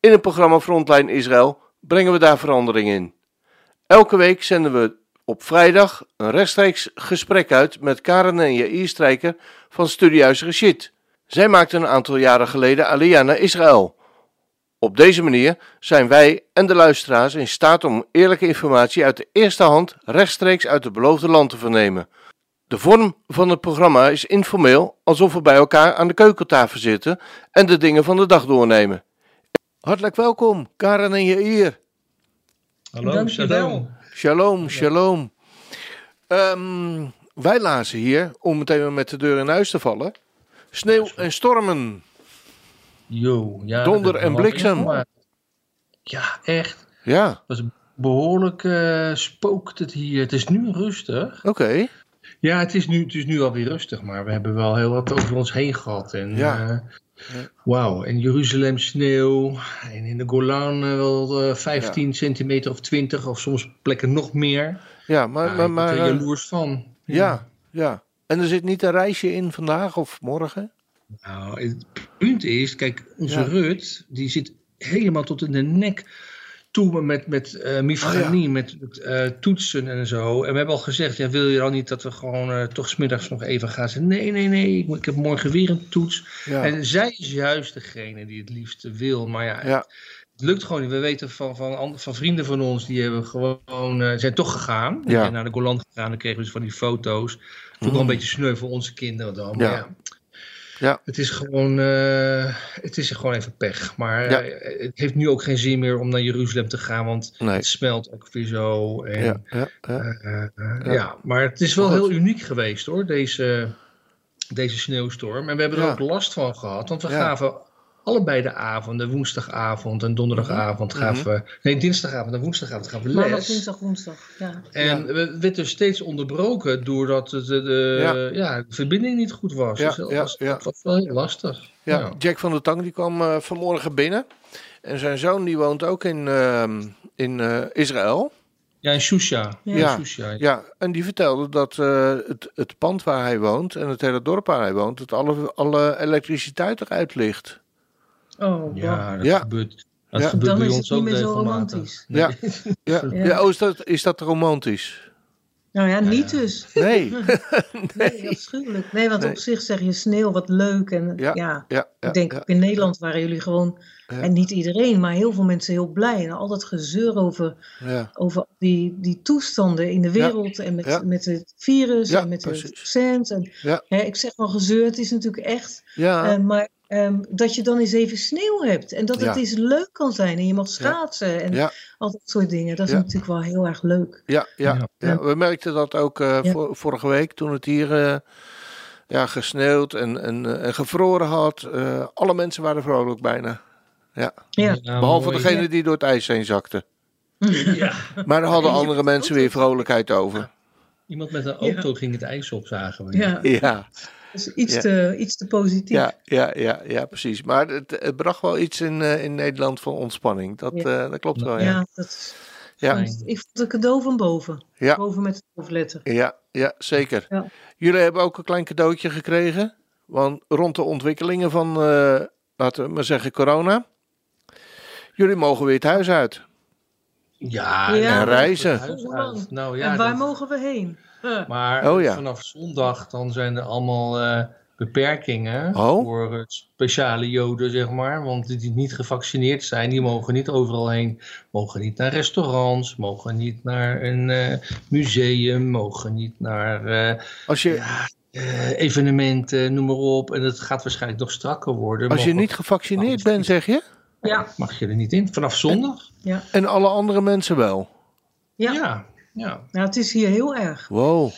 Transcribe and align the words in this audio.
In 0.00 0.10
het 0.10 0.20
programma 0.20 0.60
Frontline 0.60 1.12
Israël 1.12 1.58
brengen 1.80 2.12
we 2.12 2.18
daar 2.18 2.38
verandering 2.38 2.88
in. 2.88 3.14
Elke 3.86 4.16
week 4.16 4.42
zenden 4.42 4.72
we 4.72 4.96
op 5.24 5.42
vrijdag 5.42 6.04
een 6.16 6.30
rechtstreeks 6.30 6.90
gesprek 6.94 7.52
uit 7.52 7.80
met 7.80 8.00
Karen 8.00 8.40
en 8.40 8.54
Jair 8.54 8.88
Strijker 8.88 9.36
van 9.68 9.88
Studiehuis 9.88 10.42
Rashid. 10.42 10.92
Zij 11.26 11.48
maakten 11.48 11.82
een 11.82 11.88
aantal 11.88 12.16
jaren 12.16 12.48
geleden 12.48 12.88
Aliyah 12.88 13.24
naar 13.24 13.38
Israël. 13.38 13.96
Op 14.78 14.96
deze 14.96 15.22
manier 15.22 15.58
zijn 15.80 16.08
wij 16.08 16.44
en 16.52 16.66
de 16.66 16.74
luisteraars 16.74 17.34
in 17.34 17.48
staat 17.48 17.84
om 17.84 18.04
eerlijke 18.12 18.46
informatie 18.46 19.04
uit 19.04 19.16
de 19.16 19.28
eerste 19.32 19.62
hand 19.62 19.96
rechtstreeks 20.04 20.66
uit 20.66 20.84
het 20.84 20.92
beloofde 20.92 21.28
land 21.28 21.50
te 21.50 21.58
vernemen. 21.58 22.08
De 22.66 22.78
vorm 22.78 23.16
van 23.26 23.48
het 23.48 23.60
programma 23.60 24.08
is 24.08 24.24
informeel, 24.24 24.98
alsof 25.04 25.32
we 25.32 25.42
bij 25.42 25.54
elkaar 25.54 25.94
aan 25.94 26.08
de 26.08 26.14
keukentafel 26.14 26.78
zitten 26.78 27.20
en 27.50 27.66
de 27.66 27.76
dingen 27.76 28.04
van 28.04 28.16
de 28.16 28.26
dag 28.26 28.46
doornemen. 28.46 29.02
Hartelijk 29.80 30.16
welkom, 30.16 30.68
Karen 30.76 31.12
en 31.14 31.24
Jair. 31.24 31.78
Hallo, 32.90 33.12
Dankjewel. 33.12 33.58
shalom. 33.58 33.88
Shalom, 34.14 34.68
shalom. 34.68 35.32
Ehm, 36.26 37.06
wij 37.34 37.60
lazen 37.60 37.98
hier, 37.98 38.30
om 38.40 38.58
meteen 38.58 38.80
maar 38.80 38.92
met 38.92 39.08
de 39.08 39.16
deur 39.16 39.38
in 39.38 39.48
huis 39.48 39.70
te 39.70 39.78
vallen, 39.78 40.12
sneeuw 40.70 41.08
en 41.16 41.32
stormen. 41.32 42.02
Yo, 43.06 43.62
ja, 43.64 43.84
Donder 43.84 44.14
en 44.14 44.34
bliksem. 44.34 45.04
Ja, 46.02 46.38
echt. 46.44 46.86
Ja, 47.02 47.28
Het 47.28 47.38
was 47.46 47.62
behoorlijk 47.94 48.64
eh, 48.64 49.14
spookt 49.14 49.78
het 49.78 49.92
hier. 49.92 50.20
Het 50.20 50.32
is 50.32 50.48
nu 50.48 50.70
rustig. 50.70 51.44
oké. 51.44 51.86
Ja, 52.40 52.58
het 52.58 52.74
is, 52.74 52.86
nu, 52.86 53.02
het 53.04 53.14
is 53.14 53.24
nu 53.26 53.40
alweer 53.42 53.68
rustig, 53.68 54.02
maar 54.02 54.24
we 54.24 54.32
hebben 54.32 54.54
wel 54.54 54.76
heel 54.76 54.90
wat 54.90 55.12
over 55.12 55.36
ons 55.36 55.52
heen 55.52 55.74
gehad. 55.74 56.14
En, 56.14 56.36
Ja. 56.36 56.60
eh, 56.62 56.68
Ja. 56.68 56.82
Wauw, 57.64 58.02
in 58.02 58.18
Jeruzalem 58.18 58.78
sneeuw. 58.78 59.58
En 59.92 60.04
in 60.04 60.18
de 60.18 60.24
Golan 60.26 60.82
eh, 60.84 60.94
wel 60.94 61.42
eh, 61.42 61.54
15 61.54 62.14
centimeter 62.14 62.70
of 62.70 62.80
20, 62.80 63.26
of 63.26 63.40
soms 63.40 63.70
plekken 63.82 64.12
nog 64.12 64.32
meer. 64.32 64.80
Ja, 65.06 65.26
maar, 65.26 65.56
maar, 65.56 65.66
ik 65.66 65.72
maar 65.72 65.94
ben 65.94 66.04
er 66.04 66.10
eh, 66.10 66.18
jaloers 66.18 66.48
van. 66.48 66.84
ja, 67.04 67.48
ja. 67.70 68.02
En 68.26 68.40
er 68.40 68.46
zit 68.46 68.64
niet 68.64 68.82
een 68.82 68.90
reisje 68.90 69.32
in 69.32 69.52
vandaag 69.52 69.96
of 69.96 70.20
morgen? 70.20 70.72
Nou, 71.22 71.62
het 71.62 71.86
punt 72.18 72.44
is, 72.44 72.74
kijk, 72.76 73.04
onze 73.16 73.38
Ja. 73.38 73.44
Rut, 73.46 74.06
die 74.08 74.28
zit 74.28 74.52
helemaal 74.78 75.22
tot 75.22 75.42
in 75.42 75.52
de 75.52 75.62
nek 75.62 76.04
met, 76.84 77.26
met 77.26 77.58
Mifgani, 77.82 78.48
met, 78.48 78.76
met 78.80 78.98
eh, 78.98 79.26
toetsen 79.40 79.88
en 79.88 80.06
zo. 80.06 80.42
En 80.44 80.50
we 80.50 80.56
hebben 80.56 80.74
al 80.74 80.80
gezegd, 80.80 81.16
ja, 81.16 81.28
wil 81.30 81.46
je 81.48 81.58
dan 81.58 81.72
niet 81.72 81.88
dat 81.88 82.02
we 82.02 82.10
gewoon 82.10 82.52
eh, 82.52 82.62
toch 82.64 82.88
smiddags 82.88 83.28
nog 83.28 83.42
even 83.42 83.68
gaan 83.68 83.88
zeggen, 83.88 84.06
nee, 84.06 84.30
nee, 84.30 84.48
nee, 84.48 84.78
ik, 84.78 84.88
ik 84.96 85.04
heb 85.04 85.14
morgen 85.14 85.50
weer 85.50 85.70
een 85.70 85.88
toets. 85.88 86.24
Ja, 86.44 86.64
En 86.64 86.84
zij 86.84 87.14
is 87.18 87.32
juist 87.32 87.74
degene 87.74 88.26
die 88.26 88.40
het 88.40 88.50
liefste 88.50 88.90
wil, 88.92 89.26
maar 89.26 89.44
ja, 89.44 89.66
ja, 89.66 89.86
het 90.32 90.42
lukt 90.46 90.64
gewoon 90.64 90.82
niet. 90.82 90.90
We 90.90 90.98
weten 90.98 91.30
van, 91.30 91.56
van, 91.56 91.76
an- 91.78 91.98
van 91.98 92.14
vrienden 92.14 92.44
van 92.44 92.60
ons, 92.60 92.86
die 92.86 93.02
hebben 93.02 93.24
gewoon, 93.26 94.18
zijn 94.18 94.34
toch 94.34 94.52
gegaan. 94.52 95.02
Naar 95.30 95.44
de 95.44 95.50
Golan 95.52 95.80
gegaan, 95.92 96.08
dan 96.10 96.18
kregen 96.18 96.38
we 96.38 96.44
dus 96.44 96.52
van 96.52 96.62
die 96.62 96.72
foto's. 96.72 97.38
Ook 97.80 97.90
wel 97.92 98.00
een 98.00 98.06
beetje 98.06 98.28
sneu 98.28 98.54
voor 98.56 98.68
onze 98.70 98.94
kinderen 98.94 99.34
dan. 99.34 99.56
Maar 99.56 99.66
Mm. 99.68 99.72
Ja. 99.74 99.88
Ja. 100.78 101.00
Het 101.04 101.18
is 101.18 101.30
gewoon, 101.30 101.80
eh, 101.80 102.54
het 102.80 102.96
is 102.98 103.10
gewoon 103.10 103.34
even 103.34 103.56
pech. 103.56 103.96
Maar 103.96 104.30
Ja. 104.30 104.40
eh, 104.42 104.80
het 104.82 104.98
heeft 104.98 105.14
nu 105.14 105.28
ook 105.28 105.42
geen 105.42 105.58
zin 105.58 105.78
meer 105.78 105.98
om 105.98 106.08
naar 106.08 106.20
Jeruzalem 106.20 106.68
te 106.68 106.78
gaan, 106.78 107.04
want 107.06 107.34
nee. 107.38 107.54
het 107.56 107.66
smelt 107.66 108.12
ook 108.12 108.28
weer 108.32 108.46
zo. 108.46 109.02
En, 109.04 109.22
Ja, 109.24 109.40
ja, 109.50 109.68
eh, 109.80 110.92
Ja. 110.94 111.16
maar 111.22 111.42
het 111.42 111.60
is 111.60 111.74
wel 111.74 111.86
Goed. 111.88 111.94
heel 111.94 112.10
uniek 112.10 112.40
geweest 112.40 112.86
hoor, 112.86 113.06
deze, 113.06 113.68
deze 114.54 114.78
sneeuwstorm. 114.78 115.48
En 115.48 115.56
we 115.56 115.62
hebben 115.62 115.80
er 115.82 115.90
ook 115.90 115.98
last 115.98 116.32
van 116.32 116.56
gehad, 116.56 116.88
want 116.88 117.02
we 117.02 117.08
gaven 117.08 117.52
allebei 118.08 118.42
de 118.42 118.54
avonden, 118.54 119.10
woensdagavond 119.10 120.02
en 120.02 120.14
donderdagavond, 120.14 120.94
Mhm. 120.94 121.02
gaven 121.02 121.32
we, 121.32 121.42
nee, 121.62 121.76
dinsdagavond 121.76 122.34
en 122.34 122.40
woensdagavond 122.40 122.88
gaven 122.88 123.06
we 123.08 123.14
Maandag, 123.14 123.36
les. 123.38 123.46
dinsdag, 123.46 123.78
woensdag. 123.78 124.14
Ja. 124.38 124.62
En 124.72 125.06
we 125.06 125.36
werd 125.40 125.54
dus 125.54 125.70
steeds 125.70 126.00
onderbroken 126.00 126.84
doordat 126.84 127.30
het, 127.30 127.46
de, 127.46 127.62
de, 127.62 127.98
Ja. 128.00 128.14
ja. 128.44 128.58
de 128.58 128.64
verbinding 128.74 129.16
niet 129.16 129.32
goed 129.32 129.52
was. 129.54 129.78
Ja, 129.78 129.86
dus 129.86 129.96
dat, 129.96 130.10
ja, 130.10 130.20
was, 130.20 130.36
ja. 130.38 130.52
dat 130.52 130.62
was 130.64 130.80
wel 130.82 130.96
heel 130.96 131.12
lastig. 131.14 131.60
Ja, 131.82 131.98
Ja. 131.98 132.10
Jack 132.18 132.38
van 132.38 132.50
der 132.50 132.62
Tang 132.62 132.82
die 132.82 132.92
kwam 132.92 133.20
eh, 133.20 133.36
vanmorgen 133.40 133.94
binnen. 133.94 134.24
En 134.82 134.98
zijn 134.98 135.18
zoon 135.18 135.44
die 135.44 135.56
woont 135.58 135.82
ook 135.82 136.04
in, 136.04 136.28
ehm, 136.28 136.82
in 137.14 137.40
eh, 137.40 137.60
Israël. 137.72 138.32
Ja, 138.80 138.92
in 138.92 139.00
Shusha. 139.00 139.52
Ja. 139.62 139.76
Ja. 139.76 139.96
In 139.96 140.04
Shusha. 140.06 140.34
Ja, 140.38 140.62
en 140.78 140.92
die 140.92 141.04
vertelde 141.04 141.48
dat 141.48 141.78
eh, 141.78 142.14
het, 142.26 142.50
het 142.54 142.78
pand 142.78 143.02
waar 143.02 143.22
hij 143.22 143.38
woont 143.38 143.74
en 143.74 143.88
het 143.88 144.00
hele 144.00 144.22
dorp 144.22 144.46
waar 144.46 144.60
hij 144.60 144.72
woont, 144.72 144.98
dat 144.98 145.12
alle, 145.12 145.52
alle 145.54 146.00
elektriciteit 146.00 146.80
eruit 146.80 147.14
ligt. 147.14 147.60
Oh, 148.38 148.60
wow. 148.60 148.76
Ja, 148.76 149.16
dat 149.16 149.26
Ja. 149.26 149.38
gebeurt, 149.38 149.86
dat 150.10 150.20
Ja. 150.20 150.28
gebeurt 150.28 150.50
Dan 150.50 150.58
bij 150.58 150.66
is 150.68 150.74
ons 150.74 150.88
het 150.88 150.98
niet 150.98 151.06
ook 151.08 151.12
meer 151.12 151.22
zo 151.22 151.32
romantisch. 151.32 152.04
Ja, 152.08 152.30
ja. 152.84 153.02
Ja. 153.12 153.24
ja. 153.24 153.42
oh, 153.42 153.48
is, 153.48 153.58
dat, 153.58 153.86
is 153.86 154.02
dat 154.02 154.20
romantisch? 154.20 155.06
Nou 155.72 155.88
ja, 155.88 156.00
niet 156.00 156.30
dus. 156.30 156.66
Nee. 156.74 157.14
Nee, 157.94 158.28
afschuwelijk. 158.28 158.92
Nee, 158.92 159.08
want 159.08 159.22
Nee. 159.22 159.30
op 159.30 159.38
zich 159.38 159.60
zeg 159.60 159.80
je 159.80 159.92
sneeuw, 159.92 160.30
wat 160.30 160.48
leuk. 160.48 160.90
En 160.90 161.12
Ja, 161.16 161.30
ja, 161.34 161.64
Ja, 161.68 161.88
ja, 162.00 162.08
ik 162.08 162.14
denk 162.14 162.32
ja. 162.32 162.38
ook 162.38 162.48
in 162.48 162.58
Nederland 162.58 162.98
waren 162.98 163.20
jullie 163.20 163.40
gewoon, 163.40 163.78
Ja. 164.06 164.20
en 164.20 164.32
niet 164.32 164.50
iedereen, 164.50 165.00
maar 165.00 165.12
heel 165.12 165.32
veel 165.32 165.44
mensen 165.44 165.72
heel 165.72 165.86
blij. 165.86 166.24
En 166.24 166.30
al 166.32 166.48
dat 166.48 166.64
gezeur 166.64 167.16
over, 167.16 167.54
ja. 167.84 168.10
over 168.14 168.46
die, 168.58 168.94
die 169.00 169.20
toestanden 169.22 169.90
in 169.90 170.00
de 170.02 170.10
wereld 170.12 170.58
en 170.58 170.74
met, 170.74 170.84
Ja. 170.84 171.00
met 171.04 171.24
het 171.24 171.52
virus 171.56 172.10
Ja, 172.10 172.20
en 172.20 172.28
met 172.28 172.40
precies. 172.40 172.62
het 172.62 172.78
vaccins. 172.78 173.30
En, 173.30 173.50
Ja. 173.62 173.82
hè, 173.88 173.98
ik 174.00 174.16
zeg 174.16 174.36
wel 174.36 174.48
gezeur, 174.48 174.84
het 174.84 174.98
is 174.98 175.10
natuurlijk 175.10 175.46
echt. 175.46 175.82
Ja, 175.94 176.32
Eh, 176.32 176.38
maar 176.44 176.68
ehm, 176.88 177.18
dat 177.28 177.54
je 177.54 177.62
dan 177.62 177.78
eens 177.78 177.92
even 177.92 178.16
sneeuw 178.16 178.60
hebt 178.62 178.92
en 178.92 179.04
dat 179.06 179.16
het 179.16 179.24
Ja. 179.34 179.40
eens 179.40 179.52
leuk 179.54 179.88
kan 179.92 180.12
zijn 180.12 180.38
en 180.38 180.46
je 180.46 180.54
mag 180.54 180.68
schaatsen 180.68 181.42
en 181.42 181.52
Ja. 181.52 181.72
al 181.98 182.10
dat 182.10 182.20
soort 182.24 182.50
dingen. 182.50 182.76
Dat 182.76 182.86
is 182.86 182.92
Ja. 182.92 182.98
natuurlijk 182.98 183.26
wel 183.26 183.42
heel 183.42 183.66
erg 183.66 183.82
leuk. 183.82 184.22
ja, 184.26 184.46
ja, 184.56 184.74
Ja. 184.74 184.88
ja. 185.08 185.18
We 185.20 185.34
merkten 185.34 185.74
dat 185.74 185.94
ook 185.94 186.20
eh, 186.20 186.38
Ja. 186.42 186.50
vor- 186.52 186.76
vorige 186.76 187.08
week 187.08 187.32
toen 187.32 187.52
het 187.52 187.64
hier 187.64 188.04
eh, 188.06 188.16
ja, 189.06 189.26
gesneeuwd 189.26 189.94
en, 189.94 190.22
en, 190.22 190.46
eh, 190.46 190.66
en 190.66 190.74
gevroren 190.74 191.26
had. 191.26 191.62
Eh, 191.62 192.06
alle 192.14 192.34
mensen 192.34 192.62
waren 192.62 192.82
vrolijk 192.82 193.20
bijna. 193.20 193.60
Ja. 194.14 194.32
Ja. 194.50 194.76
Behalve 194.82 195.30
mooi. 195.30 195.42
degene 195.42 195.68
die 195.68 195.82
door 195.82 195.92
het 195.92 196.02
ijs 196.02 196.26
heen 196.26 196.44
zakte. 196.44 196.84
Ja. 197.74 197.92
Maar 198.26 198.40
daar 198.40 198.50
hadden 198.50 198.70
andere 198.72 199.02
mensen 199.02 199.34
weer 199.34 199.50
vrolijkheid 199.50 200.10
over. 200.10 200.50
Iemand 201.06 201.30
met 201.30 201.46
een 201.46 201.56
auto 201.56 201.94
ging 201.94 202.12
het 202.12 202.22
ijs 202.22 202.52
op, 202.52 202.66
zagen 202.66 203.04
we. 203.06 203.16
Ja, 203.42 203.88
Is 204.32 204.54
iets, 204.54 204.74
Ja. 204.74 204.80
te, 204.80 205.16
iets 205.18 205.36
te 205.36 205.46
positief. 205.46 205.88
ja, 205.96 206.12
ja, 206.22 206.52
ja, 206.56 206.80
ja 206.86 207.06
precies. 207.06 207.42
Maar 207.42 207.68
het, 207.68 207.96
het 208.00 208.16
bracht 208.16 208.40
wel 208.40 208.58
iets 208.58 208.80
in, 208.80 209.02
eh, 209.02 209.24
in 209.24 209.34
Nederland 209.34 209.80
van 209.80 209.92
ontspanning. 209.92 210.58
Dat, 210.58 210.72
Ja. 210.74 211.04
eh, 211.04 211.10
dat 211.10 211.20
klopt 211.20 211.40
wel, 211.42 211.58
Ja, 211.58 211.64
ja. 211.64 211.86
dat 211.94 212.04
is, 212.04 212.34
Ja, 212.76 212.96
ik 212.96 213.06
vond 213.38 213.48
het 213.52 213.60
een 213.60 213.68
cadeau 213.68 214.02
van 214.02 214.16
boven. 214.16 214.62
Ja. 214.74 214.96
Boven 214.96 215.22
met 215.22 215.34
het 215.34 215.44
hoofdletter. 215.54 216.00
ja, 216.04 216.34
ja 216.50 216.74
zeker. 216.78 217.26
Ja. 217.28 217.46
Jullie 217.76 218.00
hebben 218.00 218.22
ook 218.22 218.38
een 218.38 218.44
klein 218.44 218.64
cadeautje 218.64 219.10
gekregen. 219.10 219.74
Want 220.04 220.42
rond 220.48 220.74
de 220.74 220.82
ontwikkelingen 220.82 221.50
van, 221.50 221.82
eh, 221.82 222.20
laten 222.56 222.84
we 222.84 222.90
maar 222.92 223.04
zeggen, 223.04 223.30
corona. 223.32 223.86
Jullie 225.14 225.36
mogen 225.36 225.64
weer 225.66 225.74
het 225.74 225.84
huis 225.84 226.10
uit. 226.10 226.40
Ja, 227.32 227.94
Ja, 227.94 228.18
En 228.20 228.24
reizen. 228.24 228.70
het 228.70 228.80
huis 228.80 229.08
uit. 229.08 229.50
Nou 229.50 229.78
ja, 229.78 229.90
en 229.90 229.96
waar 229.96 230.08
dat- 230.08 230.18
mogen 230.18 230.48
we 230.48 230.58
heen? 230.58 230.98
Maar 231.48 231.92
Oh 231.92 232.02
ja. 232.02 232.14
vanaf 232.14 232.42
zondag 232.44 233.06
dan 233.06 233.32
zijn 233.32 233.56
er 233.56 233.62
allemaal 233.62 234.20
eh, 234.20 234.44
beperkingen 234.76 235.76
Oh. 235.76 236.02
voor 236.02 236.44
speciale 236.48 237.30
joden, 237.30 237.70
zeg 237.70 237.90
maar. 237.90 238.22
Want 238.24 238.60
die 238.60 238.70
niet 238.72 238.94
gevaccineerd 238.94 239.64
zijn, 239.64 239.90
die 239.90 240.00
mogen 240.00 240.34
niet 240.34 240.48
overal 240.48 240.88
heen. 240.90 241.20
Mogen 241.50 241.80
niet 241.80 241.96
naar 241.98 242.12
restaurants, 242.12 242.96
mogen 242.96 243.36
niet 243.36 243.64
naar 243.64 244.02
een 244.02 244.30
eh, 244.30 244.56
museum, 244.88 245.70
mogen 245.70 246.14
niet 246.14 246.40
naar 246.40 246.86
eh, 246.86 247.20
Als 247.46 247.62
je, 247.62 247.74
ja, 247.74 248.08
eh, 248.30 248.78
evenementen, 248.80 249.74
noem 249.74 249.86
maar 249.86 249.96
op. 249.96 250.32
En 250.34 250.42
het 250.42 250.60
gaat 250.60 250.82
waarschijnlijk 250.82 251.20
nog 251.20 251.30
strakker 251.32 251.72
worden. 251.72 252.08
als 252.08 252.18
je 252.20 252.24
Mogen- 252.26 252.40
niet 252.40 252.52
gevaccineerd 252.54 253.22
bent, 253.22 253.44
zeg 253.46 253.66
je? 253.66 253.82
ja, 254.22 254.46
Mag 254.56 254.78
je 254.78 254.86
er 254.86 254.94
niet 254.94 255.12
in, 255.12 255.32
vanaf 255.32 255.54
zondag? 255.56 256.10
En 256.52 256.66
alle 256.66 256.88
andere 256.88 257.20
mensen 257.20 257.56
wel. 257.56 257.88
ja. 258.54 258.72
Ja, 258.72 259.04
ja. 259.32 259.60
Nou, 259.72 259.86
het 259.86 259.96
is 259.96 260.12
hier 260.12 260.28
heel 260.28 260.54
erg. 260.54 260.88
Wow. 260.88 261.30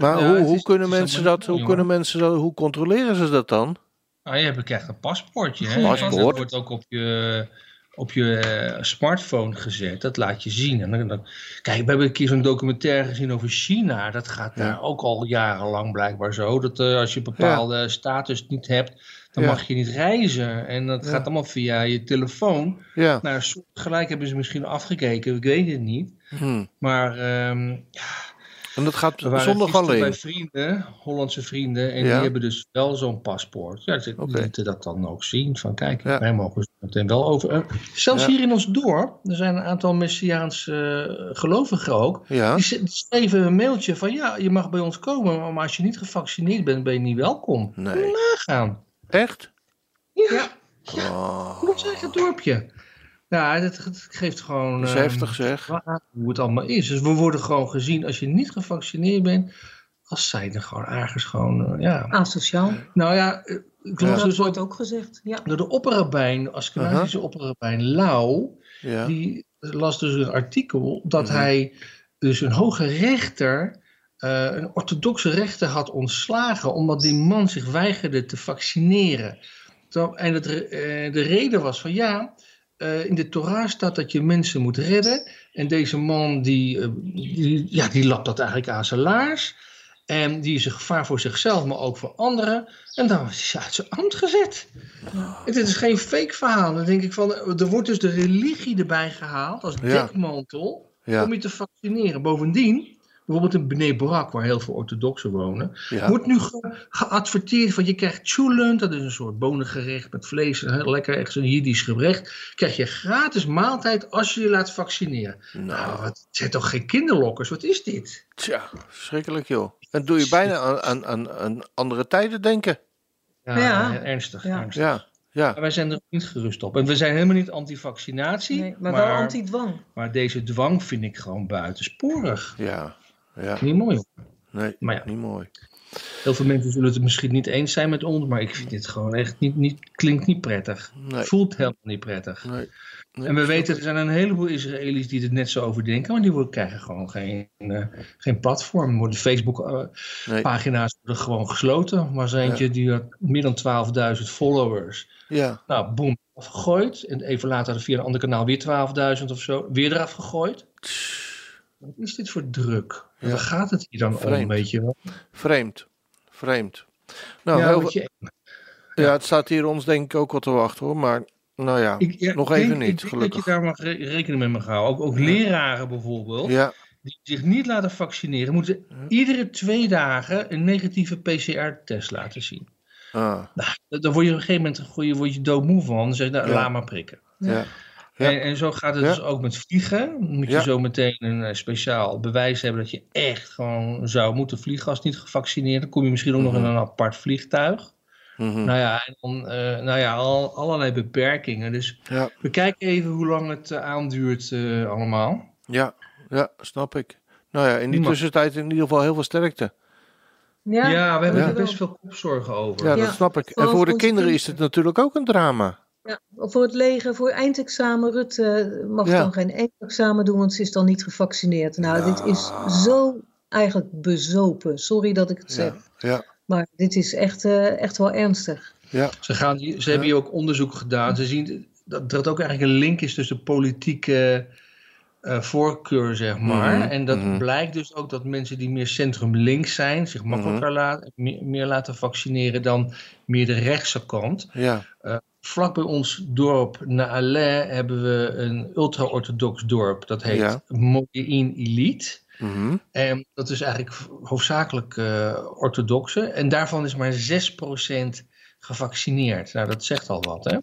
Maar 0.00 0.18
Ja, 0.20 0.28
hoe, 0.28 0.38
hoe 0.38 0.56
is- 0.56 0.62
kunnen 0.62 0.88
mensen 0.88 1.24
dat, 1.24 1.46
hoe 1.46 1.62
kunnen 1.64 1.86
mensen 1.86 2.18
dat, 2.18 2.36
hoe 2.36 2.54
controleren 2.54 3.16
ze 3.16 3.30
dat 3.30 3.48
dan? 3.48 3.76
Nou, 4.24 4.36
je 4.36 4.44
hebt- 4.44 4.62
krijgt 4.62 4.88
een 4.88 5.00
paspoortje. 5.00 5.66
Hè? 5.68 5.76
Een 5.80 5.88
paspoort. 5.88 6.12
Dat 6.12 6.36
wordt 6.36 6.54
ook 6.54 6.68
op 6.70 6.82
je, 6.88 7.46
op 7.94 8.12
je 8.12 8.36
eh, 8.36 8.82
smartphone 8.82 9.54
gezet. 9.56 10.00
Dat 10.00 10.16
laat 10.16 10.42
je 10.42 10.50
zien. 10.50 10.80
En 10.82 10.90
dan, 10.90 11.08
dan- 11.08 11.26
kijk, 11.62 11.80
we 11.80 11.88
hebben 11.88 12.06
een 12.06 12.12
keer 12.12 12.28
zo'n 12.28 12.42
documentaire 12.42 13.08
gezien 13.08 13.32
over 13.32 13.48
China. 13.48 14.10
Dat 14.10 14.28
gaat 14.28 14.52
Ja. 14.54 14.62
daar 14.64 14.80
ook 14.82 15.00
al 15.00 15.24
jarenlang 15.24 15.92
blijkbaar 15.92 16.34
zo. 16.34 16.60
Dat 16.60 16.80
eh, 16.80 16.94
als 16.96 17.10
je 17.12 17.18
een 17.18 17.24
bepaalde 17.36 17.88
status 17.88 18.46
niet 18.48 18.66
hebt, 18.66 19.02
dan 19.32 19.44
Ja. 19.44 19.50
mag 19.50 19.62
je 19.62 19.74
niet 19.74 19.88
reizen. 19.88 20.66
En 20.66 20.86
dat 20.86 21.04
Ja. 21.04 21.10
gaat 21.10 21.24
allemaal 21.24 21.44
via 21.44 21.80
je 21.82 22.04
telefoon. 22.04 22.78
Ja. 22.94 23.18
Nou, 23.22 23.42
gelijk 23.74 24.08
hebben 24.08 24.28
ze 24.28 24.36
misschien 24.36 24.64
afgekeken. 24.64 25.34
Ik 25.36 25.44
weet 25.44 25.70
het 25.70 25.80
niet. 25.80 26.12
Hm. 26.28 26.64
Maar 26.78 27.18
ehm, 27.18 27.76
En 28.74 28.84
dat 28.84 28.94
gaat 28.94 29.20
we 29.20 29.28
waren 29.28 29.44
zondag 29.44 29.66
gisteren 29.70 29.86
bij 29.90 30.00
alleen. 30.00 30.14
vrienden, 30.14 30.86
Hollandse 31.00 31.42
vrienden, 31.42 31.92
en 31.92 31.98
Ja. 32.04 32.12
die 32.14 32.22
hebben 32.22 32.40
dus 32.40 32.66
wel 32.72 32.94
zo'n 32.96 33.20
paspoort. 33.20 33.84
Ja, 33.84 33.98
ze 33.98 34.14
lieten 34.26 34.64
dat 34.64 34.82
dan 34.82 35.08
ook 35.08 35.24
zien. 35.24 35.56
Van 35.56 35.74
kijk, 35.74 36.02
Ja. 36.02 36.18
wij 36.18 36.34
mogen 36.34 36.62
zo 36.62 36.68
meteen 36.78 37.06
wel 37.06 37.26
over. 37.28 37.50
eh, 37.50 37.60
zelfs 37.94 38.22
Ja. 38.24 38.30
hier 38.30 38.40
in 38.40 38.52
ons 38.52 38.66
dorp, 38.66 39.18
er 39.24 39.36
zijn 39.36 39.56
een 39.56 39.62
aantal 39.62 39.94
Messiaanse 39.94 40.74
eh, 41.30 41.40
gelovigen 41.40 41.94
ook. 41.94 42.24
Ja. 42.28 42.54
Die, 42.56 42.80
schreven 42.84 43.42
een 43.46 43.54
mailtje 43.56 43.96
van 43.96 44.12
ja, 44.12 44.36
je 44.36 44.50
mag 44.50 44.70
bij 44.70 44.80
ons 44.80 44.98
komen, 44.98 45.52
maar 45.54 45.62
als 45.62 45.76
je 45.76 45.82
niet 45.82 45.98
gevaccineerd 45.98 46.64
bent, 46.64 46.82
ben 46.84 46.92
je 46.92 46.98
niet 46.98 47.16
welkom. 47.16 47.72
Nee. 47.76 48.10
Gaan. 48.34 48.78
Echt? 49.10 49.52
Ja, 50.12 50.48
Oh. 50.94 51.58
in 51.62 51.68
ons 51.68 51.86
eigen 51.86 52.12
dorpje. 52.12 52.66
Ja, 53.28 53.60
dat, 53.60 53.80
dat 53.84 54.06
geeft 54.10 54.40
gewoon. 54.40 54.80
Dat 54.80 54.88
is 54.88 54.94
ehm, 54.94 55.02
heftig 55.02 55.34
zeg. 55.34 55.66
hoe 56.10 56.28
het 56.28 56.38
allemaal 56.38 56.64
is. 56.64 56.88
Dus 56.88 57.00
we 57.00 57.08
worden 57.08 57.40
gewoon 57.40 57.68
gezien 57.70 58.04
als 58.06 58.18
je 58.18 58.26
niet 58.26 58.50
gevaccineerd 58.50 59.22
bent, 59.22 59.52
als 60.04 60.28
zijnde 60.28 60.60
gewoon 60.60 60.84
ergens 60.84 61.24
gewoon, 61.24 61.66
eh, 61.74 61.80
ja. 61.80 62.06
Asociaal. 62.08 62.72
Nou 62.94 63.14
ja, 63.14 63.42
eh, 63.44 63.54
ik 63.82 63.98
Dat 63.98 64.22
dus 64.22 64.36
wordt 64.38 64.58
ook 64.58 64.64
ook 64.64 64.74
gezegd. 64.74 65.20
Ja. 65.24 65.38
door 65.44 65.56
de 65.56 65.68
opperrabijn, 65.68 66.52
Askenazische 66.52 67.20
opperrabijn 67.20 67.82
Lau, 67.84 68.48
Ja. 68.80 69.06
die 69.06 69.46
las 69.58 69.98
dus 69.98 70.14
een 70.14 70.30
artikel 70.32 71.02
dat 71.04 71.24
Mhm. 71.28 71.32
hij 71.36 71.72
dus 72.18 72.40
een 72.40 72.52
hoge 72.52 72.84
rechter, 72.86 73.79
eh, 74.20 74.44
een 74.50 74.70
orthodoxe 74.74 75.30
rechter 75.30 75.68
had 75.68 75.90
ontslagen 75.90 76.74
omdat 76.74 77.00
die 77.00 77.14
man 77.14 77.48
zich 77.48 77.70
weigerde 77.70 78.24
te 78.26 78.36
vaccineren. 78.36 79.38
En 80.14 80.34
het, 80.34 80.46
eh, 80.46 81.12
de 81.12 81.20
reden 81.22 81.62
was 81.62 81.80
van 81.80 81.92
ja, 81.92 82.34
eh, 82.76 83.04
in 83.04 83.14
de 83.14 83.28
Torah 83.28 83.68
staat 83.68 83.94
dat 83.94 84.12
je 84.12 84.22
mensen 84.22 84.60
moet 84.60 84.76
redden. 84.76 85.30
En 85.52 85.68
deze 85.68 85.98
man 85.98 86.42
die, 86.42 86.92
die, 87.14 87.66
ja, 87.70 87.88
die 87.88 88.06
lapt 88.06 88.24
dat 88.24 88.38
eigenlijk 88.38 88.68
aan 88.68 88.84
zijn 88.84 89.00
laars. 89.00 89.54
En 90.06 90.40
die 90.40 90.54
is 90.54 90.64
een 90.64 90.72
gevaar 90.72 91.06
voor 91.06 91.20
zichzelf, 91.20 91.64
maar 91.64 91.78
ook 91.78 91.96
voor 91.96 92.14
anderen. 92.16 92.68
En 92.94 93.06
dan 93.06 93.28
is 93.28 93.52
hij 93.52 93.62
uit 93.62 93.74
zijn 93.74 93.88
ambt 93.88 94.14
gezet. 94.14 94.68
Het 95.44 95.56
is 95.56 95.76
geen 95.76 95.98
fake 95.98 96.32
verhaal. 96.32 96.74
Dan 96.74 96.84
denk 96.84 97.02
ik 97.02 97.12
van, 97.12 97.34
er 97.34 97.66
wordt 97.66 97.86
dus 97.86 97.98
de 97.98 98.10
religie 98.10 98.78
erbij 98.78 99.10
gehaald 99.10 99.62
als 99.62 99.74
Ja. 99.82 99.88
dekmantel 99.88 100.92
Ja. 101.04 101.24
om 101.24 101.32
je 101.32 101.38
te 101.38 101.50
vaccineren. 101.50 102.22
Bovendien, 102.22 102.98
bijvoorbeeld 103.30 103.54
in 103.62 103.68
Bnei 103.68 103.96
Brak, 103.96 104.30
waar 104.32 104.42
heel 104.42 104.60
veel 104.60 104.74
orthodoxen 104.74 105.30
wonen, 105.30 105.72
Ja. 105.88 106.08
wordt 106.08 106.26
nu 106.26 106.38
ge- 106.38 106.86
geadverteerd 106.88 107.74
van 107.74 107.84
je 107.84 107.94
krijgt 107.94 108.20
chulent, 108.22 108.80
dat 108.80 108.92
is 108.92 109.02
een 109.02 109.10
soort 109.10 109.38
bonengerecht 109.38 110.12
met 110.12 110.26
vlees, 110.26 110.60
heel 110.60 110.90
lekker 110.90 111.16
echt 111.18 111.32
zo'n 111.32 111.44
Jiddisch 111.48 111.82
gerecht. 111.82 112.52
Krijg 112.54 112.76
je 112.76 112.86
gratis 112.86 113.46
maaltijd 113.46 114.10
als 114.10 114.34
je 114.34 114.40
je 114.40 114.48
laat 114.50 114.72
vaccineren. 114.72 115.36
Nou, 115.52 115.66
Nou, 115.66 116.04
het 116.04 116.26
zijn 116.30 116.50
toch 116.50 116.70
geen 116.70 116.86
kinderlokkers? 116.86 117.48
Wat 117.48 117.62
is 117.62 117.82
dit? 117.82 118.26
tja, 118.34 118.70
verschrikkelijk 118.88 119.48
joh. 119.48 119.70
En 119.90 120.04
doe 120.04 120.18
je 120.18 120.28
bijna 120.28 120.58
aan, 120.58 120.80
aan, 120.82 121.06
aan, 121.06 121.30
aan 121.30 121.62
andere 121.74 122.06
tijden 122.06 122.42
denken. 122.42 122.78
Ja, 123.44 123.58
Ja. 123.58 124.02
ernstig. 124.02 124.42
Ja. 124.44 124.60
ernstig. 124.60 124.82
Ja. 124.84 125.08
Ja. 125.32 125.52
Maar 125.52 125.60
wij 125.60 125.70
zijn 125.70 125.90
er 125.90 126.00
niet 126.08 126.26
gerust 126.26 126.62
op. 126.62 126.76
En 126.76 126.84
we 126.86 126.96
zijn 126.96 127.12
helemaal 127.14 127.34
niet 127.34 127.50
anti-vaccinatie. 127.50 128.60
Nee, 128.60 128.74
maar 128.78 128.92
wel 128.92 129.06
anti-dwang. 129.06 129.80
maar 129.94 130.12
deze 130.12 130.42
dwang 130.42 130.82
vind 130.82 131.02
ik 131.04 131.16
gewoon 131.16 131.46
buitensporig. 131.46 132.54
Ja. 132.58 132.96
Ja. 133.34 133.58
Niet 133.60 133.74
mooi. 133.76 133.96
hoor. 133.96 134.24
Nee, 134.50 134.76
Maar 134.78 134.94
ja. 134.94 135.02
niet 135.04 135.16
mooi. 135.18 135.48
Heel 136.22 136.34
veel 136.34 136.46
mensen 136.46 136.72
zullen 136.72 136.92
het 136.92 137.02
misschien 137.02 137.32
niet 137.32 137.46
eens 137.46 137.72
zijn 137.72 137.90
met 137.90 138.04
ons, 138.04 138.26
maar 138.26 138.40
ik 138.40 138.54
vind 138.54 138.70
dit 138.70 138.86
gewoon 138.86 139.14
echt 139.14 139.38
niet, 139.38 139.56
niet 139.56 139.90
klinkt 139.92 140.26
niet 140.26 140.40
prettig. 140.40 140.92
Nee. 141.08 141.24
Voelt 141.24 141.56
helemaal 141.56 141.76
niet 141.82 142.00
prettig. 142.00 142.44
Nee. 142.44 142.68
Nee, 143.12 143.28
En 143.28 143.34
we 143.34 143.46
weten, 143.46 143.76
er 143.76 143.82
zijn 143.82 143.96
een 143.96 144.08
heleboel 144.08 144.46
Israëli's 144.46 145.08
die 145.08 145.22
er 145.24 145.32
net 145.32 145.50
zo 145.50 145.64
over 145.64 145.84
denken, 145.84 146.12
maar 146.12 146.22
die 146.22 146.32
worden- 146.32 146.50
krijgen 146.50 146.80
gewoon 146.80 147.10
geen, 147.10 147.48
eh, 147.56 147.86
geen 148.18 148.40
platform. 148.40 148.98
Worden 148.98 149.18
Facebook-pagina's 149.18 150.92
Nee. 150.92 151.00
worden 151.02 151.22
gewoon 151.24 151.48
gesloten. 151.48 152.12
Maar 152.12 152.34
eentje 152.34 152.70
die 152.70 152.90
had 152.90 153.04
meer 153.18 153.42
dan 153.42 153.54
12.000 153.54 154.30
followers. 154.30 155.08
Ja. 155.28 155.62
Nou, 155.66 155.92
boem, 155.94 156.16
afgegooid. 156.34 157.02
En 157.04 157.20
even 157.22 157.48
later 157.48 157.80
via 157.80 157.98
een 157.98 158.04
ander 158.04 158.20
kanaal 158.20 158.44
weer 158.44 158.58
12.000 158.58 159.30
of 159.30 159.40
zo. 159.40 159.68
Weer 159.72 159.92
eraf 159.92 160.12
gegooid. 160.12 160.66
Wat 161.78 161.94
is 161.98 162.14
dit 162.14 162.30
voor 162.30 162.50
druk? 162.50 163.08
Ja. 163.20 163.28
Waar 163.28 163.38
gaat 163.38 163.70
het 163.70 163.86
hier 163.88 164.00
dan 164.00 164.12
om, 164.12 164.18
Vreemd. 164.18 164.48
weet 164.48 164.70
je 164.70 164.80
wel? 164.80 164.96
Vreemd. 165.32 165.86
Vreemd. 166.30 166.84
Nou, 167.42 167.58
ja, 167.60 167.66
heel 167.68 167.90
je, 167.92 168.10
ja, 168.94 169.12
het 169.12 169.24
staat 169.24 169.48
hier 169.48 169.64
ons 169.66 169.84
denk 169.84 170.04
ik 170.12 170.20
ook 170.20 170.30
wel 170.30 170.40
te 170.40 170.50
wachten 170.50 170.86
hoor. 170.86 170.96
Maar 170.96 171.22
nou 171.56 171.80
ja, 171.80 171.94
ik, 171.98 172.14
ja, 172.18 172.34
nog 172.34 172.52
even 172.52 172.78
niet, 172.78 172.88
ik 172.88 172.98
denk 172.98 173.08
gelukkig. 173.12 173.34
dat 173.36 173.44
je 173.44 173.50
daar 173.50 173.62
mag 173.62 173.78
re- 173.78 173.90
rekening 174.10 174.38
mee 174.40 174.48
mag 174.48 174.66
houden. 174.66 174.90
Ook, 175.06 175.12
ook 175.12 175.18
leraren 175.18 175.88
bijvoorbeeld. 175.88 176.50
ja, 176.50 176.72
die 177.02 177.18
zich 177.22 177.42
niet 177.42 177.66
laten 177.66 177.90
vaccineren, 177.90 178.54
moeten 178.54 178.86
iedere 179.08 179.50
twee 179.50 179.88
dagen 179.88 180.52
een 180.52 180.64
negatieve 180.64 181.18
PCR-test 181.20 182.10
laten 182.10 182.42
zien. 182.42 182.68
ah, 183.12 183.44
Nou, 183.54 184.00
dan 184.00 184.12
word 184.12 184.26
je 184.26 184.32
op 184.32 184.38
een 184.38 184.44
gegeven 184.44 184.62
moment 184.62 184.94
word 184.94 185.06
je, 185.06 185.14
word 185.14 185.34
je 185.34 185.40
doodmoe 185.40 185.82
van. 185.82 185.96
Dan 185.96 186.14
zeg 186.14 186.26
je, 186.26 186.32
nou, 186.32 186.48
laat 186.48 186.70
maar 186.70 186.84
prikken. 186.84 187.18
ja, 187.38 187.64
Ja. 188.20 188.30
En, 188.30 188.40
en 188.40 188.56
zo 188.56 188.72
gaat 188.72 188.94
het 188.94 189.04
Ja. 189.04 189.08
dus 189.10 189.20
ook 189.22 189.40
met 189.40 189.56
vliegen. 189.56 190.16
Moet 190.20 190.46
je 190.46 190.52
Ja. 190.52 190.60
zo 190.60 190.78
meteen 190.78 191.16
een 191.18 191.44
eh, 191.44 191.54
speciaal 191.54 192.20
bewijs 192.20 192.62
hebben 192.62 192.82
dat 192.82 192.90
je 192.90 193.02
echt 193.12 193.48
gewoon 193.50 194.08
zou 194.08 194.34
moeten 194.34 194.58
vliegen 194.58 194.88
als 194.88 195.00
niet 195.02 195.18
gevaccineerd. 195.18 195.80
Dan 195.82 195.90
kom 195.90 196.04
je 196.04 196.10
misschien 196.10 196.34
ook 196.34 196.42
nog 196.42 196.54
in 196.54 196.60
Mhm. 196.60 196.70
een 196.70 196.76
apart 196.76 197.16
vliegtuig. 197.16 197.92
mhm, 198.36 198.64
Nou 198.64 198.78
ja, 198.78 199.02
en 199.06 199.16
dan, 199.20 199.48
eh, 199.48 199.80
nou 199.82 199.98
ja 199.98 200.14
al, 200.14 200.54
allerlei 200.56 200.92
beperkingen. 200.92 201.72
Dus 201.72 202.00
ja, 202.08 202.30
we 202.40 202.50
kijken 202.50 202.86
even 202.88 203.10
hoe 203.10 203.26
lang 203.26 203.48
het 203.48 203.70
eh, 203.70 203.78
aanduurt 203.82 204.52
eh, 204.52 204.90
allemaal. 204.90 205.54
ja, 205.66 205.94
ja, 206.28 206.48
snap 206.60 206.94
ik. 206.96 207.18
Nou 207.50 207.68
ja, 207.68 207.76
in 207.76 207.90
die 207.90 208.00
tussentijd 208.00 208.56
in 208.56 208.62
ieder 208.62 208.78
geval 208.82 209.02
heel 209.02 209.14
veel 209.14 209.22
sterkte. 209.22 209.72
Ja, 210.62 210.88
Ja, 210.88 211.18
we 211.18 211.24
hebben 211.24 211.42
Ja. 211.42 211.48
er 211.48 211.54
best 211.54 211.74
veel 211.76 211.98
kopzorgen 212.02 212.54
over. 212.54 212.86
Ja, 212.86 212.94
Ja, 212.96 213.04
dat 213.04 213.14
snap 213.14 213.36
ik. 213.36 213.50
En 213.50 213.68
voor 213.68 213.86
de 213.86 213.96
kinderen 213.96 214.32
is 214.32 214.46
het 214.46 214.58
natuurlijk 214.58 214.98
ook 214.98 215.14
een 215.14 215.24
drama. 215.24 215.78
Ja, 216.02 216.20
voor 216.36 216.62
het 216.62 216.74
leger, 216.74 217.14
voor 217.14 217.30
eindexamen. 217.30 218.12
Rutte 218.12 218.84
mag 218.88 219.06
Ja. 219.08 219.18
dan 219.18 219.32
geen 219.32 219.50
eindexamen 219.50 220.24
doen, 220.24 220.38
want 220.38 220.52
ze 220.54 220.62
is 220.62 220.72
dan 220.72 220.84
niet 220.84 221.04
gevaccineerd. 221.04 221.76
Nou, 221.76 222.04
dit 222.04 222.24
is 222.24 222.50
zo 222.84 223.20
eigenlijk 223.48 223.86
bezopen. 223.92 224.78
Sorry 224.78 225.12
dat 225.12 225.30
ik 225.30 225.38
het 225.38 225.52
zeg. 225.52 225.74
Ja, 225.98 226.08
ja, 226.08 226.24
Maar 226.44 226.66
dit 226.76 226.94
is 226.96 227.14
echt, 227.14 227.44
eh, 227.44 227.80
echt 227.80 227.98
wel 227.98 228.12
ernstig. 228.12 228.74
ja, 228.90 229.10
Ze, 229.20 229.34
gaan, 229.34 229.58
ze 229.58 229.90
hebben 229.90 230.06
hier 230.06 230.16
ook 230.16 230.32
onderzoek 230.32 230.74
gedaan. 230.74 231.16
Ze 231.16 231.26
zien 231.26 231.66
dat 231.84 232.12
er 232.26 232.30
ook 232.30 232.40
eigenlijk 232.40 232.70
een 232.72 232.78
link 232.78 233.00
is 233.00 233.14
tussen 233.14 233.42
politieke 233.42 234.46
eh, 235.20 235.40
voorkeur, 235.40 236.16
zeg 236.16 236.38
maar. 236.38 236.78
Mhm, 236.78 236.88
En 236.88 237.04
dat 237.04 237.18
mhm. 237.18 237.38
blijkt 237.38 237.72
dus 237.72 237.94
ook 237.94 238.10
dat 238.10 238.24
mensen 238.24 238.58
die 238.58 238.70
meer 238.70 238.86
centrum-links 238.86 239.74
zijn, 239.74 240.06
zich 240.08 240.24
makkelijker 240.24 240.72
laten, 240.72 241.12
meer, 241.14 241.44
meer 241.44 241.66
laten 241.66 241.94
vaccineren 241.94 242.62
dan 242.62 242.92
meer 243.24 243.46
de 243.46 243.58
rechtse 243.58 244.06
kant. 244.06 244.48
ja. 244.52 244.82
Vlak 245.42 245.74
bij 245.74 245.84
ons 245.84 246.24
dorp, 246.28 246.78
Naale, 246.86 247.38
hebben 247.68 248.02
we 248.02 248.32
een 248.36 248.70
ultra-orthodox 248.74 249.62
dorp. 249.62 250.06
Dat 250.06 250.22
heet 250.22 250.38
Ja. 250.38 250.62
Elite. 251.10 252.18
mhm, 252.38 252.76
En 252.92 253.26
dat 253.34 253.50
is 253.50 253.60
eigenlijk 253.60 253.96
hoofdzakelijk 254.22 254.96
eh 254.96 255.46
orthodoxe. 255.54 256.20
En 256.20 256.48
daarvan 256.48 256.84
is 256.84 256.96
maar 256.96 257.12
6% 257.12 258.24
gevaccineerd. 258.58 259.52
Nou, 259.52 259.68
dat 259.68 259.84
zegt 259.84 260.08
al 260.10 260.22
wat, 260.22 260.44
hè? 260.44 260.58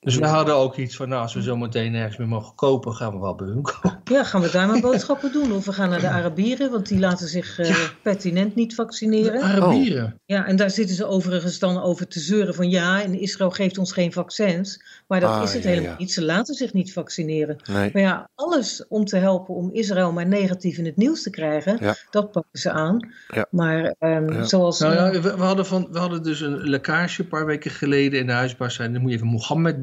Dus 0.00 0.16
we 0.16 0.26
hadden 0.26 0.54
ook 0.54 0.76
iets 0.76 0.96
van, 0.96 1.08
nou, 1.08 1.22
als 1.22 1.34
we 1.34 1.42
zo 1.42 1.56
meteen 1.56 1.92
nergens 1.92 2.16
meer 2.16 2.28
mogen 2.28 2.54
kopen, 2.54 2.92
gaan 2.94 3.12
we 3.12 3.18
wel 3.18 3.34
bij 3.34 3.46
hun 3.46 3.62
kopen. 3.62 4.00
Ja, 4.04 4.24
gaan 4.24 4.40
we 4.40 4.50
daar 4.50 4.66
maar 4.66 4.80
boodschappen 4.80 5.32
doen? 5.32 5.52
Of 5.52 5.64
we 5.64 5.72
gaan 5.72 5.90
naar 5.90 6.00
de 6.00 6.08
Arabieren, 6.08 6.70
want 6.70 6.88
die 6.88 6.98
laten 6.98 7.28
zich 7.28 7.58
eh, 7.58 7.68
Ja. 7.68 7.76
pertinent 8.02 8.54
niet 8.54 8.68
De 8.70 8.74
vaccineren. 8.76 9.42
Arabieren. 9.42 10.20
Ja, 10.24 10.46
en 10.46 10.56
daar 10.56 10.70
zitten 10.70 10.96
ze 10.96 11.06
overigens 11.06 11.58
dan 11.58 11.82
over 11.82 12.08
te 12.08 12.20
zeuren 12.20 12.54
van 12.54 12.70
ja, 12.70 13.02
en 13.02 13.20
Israël 13.20 13.50
geeft 13.50 13.78
ons 13.78 13.92
geen 13.92 14.12
vaccins. 14.12 14.82
Maar 15.08 15.20
dat 15.20 15.30
Ah, 15.30 15.42
is 15.42 15.52
het 15.52 15.62
ja, 15.62 15.68
helemaal 15.68 15.90
ja. 15.90 15.96
niet. 15.98 16.12
Ze 16.12 16.24
laten 16.24 16.54
zich 16.54 16.72
niet 16.72 16.92
vaccineren. 16.92 17.56
Nee. 17.72 17.90
Maar 17.92 18.02
ja, 18.02 18.28
alles 18.34 18.84
om 18.88 19.04
te 19.04 19.16
helpen 19.16 19.54
om 19.54 19.70
Israël 19.72 20.12
maar 20.12 20.26
negatief 20.26 20.78
in 20.78 20.84
het 20.84 20.96
nieuws 20.96 21.22
te 21.22 21.30
krijgen, 21.30 21.76
Ja. 21.80 21.94
dat 22.10 22.30
pakken 22.32 22.58
ze 22.60 22.70
aan. 22.70 23.08
Ja. 23.28 23.46
Maar 23.50 23.94
ehm, 23.98 24.32
Ja. 24.32 24.44
zoals... 24.44 24.78
Nou 24.78 24.94
eh, 24.94 25.12
ja, 25.14 25.20
we, 25.20 25.36
we 25.36 25.42
hadden 25.42 25.66
van, 25.66 25.88
we 25.92 25.98
hadden 25.98 26.22
dus 26.22 26.40
een 26.40 26.68
lekkage 26.68 27.22
een 27.22 27.28
paar 27.28 27.46
weken 27.46 27.70
geleden 27.70 28.20
in 28.20 28.26
de 28.26 28.32
huisbaas 28.32 28.74
zijn. 28.74 28.92
Dan 28.92 29.00
moet 29.00 29.10
je 29.10 29.16
even 29.16 29.28
Mohammed 29.28 29.80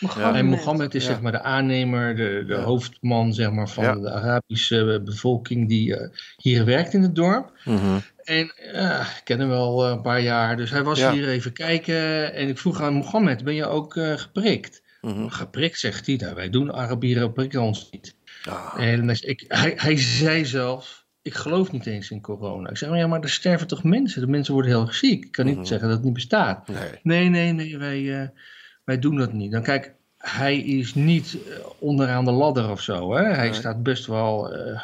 Mohammed. 0.00 0.34
En 0.34 0.46
Mohammed 0.46 0.94
is 0.94 1.04
zeg 1.04 1.20
maar 1.20 1.32
de 1.32 1.42
aannemer, 1.42 2.16
de, 2.16 2.44
de 2.46 2.54
hoofdman 2.54 3.34
zeg 3.34 3.50
maar, 3.50 3.68
van 3.68 4.02
de 4.02 4.10
Arabische 4.10 5.02
bevolking 5.04 5.68
die 5.68 5.96
eh, 5.96 6.08
hier 6.36 6.64
werkt 6.64 6.92
in 6.94 7.02
het 7.02 7.14
dorp. 7.14 7.52
Mhm. 7.64 7.98
En 8.24 8.52
ja, 8.72 9.00
ik 9.00 9.20
ken 9.24 9.38
hem 9.38 9.48
wel 9.48 9.84
eh, 9.84 9.90
een 9.90 10.02
paar 10.02 10.20
jaar, 10.20 10.56
dus 10.56 10.70
hij 10.70 10.82
was 10.82 11.10
hier 11.10 11.28
even 11.28 11.52
kijken. 11.52 12.34
En 12.34 12.48
ik 12.48 12.58
vroeg 12.58 12.80
aan 12.80 12.94
Mohammed, 12.94 13.44
ben 13.44 13.54
je 13.54 13.66
ook 13.66 13.96
eh, 13.96 14.12
geprikt? 14.16 14.82
Mhm. 15.00 15.28
Geprikt, 15.28 15.78
zegt 15.78 16.06
hij. 16.06 16.16
Nou, 16.16 16.34
wij 16.34 16.50
doen 16.50 16.72
Arabieren 16.72 17.32
prikken 17.32 17.60
ons 17.62 17.88
niet. 17.90 18.14
Ah, 18.48 18.74
En 18.78 19.08
ik, 19.08 19.44
hij, 19.48 19.72
hij 19.76 19.96
zei 19.96 20.44
zelfs, 20.44 21.06
ik 21.22 21.34
geloof 21.34 21.72
niet 21.72 21.86
eens 21.86 22.10
in 22.10 22.20
corona. 22.20 22.70
Ik 22.70 22.76
zeg, 22.76 22.88
maar 22.88 22.98
ja, 22.98 23.06
maar 23.06 23.20
er 23.20 23.30
sterven 23.30 23.66
toch 23.66 23.82
mensen? 23.84 24.20
De 24.20 24.26
mensen 24.26 24.52
worden 24.54 24.70
heel 24.70 24.92
ziek. 24.92 25.24
Ik 25.24 25.32
kan 25.32 25.46
niet 25.46 25.56
Mhm. 25.56 25.64
zeggen 25.64 25.86
dat 25.88 25.96
het 25.96 26.04
niet 26.06 26.14
bestaat. 26.14 26.68
nee. 26.68 26.78
Nee, 27.02 27.28
nee, 27.28 27.52
nee, 27.52 27.78
wij, 27.78 28.20
eh, 28.20 28.28
wij 28.88 28.98
doen 28.98 29.16
dat 29.16 29.32
niet. 29.32 29.52
Dan 29.52 29.62
kijk, 29.62 29.94
hij 30.18 30.58
is 30.58 30.94
niet 30.94 31.38
eh, 31.48 31.56
onderaan 31.78 32.24
de 32.24 32.30
ladder 32.30 32.70
of 32.70 32.80
zo. 32.80 33.14
Hè? 33.14 33.22
Hij 33.22 33.44
Nee. 33.48 33.52
staat 33.54 33.82
best 33.82 34.06
wel 34.06 34.54
eh, 34.54 34.80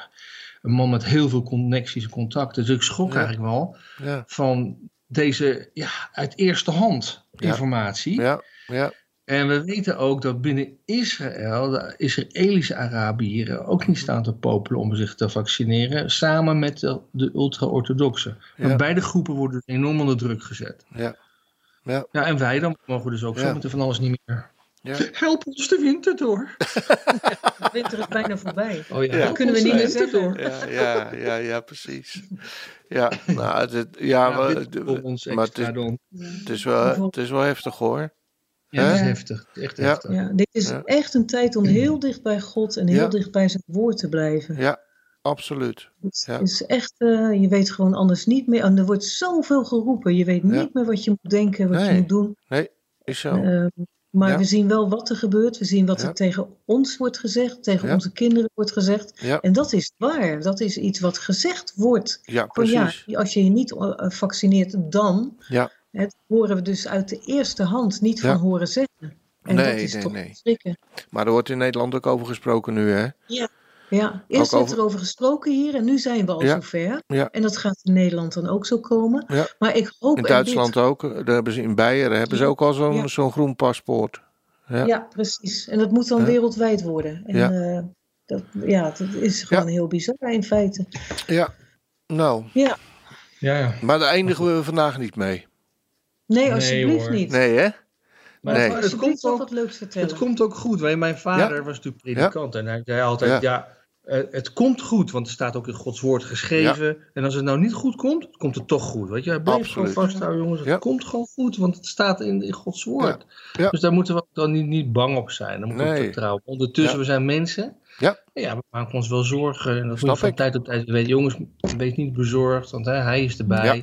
een 0.63 0.73
man 0.73 0.91
met 0.91 1.05
heel 1.05 1.29
veel 1.29 1.43
connecties 1.43 2.05
en 2.05 2.11
contacten. 2.11 2.65
Dus 2.65 2.75
ik 2.77 2.83
schrok 2.83 3.13
Ja. 3.13 3.17
eigenlijk 3.17 3.47
wel 3.49 3.77
Ja, 4.03 4.25
van 4.27 4.77
deze 5.07 5.71
ja, 5.73 5.89
uit 6.13 6.39
eerste 6.39 6.71
hand 6.71 7.25
informatie. 7.37 8.21
ja, 8.21 8.43
ja. 8.67 8.93
En 9.25 9.49
we 9.49 9.65
weten 9.65 9.99
ook 9.99 10.23
dat 10.23 10.41
binnen 10.41 10.69
Israël 10.85 11.71
de 11.71 11.95
Israëlische 11.97 12.77
Arabieren 12.77 13.67
ook 13.67 13.87
niet 13.87 13.99
staan 13.99 14.23
te 14.23 14.33
popelen 14.35 14.81
om 14.81 14.95
zich 14.95 15.15
te 15.15 15.29
vaccineren, 15.29 16.11
samen 16.11 16.59
met 16.59 16.79
de, 16.81 16.99
de 17.11 17.31
ultra-orthodoxen. 17.35 18.37
Maar 18.57 18.77
beide 18.77 19.01
groepen 19.01 19.35
worden 19.35 19.63
enorm 19.67 20.01
onder 20.01 20.17
druk 20.17 20.43
gezet. 20.43 20.85
Ja. 20.95 21.17
Ja. 21.85 22.07
Ja, 22.11 22.25
en 22.25 22.39
wij 22.39 22.59
dan 22.59 22.77
mogen 22.87 23.11
dus 23.11 23.25
ook 23.25 23.37
Ja. 23.39 23.47
zo 23.47 23.53
met 23.55 23.71
van 23.71 23.81
alles 23.81 23.99
niet 23.99 24.19
meer. 24.25 24.51
Ja. 24.83 24.97
Help 25.13 25.47
ons 25.47 25.69
de 25.69 25.79
winter 25.81 26.17
door. 26.17 26.55
De 27.65 27.69
winter 27.73 27.99
is 27.99 28.09
bijna 28.09 28.37
voorbij. 28.37 28.85
Oh 28.91 29.05
ja, 29.05 29.17
Ja. 29.17 29.23
help 29.23 29.35
Kunnen 29.35 29.55
we 29.55 29.61
niet 29.61 29.73
meer 29.75 29.87
winter 29.87 30.11
door. 30.11 30.41
Ja, 30.41 30.67
ja, 30.69 31.13
ja, 31.15 31.35
ja, 31.37 31.61
precies. 31.61 32.23
Ja, 32.89 33.13
nou, 33.27 33.77
het, 33.77 33.89
ja, 33.99 34.29
Ja, 34.29 34.47
we- 34.55 34.69
dit 34.69 34.83
voor 34.85 35.01
ons 35.01 35.25
maar 35.27 35.45
het 35.47 35.59
is, 35.59 35.73
dan. 35.73 35.99
het, 36.19 36.49
is 36.49 36.65
wel, 36.65 37.05
het 37.05 37.17
is 37.17 37.31
wel 37.31 37.41
heftig 37.41 37.77
hoor. 37.79 38.13
Ja, 38.69 38.87
dat 38.87 38.95
is 38.95 39.01
heftig. 39.01 39.39
Het 39.49 39.57
is 39.57 39.63
Echt 39.63 39.77
Ja. 39.77 39.85
heftig. 39.85 40.11
Ja, 40.13 40.31
dit 40.35 40.49
is 40.53 40.69
Ja. 40.69 40.83
echt 40.85 41.15
een 41.15 41.27
tijd 41.27 41.57
om 41.57 41.65
heel 41.65 41.99
dicht 41.99 42.23
bij 42.23 42.41
God 42.41 42.77
en 42.77 42.87
heel 42.89 42.97
Ja. 43.01 43.09
dicht 43.09 43.31
bij 43.31 43.49
zijn 43.49 43.63
woord 43.67 43.97
te 43.99 44.09
blijven. 44.09 44.57
Ja, 44.57 44.81
absoluut. 45.25 45.91
Het 46.03 46.25
Ja. 46.27 46.39
is 46.39 46.67
echt, 46.67 46.95
eh, 46.97 47.41
je 47.41 47.49
weet 47.49 47.71
gewoon 47.71 47.95
anders 47.95 48.27
niet 48.27 48.47
meer. 48.47 48.63
En 48.63 48.79
er 48.79 48.85
wordt 48.87 49.05
zoveel 49.05 49.65
geroepen. 49.65 50.15
Je 50.17 50.25
weet 50.25 50.43
Ja. 50.43 50.49
niet 50.49 50.75
meer 50.75 50.85
wat 50.85 51.05
je 51.05 51.11
moet 51.11 51.31
denken, 51.31 51.69
wat 51.69 51.79
Nee. 51.81 51.93
je 51.93 51.99
moet 52.01 52.09
doen. 52.09 52.37
Is 53.05 53.21
zo. 53.21 53.35
Ehm, 53.35 53.69
maar 54.11 54.31
Ja. 54.31 54.39
we 54.39 54.45
zien 54.45 54.69
wel 54.69 54.89
wat 54.89 55.11
er 55.11 55.17
gebeurt. 55.17 55.59
We 55.59 55.65
zien 55.65 55.87
wat 55.87 56.03
er 56.03 56.15
tegen 56.15 56.47
ons 56.65 56.97
wordt 56.97 57.19
gezegd, 57.19 57.63
tegen 57.63 57.93
onze 57.93 58.13
kinderen 58.13 58.51
wordt 58.55 58.73
gezegd. 58.73 59.21
En 59.41 59.53
dat 59.53 59.73
is 59.73 59.93
waar. 59.97 60.41
Dat 60.43 60.61
is 60.61 60.79
iets 60.79 61.01
wat 61.01 61.19
gezegd 61.19 61.73
wordt. 61.77 62.21
Ja, 62.23 62.33
ja, 62.33 62.47
precies. 62.47 63.17
als 63.17 63.35
je 63.35 63.45
je 63.45 63.51
niet 63.51 63.73
eh, 63.77 64.11
vaccineert, 64.11 64.93
dan. 64.93 65.37
Ja. 65.49 65.71
Het 65.91 66.17
horen 66.27 66.57
we 66.57 66.63
dus 66.63 66.89
uit 66.89 67.09
de 67.09 67.21
eerste 67.25 67.63
hand, 67.63 68.01
niet 68.01 68.21
van 68.21 68.37
horen 68.37 68.69
zeggen. 68.69 69.23
En 69.43 69.55
Nee, 69.55 69.73
dat 69.73 69.81
is 69.81 69.93
nee, 69.93 70.03
toch 70.03 70.13
nee. 70.13 70.31
schrikken. 70.35 70.79
Maar 71.11 71.27
er 71.27 71.33
wordt 71.33 71.49
in 71.49 71.59
Nederland 71.59 71.95
ook 71.95 72.07
over 72.07 72.27
gesproken 72.27 72.75
nu, 72.75 72.91
hè? 72.91 73.07
Ja, 73.27 73.49
eerst 74.03 74.23
Ook 74.29 74.61
werd 74.61 74.63
over- 74.63 74.79
er 74.79 74.85
over 74.85 74.99
gesproken 74.99 75.53
hier 75.53 75.75
en 75.75 75.85
nu 75.85 75.99
zijn 75.99 76.27
we 76.27 76.33
al 76.33 76.43
Ja. 76.43 76.55
zover. 76.55 77.03
Ja. 77.07 77.29
En 77.31 77.43
dat 77.43 77.57
gaat 77.57 77.81
in 77.83 77.93
Nederland 77.93 78.33
dan 78.35 78.49
ook 78.49 78.67
zo 78.67 78.79
komen. 78.81 79.25
Ja. 79.29 79.47
Maar 79.59 79.77
ik 79.77 79.93
hoop 79.99 80.17
In 80.17 80.23
Duitsland 80.23 80.77
ook. 80.77 81.03
Daar 81.03 81.35
hebben 81.35 81.53
ze, 81.53 81.63
in 81.63 81.75
Beieren 81.75 82.19
hebben 82.19 82.39
ze 82.39 82.45
ook 82.45 82.61
al 82.61 82.73
zo'n 82.73 82.95
Ja. 82.95 83.07
zo'n 83.07 83.33
groen 83.33 83.57
paspoort. 83.57 84.23
Ja. 84.69 84.85
Ja. 84.87 85.07
precies. 85.11 85.69
En 85.69 85.79
dat 85.79 85.91
moet 85.91 86.09
dan 86.09 86.19
Ja. 86.21 86.25
wereldwijd 86.27 86.83
worden. 86.83 87.23
En 87.27 87.37
Ja. 87.37 87.51
ja, 87.51 87.85
dat, 88.27 88.43
ja 88.65 88.83
dat 88.83 89.01
is 89.21 89.43
gewoon 89.43 89.67
heel 89.69 89.87
bizar 89.87 90.17
in 90.33 90.45
feite. 90.45 90.87
Ja. 91.27 91.55
Nou, 92.07 92.45
Ja, 92.53 92.77
ja. 93.39 93.75
maar 93.83 93.99
daar 93.99 94.09
eindigen 94.09 94.57
we 94.57 94.65
vandaag 94.65 94.99
niet 94.99 95.17
mee. 95.17 95.47
Nee, 96.27 96.53
alsjeblieft 96.53 97.11
niet. 97.11 97.31
Nee, 97.31 97.57
hè? 97.59 97.69
Maar 98.41 98.55
Nee. 98.55 98.71
het, 98.71 98.97
komt 98.97 99.23
nog 99.23 99.33
ook 99.33 99.39
wat 99.39 99.51
leuks 99.51 99.77
vertellen. 99.77 100.09
Het 100.09 100.19
komt 100.19 100.41
ook 100.41 100.55
goed. 100.55 100.81
want 100.81 100.97
Mijn 100.97 101.19
vader 101.19 101.65
was 101.65 101.77
natuurlijk 101.77 102.03
predikant. 102.03 102.55
En 102.55 102.67
hij 102.67 102.81
zei 102.85 102.99
Ja. 102.99 103.05
altijd, 103.05 103.43
ja, 103.43 103.69
eh, 104.05 104.21
het 104.31 104.53
komt 104.53 104.81
goed. 104.81 105.11
Want 105.11 105.27
het 105.27 105.35
staat 105.35 105.57
ook 105.57 105.69
in 105.69 105.75
Gods 105.75 106.01
woord 106.01 106.25
geschreven. 106.25 106.97
En 107.15 107.25
als 107.25 107.35
het 107.35 107.45
nou 107.45 107.59
niet 107.59 107.73
goed 107.73 107.97
komt, 107.97 108.37
komt 108.37 108.55
het 108.55 108.69
toch 108.69 108.83
goed. 108.83 109.09
Weet 109.09 109.25
je, 109.25 109.41
Absoluut. 109.45 109.67
gewoon 109.67 109.89
vasthouden, 109.89 110.43
jongens. 110.43 110.61
Het 110.61 110.69
Ja. 110.69 110.77
komt 110.79 111.05
gewoon 111.05 111.27
goed, 111.35 111.57
want 111.57 111.77
het 111.77 111.87
staat 111.87 112.21
in, 112.21 112.43
in 112.43 112.53
Gods 112.53 112.85
woord. 112.85 113.27
Ja. 113.53 113.71
Dus 113.71 113.81
daar 113.81 113.93
moeten 113.93 114.15
we 114.15 114.25
dan 114.33 114.51
niet, 114.53 114.67
niet 114.67 114.93
bang 114.93 115.17
op 115.17 115.31
zijn. 115.31 115.61
Dan 115.61 115.69
moeten 115.69 115.87
we 115.87 115.93
Nee. 115.93 116.03
vertrouwen. 116.03 116.43
Ondertussen, 116.45 116.99
we 116.99 117.05
zijn 117.05 117.25
mensen. 117.25 117.77
Ja. 117.99 118.19
Ja, 118.33 118.57
we 118.57 118.63
maken 118.71 118.95
ons 118.95 119.09
wel 119.09 119.23
zorgen. 119.23 119.81
En 119.81 119.89
dat 119.89 119.99
Snap 119.99 120.19
van 120.19 120.29
ik. 120.29 120.37
tijd 120.37 120.53
tot 120.53 120.65
tijd 120.65 120.91
weten. 120.91 121.09
Jongens, 121.09 121.37
wees 121.77 121.95
niet 121.95 122.13
bezorgd, 122.13 122.71
want 122.71 122.87
hè, 122.87 122.93
hij 122.93 123.25
is 123.25 123.39
erbij. 123.39 123.77
Ja. 123.77 123.83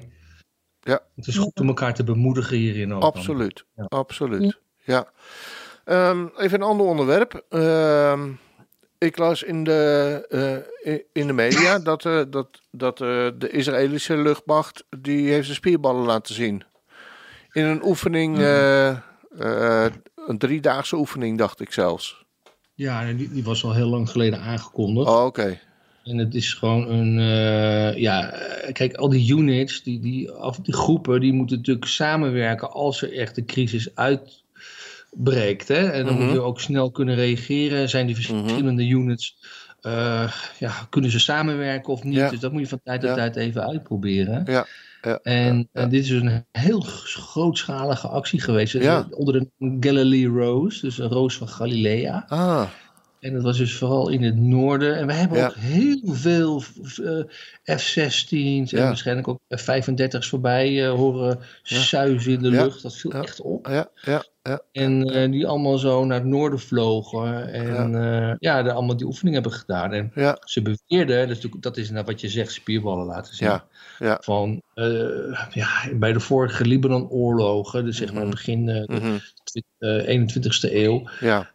Ja. 0.84 1.00
Het 1.16 1.28
is 1.28 1.38
goed 1.38 1.60
om 1.60 1.68
elkaar 1.68 1.94
te 1.94 2.04
bemoedigen 2.04 2.58
hierin 2.58 2.94
ook. 2.94 3.02
Absoluut. 3.04 3.66
Absoluut. 3.88 4.60
Ja. 4.84 5.12
Ehm, 5.86 6.28
even 6.38 6.62
een 6.62 6.68
ander 6.68 6.86
onderwerp. 6.86 7.46
Ehm, 7.50 8.30
ik 9.02 9.18
las 9.18 9.44
in 9.44 9.64
de, 9.64 10.26
eh, 10.84 10.94
in 11.14 11.28
de 11.28 11.34
media 11.34 11.80
dat, 11.90 12.06
eh, 12.06 12.22
dat, 12.30 12.62
dat 12.72 13.02
eh, 13.02 13.28
de 13.38 13.50
Israëlische 13.52 14.18
luchtmacht 14.18 14.84
die 14.90 15.30
heeft 15.30 15.46
zijn 15.46 15.58
spierballen 15.58 16.06
laten 16.06 16.36
zien. 16.36 16.64
In 17.52 17.66
een 17.66 17.86
oefening, 17.86 18.38
eh, 18.40 18.96
een 20.28 20.38
driedaagse 20.38 20.96
oefening 20.96 21.38
dacht 21.38 21.62
ik 21.62 21.72
zelfs. 21.72 22.26
Ja, 22.74 23.14
die, 23.14 23.32
die 23.32 23.44
was 23.44 23.64
al 23.64 23.74
heel 23.74 23.88
lang 23.88 24.10
geleden 24.10 24.40
aangekondigd. 24.40 25.10
Oh, 25.10 25.26
oké. 25.26 25.60
En 26.04 26.18
het 26.18 26.36
is 26.36 26.54
gewoon 26.54 26.90
een, 26.90 27.20
ja, 28.00 28.34
kijk, 28.72 28.94
al 28.94 29.10
die 29.10 29.34
units, 29.34 29.84
die, 29.84 30.00
die, 30.00 30.40
of 30.40 30.58
die 30.58 30.74
groepen, 30.74 31.20
die 31.20 31.34
moeten 31.34 31.58
natuurlijk 31.58 31.88
samenwerken 31.88 32.72
als 32.72 33.02
er 33.02 33.14
echt 33.14 33.38
een 33.38 33.46
crisis 33.46 33.96
uitbreekt. 35.18 35.68
Hè? 35.68 35.90
En 35.90 36.06
dan 36.06 36.14
Mhm. 36.16 36.24
moet 36.24 36.34
je 36.34 36.42
ook 36.42 36.60
snel 36.60 36.92
kunnen 36.92 37.16
reageren. 37.16 37.90
Zijn 37.90 38.06
die 38.06 38.16
verschillende 38.16 38.88
units, 38.88 39.38
eh, 39.82 40.32
ja, 40.60 40.72
kunnen 40.90 41.12
ze 41.12 41.20
samenwerken 41.20 41.94
of 41.94 42.04
niet? 42.04 42.16
Ja. 42.16 42.30
Dus 42.30 42.40
dat 42.40 42.52
moet 42.52 42.62
je 42.62 42.68
van 42.68 42.82
tijd 42.84 43.00
tot 43.02 43.10
Ja. 43.10 43.16
tijd 43.16 43.36
even 43.36 43.68
uitproberen. 43.68 44.44
Ja. 44.46 44.66
Ja. 45.02 45.20
En, 45.24 45.58
ja. 45.58 45.82
en 45.82 45.90
dit 45.90 46.04
is 46.04 46.10
een 46.10 46.46
heel 46.52 46.80
grootschalige 46.82 48.08
actie 48.08 48.42
geweest. 48.42 48.76
Onder 49.12 49.34
de 49.58 49.78
Galilee 49.80 50.28
Rose, 50.28 50.82
dus 50.86 50.98
een 50.98 51.10
roos 51.10 51.38
van 51.38 51.48
Galilea. 51.48 52.26
Ah, 52.28 52.64
En 53.22 53.34
dat 53.34 53.44
was 53.44 53.58
dus 53.58 53.76
vooral 53.78 54.10
in 54.10 54.24
het 54.24 54.36
noorden. 54.36 54.96
En 54.98 55.08
we 55.08 55.14
hebben 55.14 55.38
Ja. 55.38 55.48
ook 55.48 55.56
heel 55.56 56.00
veel 56.04 56.64
eh, 57.64 57.78
F-16's 57.78 58.72
en 58.74 58.80
Ja. 58.80 58.84
waarschijnlijk 58.86 59.28
ook 59.28 59.40
F-35's 59.56 60.28
voorbij 60.30 60.84
eh, 60.86 60.92
horen 60.94 61.40
Ja. 61.64 61.78
suizen 61.80 62.32
in 62.32 62.40
de 62.42 62.50
lucht. 62.50 62.82
Dat 62.82 62.96
viel 62.98 63.12
echt 63.12 63.42
op. 63.42 63.68
ja, 63.68 63.90
ja, 64.02 64.24
ja. 64.44 64.62
En 64.72 65.04
eh, 65.04 65.32
die 65.32 65.48
allemaal 65.48 65.78
zo 65.78 66.06
naar 66.06 66.18
het 66.20 66.28
noorden 66.28 66.60
vlogen. 66.60 67.54
En 67.54 67.92
ja, 67.92 68.36
ja 68.40 68.64
daar 68.64 68.74
allemaal 68.74 68.98
die 68.98 69.06
oefening 69.06 69.34
hebben 69.36 69.54
gedaan. 69.54 69.94
En 69.94 70.12
ze 70.44 70.62
beweerden, 70.62 71.18
dat 71.18 71.30
is, 71.30 71.36
natuurlijk- 71.36 71.64
dat 71.64 71.78
is 71.78 71.90
nou 71.90 72.06
wat 72.06 72.22
je 72.22 72.30
zegt, 72.30 72.52
spierballen 72.52 73.06
laten 73.06 73.36
zien. 73.36 73.48
ja, 73.48 73.66
ja. 74.00 74.18
Van 74.24 74.62
ja, 75.54 75.68
bij 75.94 76.14
de 76.14 76.20
vorige 76.20 76.66
Libanon-oorlogen, 76.66 77.86
dus 77.86 77.98
zeg 77.98 78.14
maar 78.14 78.22
Mhm. 78.22 78.32
begin 78.32 78.70
eh, 78.70 78.86
de 78.86 78.94
mhm, 78.94 79.18
twi- 79.44 79.64
21ste 80.06 80.76
eeuw, 80.76 81.10
ja, 81.20 81.52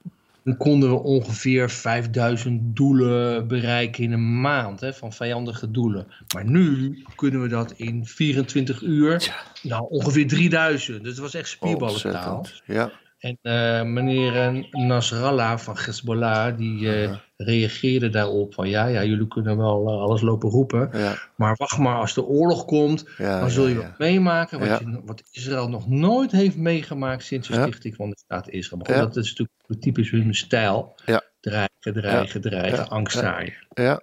dan 0.47 0.57
konden 0.57 0.91
we 0.91 1.03
ongeveer 1.03 1.71
5000 1.71 2.77
doelen 2.77 3.49
bereiken 3.49 4.05
in 4.05 4.13
een 4.13 4.41
maand 4.41 4.81
hè, 4.81 4.95
van 4.95 5.13
vijandige 5.13 5.71
doelen. 5.71 6.07
Maar 6.35 6.45
nu 6.45 7.03
kunnen 7.15 7.43
we 7.43 7.49
dat 7.49 7.73
in 7.73 8.07
24 8.07 8.83
uur, 8.83 9.45
nou 9.63 9.87
ongeveer 9.89 10.27
3000. 10.27 11.03
Dus 11.03 11.11
het 11.11 11.21
was 11.21 11.35
echt 11.35 11.49
spierballentaal. 11.49 12.47
Ja, 12.67 12.91
En 13.27 13.39
eh, 13.43 13.83
meneer 13.83 14.37
eh, 14.37 14.63
Nasrallah 14.71 15.59
van 15.59 15.77
Hezbollah, 15.79 16.57
die 16.57 16.93
eh, 16.93 17.17
reageerde 17.37 18.09
daarop 18.09 18.55
van 18.55 18.69
ja, 18.69 18.87
ja, 18.87 19.05
jullie 19.05 19.29
kunnen 19.29 19.57
wel 19.57 20.01
alles 20.01 20.21
lopen 20.21 20.51
roepen. 20.51 20.91
ja, 20.93 21.19
Maar 21.37 21.55
wacht 21.57 21.79
maar, 21.79 21.97
als 21.97 22.15
de 22.15 22.25
oorlog 22.25 22.65
komt, 22.65 23.05
ja. 23.19 23.41
dan 23.41 23.51
zul 23.51 23.67
je 23.67 23.77
wat 23.77 23.99
meemaken 23.99 24.59
wat, 24.59 24.79
je, 24.79 25.01
wat 25.05 25.23
Israël 25.31 25.69
nog 25.69 25.89
nooit 25.89 26.31
heeft 26.31 26.57
meegemaakt 26.57 27.23
sinds 27.25 27.49
de 27.49 27.55
stichting 27.55 27.95
van 27.95 28.11
de 28.11 28.17
staat 28.19 28.49
Israël. 28.49 28.83
Maar 28.89 28.97
dat 28.97 29.17
is 29.17 29.29
natuurlijk 29.29 29.81
typisch 29.81 30.11
hun 30.11 30.35
stijl. 30.35 30.95
Dreigen, 31.41 31.93
dreigen, 31.93 32.41
dreigen, 32.41 32.89
angst 32.89 33.19
zaaien. 33.19 33.55
Ja, 33.75 34.01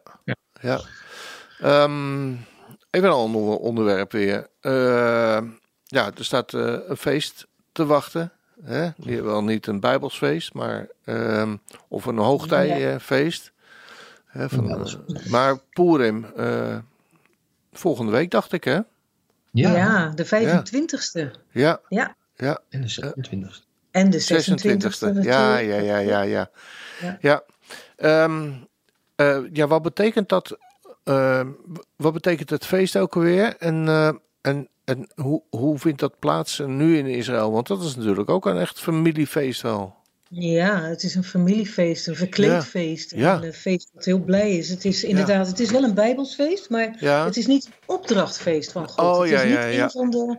Ja. 0.62 0.82
Ehm, 1.60 2.32
even 2.90 3.08
een 3.08 3.16
ander 3.16 3.42
onderwerp 3.42 4.12
weer. 4.12 4.48
Eh, 4.60 5.42
ja, 5.84 6.12
er 6.18 6.26
staat 6.26 6.54
een 6.54 6.98
feest 6.98 7.48
te 7.72 7.86
wachten. 7.86 8.32
Hè? 8.64 8.90
Die- 8.98 9.22
Wel 9.22 9.44
niet 9.44 9.68
een 9.68 9.80
Bijbelsfeest, 9.80 10.54
maar 10.54 10.88
ehm, 11.06 11.56
of 11.88 12.06
een 12.06 12.18
hoogtijfeest. 12.18 13.52
Ja, 14.34 14.48
maar 15.30 15.58
Purim, 15.58 16.26
eh, 16.36 16.78
volgende 17.74 18.12
week 18.12 18.32
dacht 18.32 18.52
ik 18.52 18.64
hè? 18.64 18.80
Ja, 19.52 20.10
de 20.10 20.26
25ste. 20.26 21.32
Ja, 21.52 21.80
Ja. 21.90 22.16
ja, 22.36 22.60
En 22.70 22.82
de 22.82 22.88
27 22.88 23.64
En 23.92 24.10
de 24.10 24.20
26e. 24.20 24.22
26e. 24.22 25.22
Ja, 25.22 25.58
ja, 25.58 25.78
ja, 25.78 25.98
ja, 25.98 26.22
ja. 26.22 26.50
Ja. 27.02 27.18
Ja, 27.22 27.44
Ehm, 27.96 28.52
eh, 29.16 29.40
ja 29.54 29.68
wat 29.68 29.82
betekent 29.82 30.30
dat? 30.30 30.58
ehm, 31.04 31.48
wat 31.96 32.14
betekent 32.14 32.50
het 32.50 32.66
feest 32.66 32.98
ook 32.98 33.16
alweer? 33.16 33.58
En, 33.58 33.88
eh, 33.88 34.12
en, 34.42 34.68
en 34.86 35.08
hoe, 35.16 35.42
hoe 35.50 35.78
vindt 35.80 36.00
dat 36.00 36.20
plaats 36.20 36.62
nu 36.66 36.98
in 36.98 37.06
Israël? 37.06 37.52
Want 37.52 37.68
dat 37.68 37.84
is 37.84 37.96
natuurlijk 37.96 38.30
ook 38.30 38.46
een 38.46 38.58
echt 38.58 38.80
familiefeest 38.80 39.62
wel. 39.62 39.96
Ja, 40.30 40.82
het 40.82 41.04
is 41.04 41.16
een 41.16 41.24
familiefeest, 41.24 42.08
een 42.08 42.16
verkleed 42.16 42.50
Ja. 42.50 42.62
feest. 42.62 43.12
En 43.12 43.20
Ja. 43.20 43.42
Een 43.44 43.54
feest 43.54 43.90
dat 43.94 44.06
heel 44.06 44.20
blij 44.24 44.58
is. 44.58 44.70
Het 44.70 44.86
is 44.86 45.04
inderdaad, 45.04 45.48
het 45.48 45.60
is 45.60 45.72
wel 45.72 45.84
een 45.84 45.94
Bijbelsfeest, 45.94 46.70
maar 46.70 46.96
Ja, 47.00 47.26
het 47.26 47.38
is 47.38 47.48
niet 47.48 47.66
een 47.66 47.72
opdrachtfeest 47.86 48.72
van 48.72 48.90
God. 48.90 49.06
Oh, 49.16 49.20
het 49.22 49.30
ja, 49.30 49.42
is 49.42 49.66
niet 49.72 49.80
een 49.80 49.90
van 49.90 50.10
de 50.10 50.38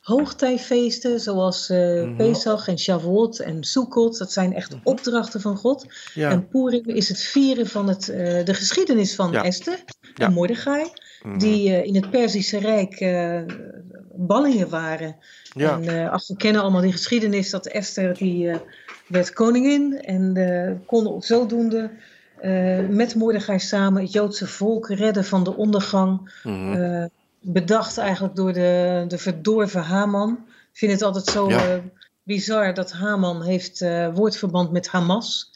hoogtijfeesten 0.00 1.20
zoals 1.20 1.68
Mhm. 1.68 2.16
Pesach 2.16 2.68
en 2.68 2.78
Shavuot 2.78 3.38
en 3.38 3.64
Sukkot. 3.64 4.18
Dat 4.18 4.32
zijn 4.32 4.54
echt 4.54 4.76
opdrachten 4.82 5.40
van 5.40 5.56
God. 5.56 5.86
En 6.14 6.48
Purim 6.48 6.88
is 6.88 7.08
het 7.08 7.20
vieren 7.20 7.66
van 7.66 7.88
het, 7.88 8.08
eh, 8.08 8.44
de 8.44 8.54
geschiedenis 8.54 9.14
van. 9.14 9.34
Esther 9.34 9.78
en 10.16 10.32
Mordechai. 10.32 10.86
Mhm. 11.22 11.38
Die 11.38 11.68
eh, 11.76 11.84
in 11.84 11.94
het 11.94 12.10
Perzische 12.10 12.58
Rijk 12.58 13.00
ballingen 14.16 14.68
waren. 14.68 15.16
ja. 15.54 15.72
En 15.80 15.88
eh, 15.88 16.10
ach, 16.10 16.26
we 16.26 16.36
kennen 16.36 16.62
allemaal 16.62 16.80
die 16.80 16.92
geschiedenis 16.92 17.50
dat 17.50 17.66
Esther 17.66 18.14
die 18.16 18.50
eh, 18.50 18.58
werd 19.08 19.32
koningin 19.32 20.00
en 20.02 20.36
eh, 20.36 20.72
kon 20.86 21.22
zodoende 21.22 21.90
met 22.88 23.14
Mordechai 23.14 23.58
samen 23.58 24.02
het 24.02 24.12
Joodse 24.12 24.46
volk 24.46 24.88
redden 24.88 25.24
van 25.24 25.44
de 25.44 25.56
ondergang. 25.56 26.32
Mhm. 26.42 27.06
Bedacht 27.40 27.98
eigenlijk 27.98 28.36
door 28.36 28.52
de, 28.52 29.04
de 29.08 29.18
verdorven 29.18 29.82
Haman. 29.82 30.30
Ik 30.72 30.78
vind 30.78 30.92
het 30.92 31.02
altijd 31.02 31.24
zo 31.26 31.48
Ja. 31.48 31.80
bizar 32.22 32.74
dat 32.74 32.92
Haman 32.92 33.42
heeft 33.42 33.84
woordverband 34.14 34.72
met 34.72 34.88
Hamas. 34.88 35.50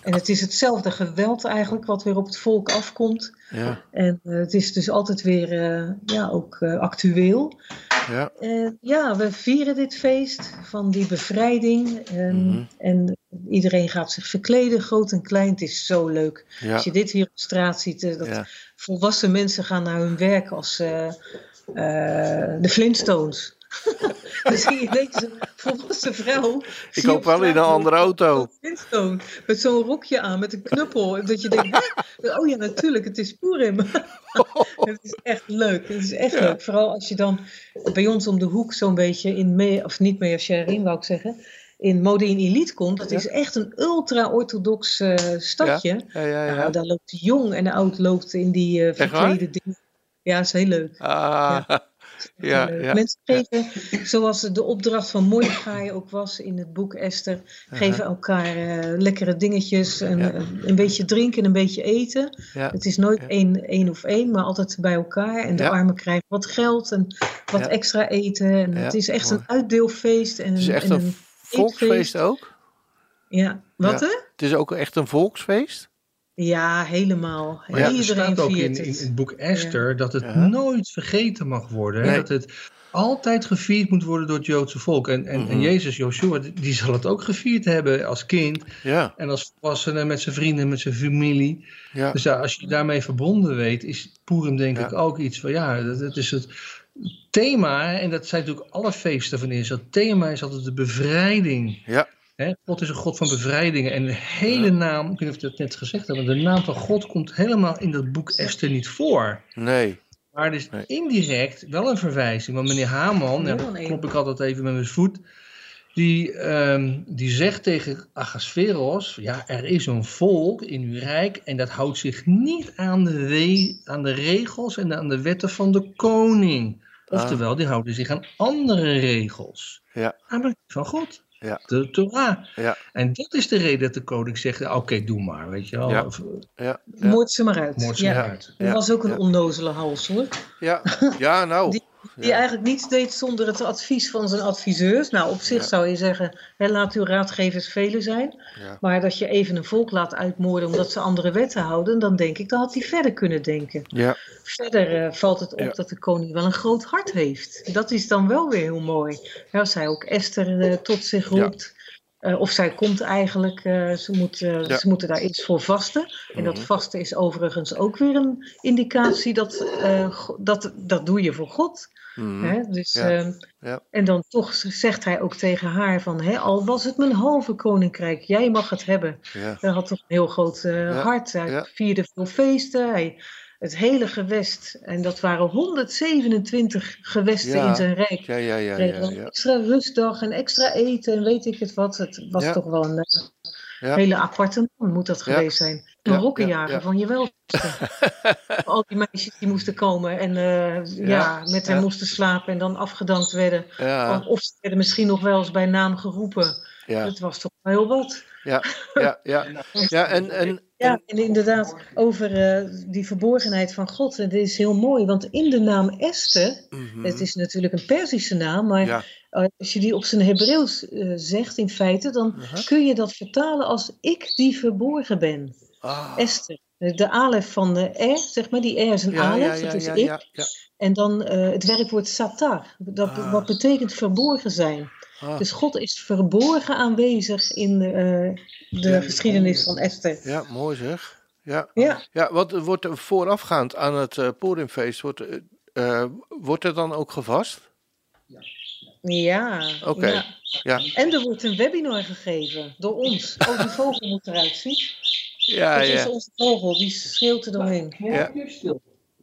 En 0.00 0.14
het 0.14 0.28
is 0.28 0.40
hetzelfde 0.40 0.90
geweld 0.90 1.44
eigenlijk 1.44 1.84
wat 1.86 2.02
weer 2.02 2.16
op 2.16 2.26
het 2.26 2.38
volk 2.38 2.70
afkomt. 2.70 3.32
ja, 3.50 3.80
En 3.90 4.20
het 4.22 4.54
is 4.54 4.72
dus 4.72 4.90
altijd 4.90 5.22
weer 5.22 5.48
ja, 6.06 6.28
ook 6.28 6.62
actueel. 6.62 7.60
Ja. 8.10 8.30
Eh, 8.40 8.68
ja, 8.80 9.16
we 9.16 9.32
vieren 9.32 9.74
dit 9.74 9.96
feest 9.96 10.50
van 10.62 10.90
die 10.90 11.06
bevrijding. 11.06 11.98
En, 12.08 12.46
Mhm. 12.46 12.62
en 12.78 13.16
iedereen 13.50 13.88
gaat 13.88 14.12
zich 14.12 14.26
verkleden, 14.26 14.80
groot 14.80 15.12
en 15.12 15.22
klein. 15.22 15.50
Het 15.50 15.60
is 15.62 15.86
zo 15.86 16.08
leuk. 16.08 16.44
ja. 16.60 16.74
Als 16.74 16.84
je 16.84 16.92
dit 16.92 17.10
hier 17.10 17.24
op 17.24 17.30
straat 17.38 17.80
ziet, 17.80 18.02
eh, 18.02 18.18
dat 18.18 18.26
Ja. 18.26 18.46
volwassen 18.76 19.30
mensen 19.30 19.64
gaan 19.64 19.82
naar 19.82 19.98
hun 20.00 20.16
werk 20.16 20.48
als 20.50 20.78
eh, 20.78 21.08
de 22.60 22.68
Flintstones. 22.68 23.56
Dan 24.42 24.56
zie 24.56 24.80
je 24.80 24.88
volwassen 25.56 26.14
vrouw. 26.14 26.62
Ik 26.92 27.02
je 27.02 27.06
hoop 27.06 27.16
op 27.16 27.24
wel 27.24 27.44
in 27.44 27.56
een 27.56 27.62
andere 27.62 27.96
auto. 27.96 28.48
als 28.60 29.20
met 29.46 29.60
zo'n 29.60 29.82
rokje 29.82 30.20
aan, 30.20 30.38
met 30.38 30.52
een 30.52 30.62
knuppel. 30.62 31.18
En 31.18 31.26
Dat 31.26 31.42
je 31.42 31.48
denkt, 31.48 31.92
hè? 32.20 32.38
oh 32.38 32.48
ja, 32.48 32.56
natuurlijk, 32.56 33.04
het 33.04 33.18
is 33.18 33.32
Purim. 33.32 33.76
het 34.90 34.98
is 35.02 35.18
echt 35.22 35.42
leuk. 35.46 35.88
Het 35.88 36.02
is 36.02 36.12
echt 36.12 36.34
Ja. 36.34 36.40
leuk. 36.40 36.62
Vooral 36.62 36.90
als 36.90 37.08
je 37.08 37.14
dan 37.16 37.40
bij 37.92 38.06
ons 38.06 38.26
om 38.26 38.38
de 38.38 38.44
hoek 38.44 38.72
zo'n 38.72 38.94
beetje 38.94 39.36
in, 39.36 39.54
Me 39.54 39.80
of 39.84 40.00
niet 40.00 40.18
Mea 40.18 40.38
Shearim, 40.38 40.82
wou 40.82 40.96
ik 40.96 41.04
zeggen, 41.04 41.36
in 41.78 42.02
Modin 42.02 42.38
Elite 42.38 42.74
komt. 42.74 42.98
Dat 42.98 43.10
is 43.10 43.26
echt 43.28 43.54
een 43.54 43.72
ultra-orthodox 43.76 45.00
eh, 45.00 45.14
stadje. 45.38 46.00
Ja, 46.12 46.20
ja, 46.24 46.46
ja. 46.46 46.54
Nou, 46.54 46.72
daar 46.72 46.84
loopt 46.84 47.20
jong 47.20 47.54
en 47.54 47.66
oud 47.66 47.98
loopt 47.98 48.32
in 48.34 48.50
die 48.50 48.82
waar? 48.84 48.94
verklede 48.94 49.50
dingen. 49.50 49.78
Ja, 50.22 50.38
is 50.40 50.52
heel 50.52 50.66
leuk. 50.66 50.94
Ah, 50.98 51.68
ja, 52.36 52.64
leuk. 52.64 52.82
ja. 52.82 52.94
Mensen 52.94 53.18
geven, 53.24 53.66
zoals 54.06 54.40
de 54.40 54.62
opdracht 54.62 55.10
van 55.10 55.24
Mordechai 55.24 55.92
ook 55.92 56.10
was 56.10 56.40
in 56.40 56.58
het 56.58 56.72
boek 56.72 56.94
Esther, 56.94 57.40
geven 57.70 58.04
elkaar 58.04 58.56
eh, 58.56 58.98
lekkere 58.98 59.36
dingetjes, 59.36 60.00
en, 60.00 60.18
Ja. 60.18 60.32
eh, 60.32 60.42
een 60.62 60.74
beetje 60.74 61.04
drinken 61.04 61.38
en 61.38 61.44
een 61.44 61.52
beetje 61.52 61.82
eten. 61.82 62.36
Het 62.52 62.84
is 62.84 62.96
nooit 62.96 63.26
één, 63.26 63.64
één 63.66 63.88
of 63.88 64.04
één, 64.04 64.30
maar 64.30 64.42
altijd 64.42 64.76
bij 64.80 64.94
elkaar. 64.94 65.44
En 65.44 65.56
de 65.56 65.68
armen 65.68 65.94
krijgen 65.94 66.24
wat 66.28 66.46
geld 66.46 66.92
en 66.92 67.06
wat 67.52 67.66
extra 67.66 68.08
eten. 68.08 68.50
En 68.50 68.76
het 68.76 68.94
is 68.94 69.08
echt 69.08 69.30
mooi. 69.30 69.42
een 69.46 69.54
uitdeelfeest. 69.56 70.38
En, 70.38 70.50
Het 70.50 70.58
is 70.58 70.68
echt 70.68 70.84
en 70.84 70.92
een 70.92 71.14
volksfeest 71.42 72.16
ook. 72.16 72.58
Ja, 73.28 73.62
wat 73.76 74.00
hè? 74.00 74.06
Het 74.32 74.42
is 74.42 74.54
ook 74.54 74.72
echt 74.72 74.96
een 74.96 75.06
volksfeest. 75.06 75.89
Ja, 76.34 76.84
helemaal. 76.84 77.62
Maar 77.68 77.80
ja, 77.80 77.86
er 77.86 77.92
Iedereen 77.92 78.24
staat 78.32 78.40
ook 78.40 78.50
in, 78.50 78.74
in 78.76 78.88
het. 78.90 79.14
boek 79.14 79.30
Esther 79.30 79.96
dat 79.96 80.12
het 80.12 80.22
Ja. 80.22 80.46
nooit 80.46 80.90
vergeten 80.90 81.48
mag 81.48 81.68
worden. 81.68 82.02
hè. 82.02 82.08
Nee. 82.08 82.16
Dat 82.18 82.28
het 82.28 82.52
altijd 82.90 83.44
gevierd 83.44 83.90
moet 83.90 84.04
worden 84.04 84.26
door 84.26 84.36
het 84.36 84.46
Joodse 84.46 84.78
volk. 84.78 85.08
En, 85.08 85.26
en, 85.26 85.40
Mhm. 85.40 85.50
en 85.50 85.60
Jezus, 85.60 85.96
Joshua, 85.96 86.38
die- 86.38 86.52
die 86.52 86.72
zal 86.74 86.92
het 86.92 87.06
ook 87.06 87.22
gevierd 87.22 87.64
hebben 87.64 88.06
als 88.06 88.26
kind. 88.26 88.64
Ja, 88.82 89.14
En 89.16 89.28
als 89.30 89.52
volwassene 89.60 90.04
met 90.04 90.20
zijn 90.20 90.34
vrienden, 90.34 90.68
met 90.68 90.80
zijn 90.80 90.94
familie. 90.94 91.64
ja. 91.92 92.12
Dus 92.12 92.22
ja, 92.22 92.34
als 92.40 92.54
je 92.54 92.66
daarmee 92.66 93.02
verbonden 93.02 93.56
weet, 93.56 93.84
is 93.84 94.12
Purim 94.24 94.56
denk 94.56 94.78
Ja. 94.78 94.86
ik 94.86 94.92
ook 94.92 95.18
iets 95.18 95.40
van 95.40 95.50
ja, 95.50 95.82
dat, 95.82 95.98
dat 95.98 96.16
is 96.16 96.30
het 96.30 96.48
thema. 97.30 97.98
En 97.98 98.10
dat 98.10 98.26
zijn 98.26 98.40
natuurlijk 98.44 98.70
alle 98.74 98.92
feesten 98.92 99.38
van 99.38 99.50
Israël. 99.50 99.80
Het 99.80 99.92
thema 99.92 100.28
is 100.28 100.42
altijd 100.42 100.64
de 100.64 100.72
bevrijding. 100.72 101.82
Ja. 101.86 102.08
Hè, 102.40 102.52
God 102.64 102.80
is 102.80 102.88
een 102.88 102.94
God 102.94 103.16
van 103.16 103.28
bevrijdingen. 103.28 103.92
En 103.92 104.04
de 104.06 104.14
hele 104.14 104.66
Ja. 104.66 104.72
naam, 104.72 105.04
ik 105.12 105.18
weet 105.18 105.20
niet 105.20 105.28
of 105.28 105.34
ik 105.34 105.40
dat 105.40 105.58
net 105.58 105.76
gezegd 105.76 106.06
heb, 106.06 106.16
maar 106.16 106.24
de 106.24 106.34
naam 106.34 106.62
van 106.64 106.74
God 106.74 107.06
komt 107.06 107.34
helemaal 107.34 107.78
in 107.78 107.90
dat 107.90 108.12
boek 108.12 108.30
Esther 108.30 108.70
niet 108.70 108.88
voor. 108.88 109.42
Nee. 109.54 109.98
Maar 110.32 110.44
het 110.44 110.54
is 110.54 110.70
Nee. 110.70 110.84
indirect 110.86 111.66
wel 111.68 111.90
een 111.90 111.96
verwijzing. 111.98 112.56
Want 112.56 112.68
meneer 112.68 112.86
Haman, 112.86 113.46
Ja, 113.46 113.54
daar 113.54 113.72
nee. 113.72 113.86
klop 113.86 114.04
ik 114.04 114.12
altijd 114.14 114.40
even 114.40 114.64
met 114.64 114.72
mijn 114.72 114.86
voet. 114.86 115.18
Die, 115.94 116.32
ehm, 116.32 116.98
die 117.06 117.30
zegt 117.30 117.62
tegen 117.62 118.08
Ahasveros: 118.12 119.18
Ja, 119.20 119.46
er 119.48 119.64
is 119.64 119.86
een 119.86 120.04
volk 120.04 120.62
in 120.62 120.82
uw 120.82 120.98
rijk. 120.98 121.36
En 121.36 121.56
dat 121.56 121.68
houdt 121.68 121.98
zich 121.98 122.26
niet 122.26 122.72
aan 122.76 123.04
de, 123.04 123.80
aan 123.84 124.02
de 124.02 124.12
regels 124.12 124.76
en 124.76 124.96
aan 124.96 125.08
de 125.08 125.20
wetten 125.22 125.50
van 125.50 125.72
de 125.72 125.92
koning. 125.96 126.84
Oftewel, 127.06 127.56
die 127.56 127.66
houden 127.66 127.94
zich 127.94 128.08
aan 128.10 128.24
andere 128.36 128.98
regels. 128.98 129.82
Ja. 129.92 130.16
Namelijk 130.28 130.56
van 130.66 130.86
God. 130.86 131.24
Ja. 131.42 131.60
De 131.66 131.90
Torah. 131.90 132.36
Ja. 132.56 132.76
En 132.92 133.12
dat 133.12 133.34
is 133.34 133.48
de 133.48 133.56
reden 133.56 133.80
dat 133.80 133.94
de 133.94 134.00
koning 134.04 134.38
zegt: 134.38 134.70
Oké, 134.70 135.04
doe 135.04 135.22
maar. 135.22 135.50
Weet 135.50 135.68
je 135.68 135.76
wel. 135.76 135.90
Ja. 135.90 136.04
Of, 136.04 136.18
eh, 136.18 136.24
Ja, 136.66 136.80
ja, 136.94 137.08
Moord 137.08 137.30
ze 137.30 137.44
maar 137.44 137.60
uit. 137.60 137.76
moord 137.76 137.96
ze 137.98 138.04
ja. 138.04 138.12
maar 138.12 138.28
uit. 138.28 138.54
Dat 138.58 138.72
was 138.72 138.90
ook 138.90 139.04
een 139.04 139.10
ja. 139.10 139.16
onnozele 139.16 139.70
hals 139.70 140.08
hoor. 140.08 140.26
ja. 140.60 140.82
ja 141.18 141.44
nou. 141.44 141.70
Die- 141.70 141.82
Die 142.16 142.28
Ja. 142.28 142.34
eigenlijk 142.34 142.66
niets 142.66 142.88
deed 142.88 143.12
zonder 143.12 143.46
het 143.46 143.60
advies 143.60 144.10
van 144.10 144.28
zijn 144.28 144.40
adviseurs. 144.42 145.10
Nou, 145.10 145.30
op 145.30 145.40
zich 145.40 145.60
Ja. 145.62 145.68
zou 145.68 145.86
je 145.86 145.96
zeggen, 145.96 146.38
hè, 146.56 146.68
laat 146.68 146.94
uw 146.94 147.04
raadgevers 147.04 147.68
vele 147.68 148.00
zijn. 148.00 148.42
Ja. 148.60 148.78
Maar 148.80 149.00
dat 149.00 149.18
je 149.18 149.28
even 149.28 149.56
een 149.56 149.64
volk 149.64 149.90
laat 149.90 150.14
uitmoorden 150.14 150.68
omdat 150.68 150.92
ze 150.92 151.00
andere 151.00 151.30
wetten 151.30 151.62
houden, 151.62 151.98
dan 151.98 152.16
denk 152.16 152.38
ik, 152.38 152.48
dan 152.48 152.58
had 152.60 152.74
hij 152.74 152.82
verder 152.82 153.12
kunnen 153.12 153.42
denken. 153.42 153.82
Ja, 153.86 154.16
Verder 154.42 155.04
eh, 155.06 155.12
valt 155.12 155.40
het 155.40 155.54
op 155.54 155.74
dat 155.74 155.88
de 155.88 155.98
koning 155.98 156.32
wel 156.32 156.44
een 156.44 156.52
groot 156.52 156.84
hart 156.84 157.12
heeft. 157.12 157.74
Dat 157.74 157.90
is 157.90 158.08
dan 158.08 158.28
wel 158.28 158.48
weer 158.48 158.60
heel 158.60 158.80
mooi. 158.80 159.18
Ja, 159.52 159.58
als 159.60 159.74
hij 159.74 159.88
ook 159.88 160.04
Esther 160.04 160.60
eh, 160.60 160.76
tot 160.76 161.04
zich 161.04 161.28
roept. 161.28 161.78
eh, 162.18 162.40
of 162.40 162.50
zij 162.50 162.70
komt 162.74 163.00
eigenlijk, 163.00 163.60
ze, 163.98 164.08
moet, 164.12 164.38
Ja. 164.38 164.78
ze 164.78 164.88
moeten 164.88 165.08
daar 165.08 165.18
eerst 165.18 165.44
voor 165.44 165.60
vasten. 165.60 166.12
En 166.34 166.44
dat 166.44 166.54
Mhm. 166.54 166.64
vasten 166.64 167.00
is 167.00 167.14
overigens 167.14 167.74
ook 167.74 167.96
weer 167.98 168.14
een 168.14 168.46
indicatie 168.60 169.34
dat, 169.34 169.64
dat, 170.38 170.72
dat 170.76 171.06
doe 171.06 171.22
je 171.22 171.32
voor 171.32 171.48
God. 171.48 171.88
Mhm. 172.20 172.44
Hè? 172.44 172.60
Dus, 172.70 172.92
Ja. 172.92 173.10
ehm, 173.10 173.32
Ja. 173.60 173.82
En 173.90 174.04
dan 174.04 174.24
toch 174.28 174.54
zegt 174.54 175.04
hij 175.04 175.20
ook 175.20 175.34
tegen 175.36 175.68
haar 175.68 176.00
van, 176.00 176.20
hè, 176.20 176.38
al 176.38 176.64
was 176.64 176.84
het 176.84 176.96
mijn 176.96 177.12
halve 177.12 177.54
koninkrijk, 177.54 178.22
jij 178.22 178.50
mag 178.50 178.70
het 178.70 178.84
hebben. 178.84 179.18
ja. 179.32 179.56
Hij 179.60 179.70
had 179.70 179.86
toch 179.86 179.98
een 179.98 180.04
heel 180.16 180.26
groot 180.26 180.64
eh, 180.64 181.02
hart. 181.02 181.32
Hij 181.32 181.64
vierde 181.74 182.04
veel 182.14 182.26
feesten. 182.26 182.90
Hij, 182.90 183.16
het 183.58 183.76
hele 183.76 184.06
gewest, 184.06 184.78
en 184.82 185.02
dat 185.02 185.20
waren 185.20 185.46
127 185.46 186.98
gewesten 187.00 187.66
in 187.66 187.76
zijn 187.76 187.94
rijk. 187.94 188.20
Ja, 188.20 188.36
ja, 188.36 188.56
ja, 188.56 188.76
ja. 188.76 189.24
extra 189.24 189.56
rustdag 189.56 190.22
en 190.22 190.32
extra 190.32 190.72
eten 190.72 191.12
en 191.12 191.22
weet 191.24 191.46
ik 191.46 191.58
het 191.58 191.74
wat. 191.74 191.96
Het 191.96 192.26
was 192.30 192.52
toch 192.52 192.64
wel 192.64 192.84
een 192.84 192.98
eh, 193.80 193.94
hele 193.94 194.16
aparte 194.16 194.68
man, 194.76 194.92
moet 194.92 195.06
dat 195.06 195.22
geweest 195.22 195.56
zijn. 195.56 195.84
Een 196.02 196.12
Ja, 196.12 196.18
rokkenjager 196.18 196.68
ja, 196.68 196.74
ja. 196.74 196.80
van 196.80 196.98
je 196.98 197.06
welste. 197.06 197.34
Al 198.64 198.84
die 198.86 198.96
meisjes 198.96 199.36
die 199.38 199.48
moesten 199.48 199.74
komen 199.74 200.18
en 200.18 200.36
eh, 200.36 200.96
ja, 201.06 201.42
met 201.50 201.66
hem 201.66 201.76
ja. 201.76 201.82
moesten 201.82 202.06
slapen 202.06 202.52
en 202.52 202.58
dan 202.58 202.76
afgedankt 202.76 203.32
werden. 203.32 203.64
Ja, 203.76 204.24
Of 204.26 204.40
ze 204.42 204.52
werden 204.60 204.78
misschien 204.78 205.06
nog 205.06 205.20
wel 205.20 205.38
eens 205.38 205.50
bij 205.50 205.66
naam 205.66 205.96
geroepen. 205.96 206.54
ja, 206.86 207.04
Het 207.04 207.18
was 207.18 207.38
toch 207.38 207.50
wel 207.62 207.72
heel 207.78 207.86
wat. 207.88 208.24
ja, 208.42 208.62
ja, 208.94 209.18
ja. 209.32 209.46
Ja, 209.88 210.06
en, 210.06 210.30
en, 210.30 210.60
Ja, 210.76 211.00
en 211.06 211.16
inderdaad, 211.18 211.76
over 211.94 212.34
eh, 212.56 212.68
die 212.86 213.06
verborgenheid 213.06 213.74
van 213.74 213.88
God. 213.90 214.16
Het 214.16 214.32
is 214.34 214.56
heel 214.56 214.74
mooi, 214.74 215.04
want 215.04 215.24
in 215.24 215.50
de 215.50 215.60
naam 215.60 215.88
Esther, 215.88 216.66
Mhm. 216.70 217.04
het 217.04 217.20
is 217.20 217.34
natuurlijk 217.34 217.72
een 217.72 217.84
Perzische 217.86 218.34
naam, 218.34 218.66
maar 218.66 218.86
Ja, 218.86 219.02
eh, 219.30 219.44
als 219.58 219.72
je 219.72 219.80
die 219.80 219.94
op 219.94 220.04
zijn 220.04 220.22
Hebreeuws 220.22 220.88
eh, 220.88 221.12
zegt 221.14 221.58
in 221.58 221.70
feite, 221.70 222.10
dan 222.10 222.34
Mhm. 222.36 222.64
kun 222.64 222.86
je 222.86 222.94
dat 222.94 223.12
vertalen 223.12 223.66
als 223.66 223.92
ik 224.00 224.32
die 224.36 224.58
verborgen 224.58 225.18
ben. 225.18 225.54
Ah. 225.80 226.12
Esther. 226.16 226.58
De 226.78 227.10
alef 227.10 227.52
van 227.52 227.74
de 227.74 228.12
R, 228.12 228.18
zeg 228.18 228.50
maar, 228.50 228.60
die 228.60 228.80
R 228.80 228.92
is 228.92 229.04
een 229.04 229.12
ja, 229.12 229.30
alef, 229.30 229.38
ja, 229.46 229.54
ja, 229.54 229.64
dat 229.64 229.74
is 229.74 229.86
ik. 229.86 230.18
En 230.76 230.92
dan 230.92 231.22
eh, 231.22 231.50
het 231.50 231.64
werkwoord 231.64 232.08
satar, 232.08 232.74
dat, 232.78 233.08
Ah. 233.10 233.32
wat 233.32 233.46
betekent 233.46 233.92
verborgen 233.94 234.50
zijn. 234.50 234.90
Ah, 235.20 235.38
Dus 235.38 235.50
God 235.50 235.76
is 235.76 236.02
verborgen 236.06 236.76
aanwezig 236.76 237.50
in 237.50 237.78
de, 237.78 237.86
eh, 237.86 238.80
de 238.80 239.02
geschiedenis 239.02 239.62
van 239.64 239.78
Esther. 239.78 240.18
ja, 240.28 240.44
mooi 240.50 240.76
zeg. 240.76 241.18
Ja. 241.42 241.70
Ja, 241.74 242.02
ja, 242.12 242.32
wat 242.32 242.52
wordt 242.52 242.84
er 242.84 242.96
voorafgaand 242.96 243.76
aan 243.76 243.94
het 243.94 244.16
uh, 244.16 244.28
Purimfeest, 244.38 245.00
wordt, 245.00 245.22
wordt 246.28 246.64
er 246.64 246.74
dan 246.74 246.92
ook 246.92 247.12
gevast? 247.12 247.60
ja. 249.02 249.70
Oké. 249.84 250.06
ja. 250.06 250.24
Ja, 250.62 250.80
En 250.94 251.12
er 251.12 251.20
wordt 251.22 251.42
een 251.42 251.56
webinar 251.56 252.02
gegeven 252.02 252.74
door 252.78 252.94
ons. 252.94 253.36
Oh, 253.48 253.58
die 253.60 253.68
vogel 253.68 254.08
moet 254.08 254.26
eruit 254.26 254.56
zien. 254.56 254.78
Ja, 255.54 255.78
Dat 255.78 255.86
is 255.88 256.06
onze 256.06 256.30
vogel, 256.36 256.78
die 256.78 256.90
schreeuwt 256.90 257.46
er 257.46 257.52
doorheen. 257.52 257.94
Ja. 257.98 258.30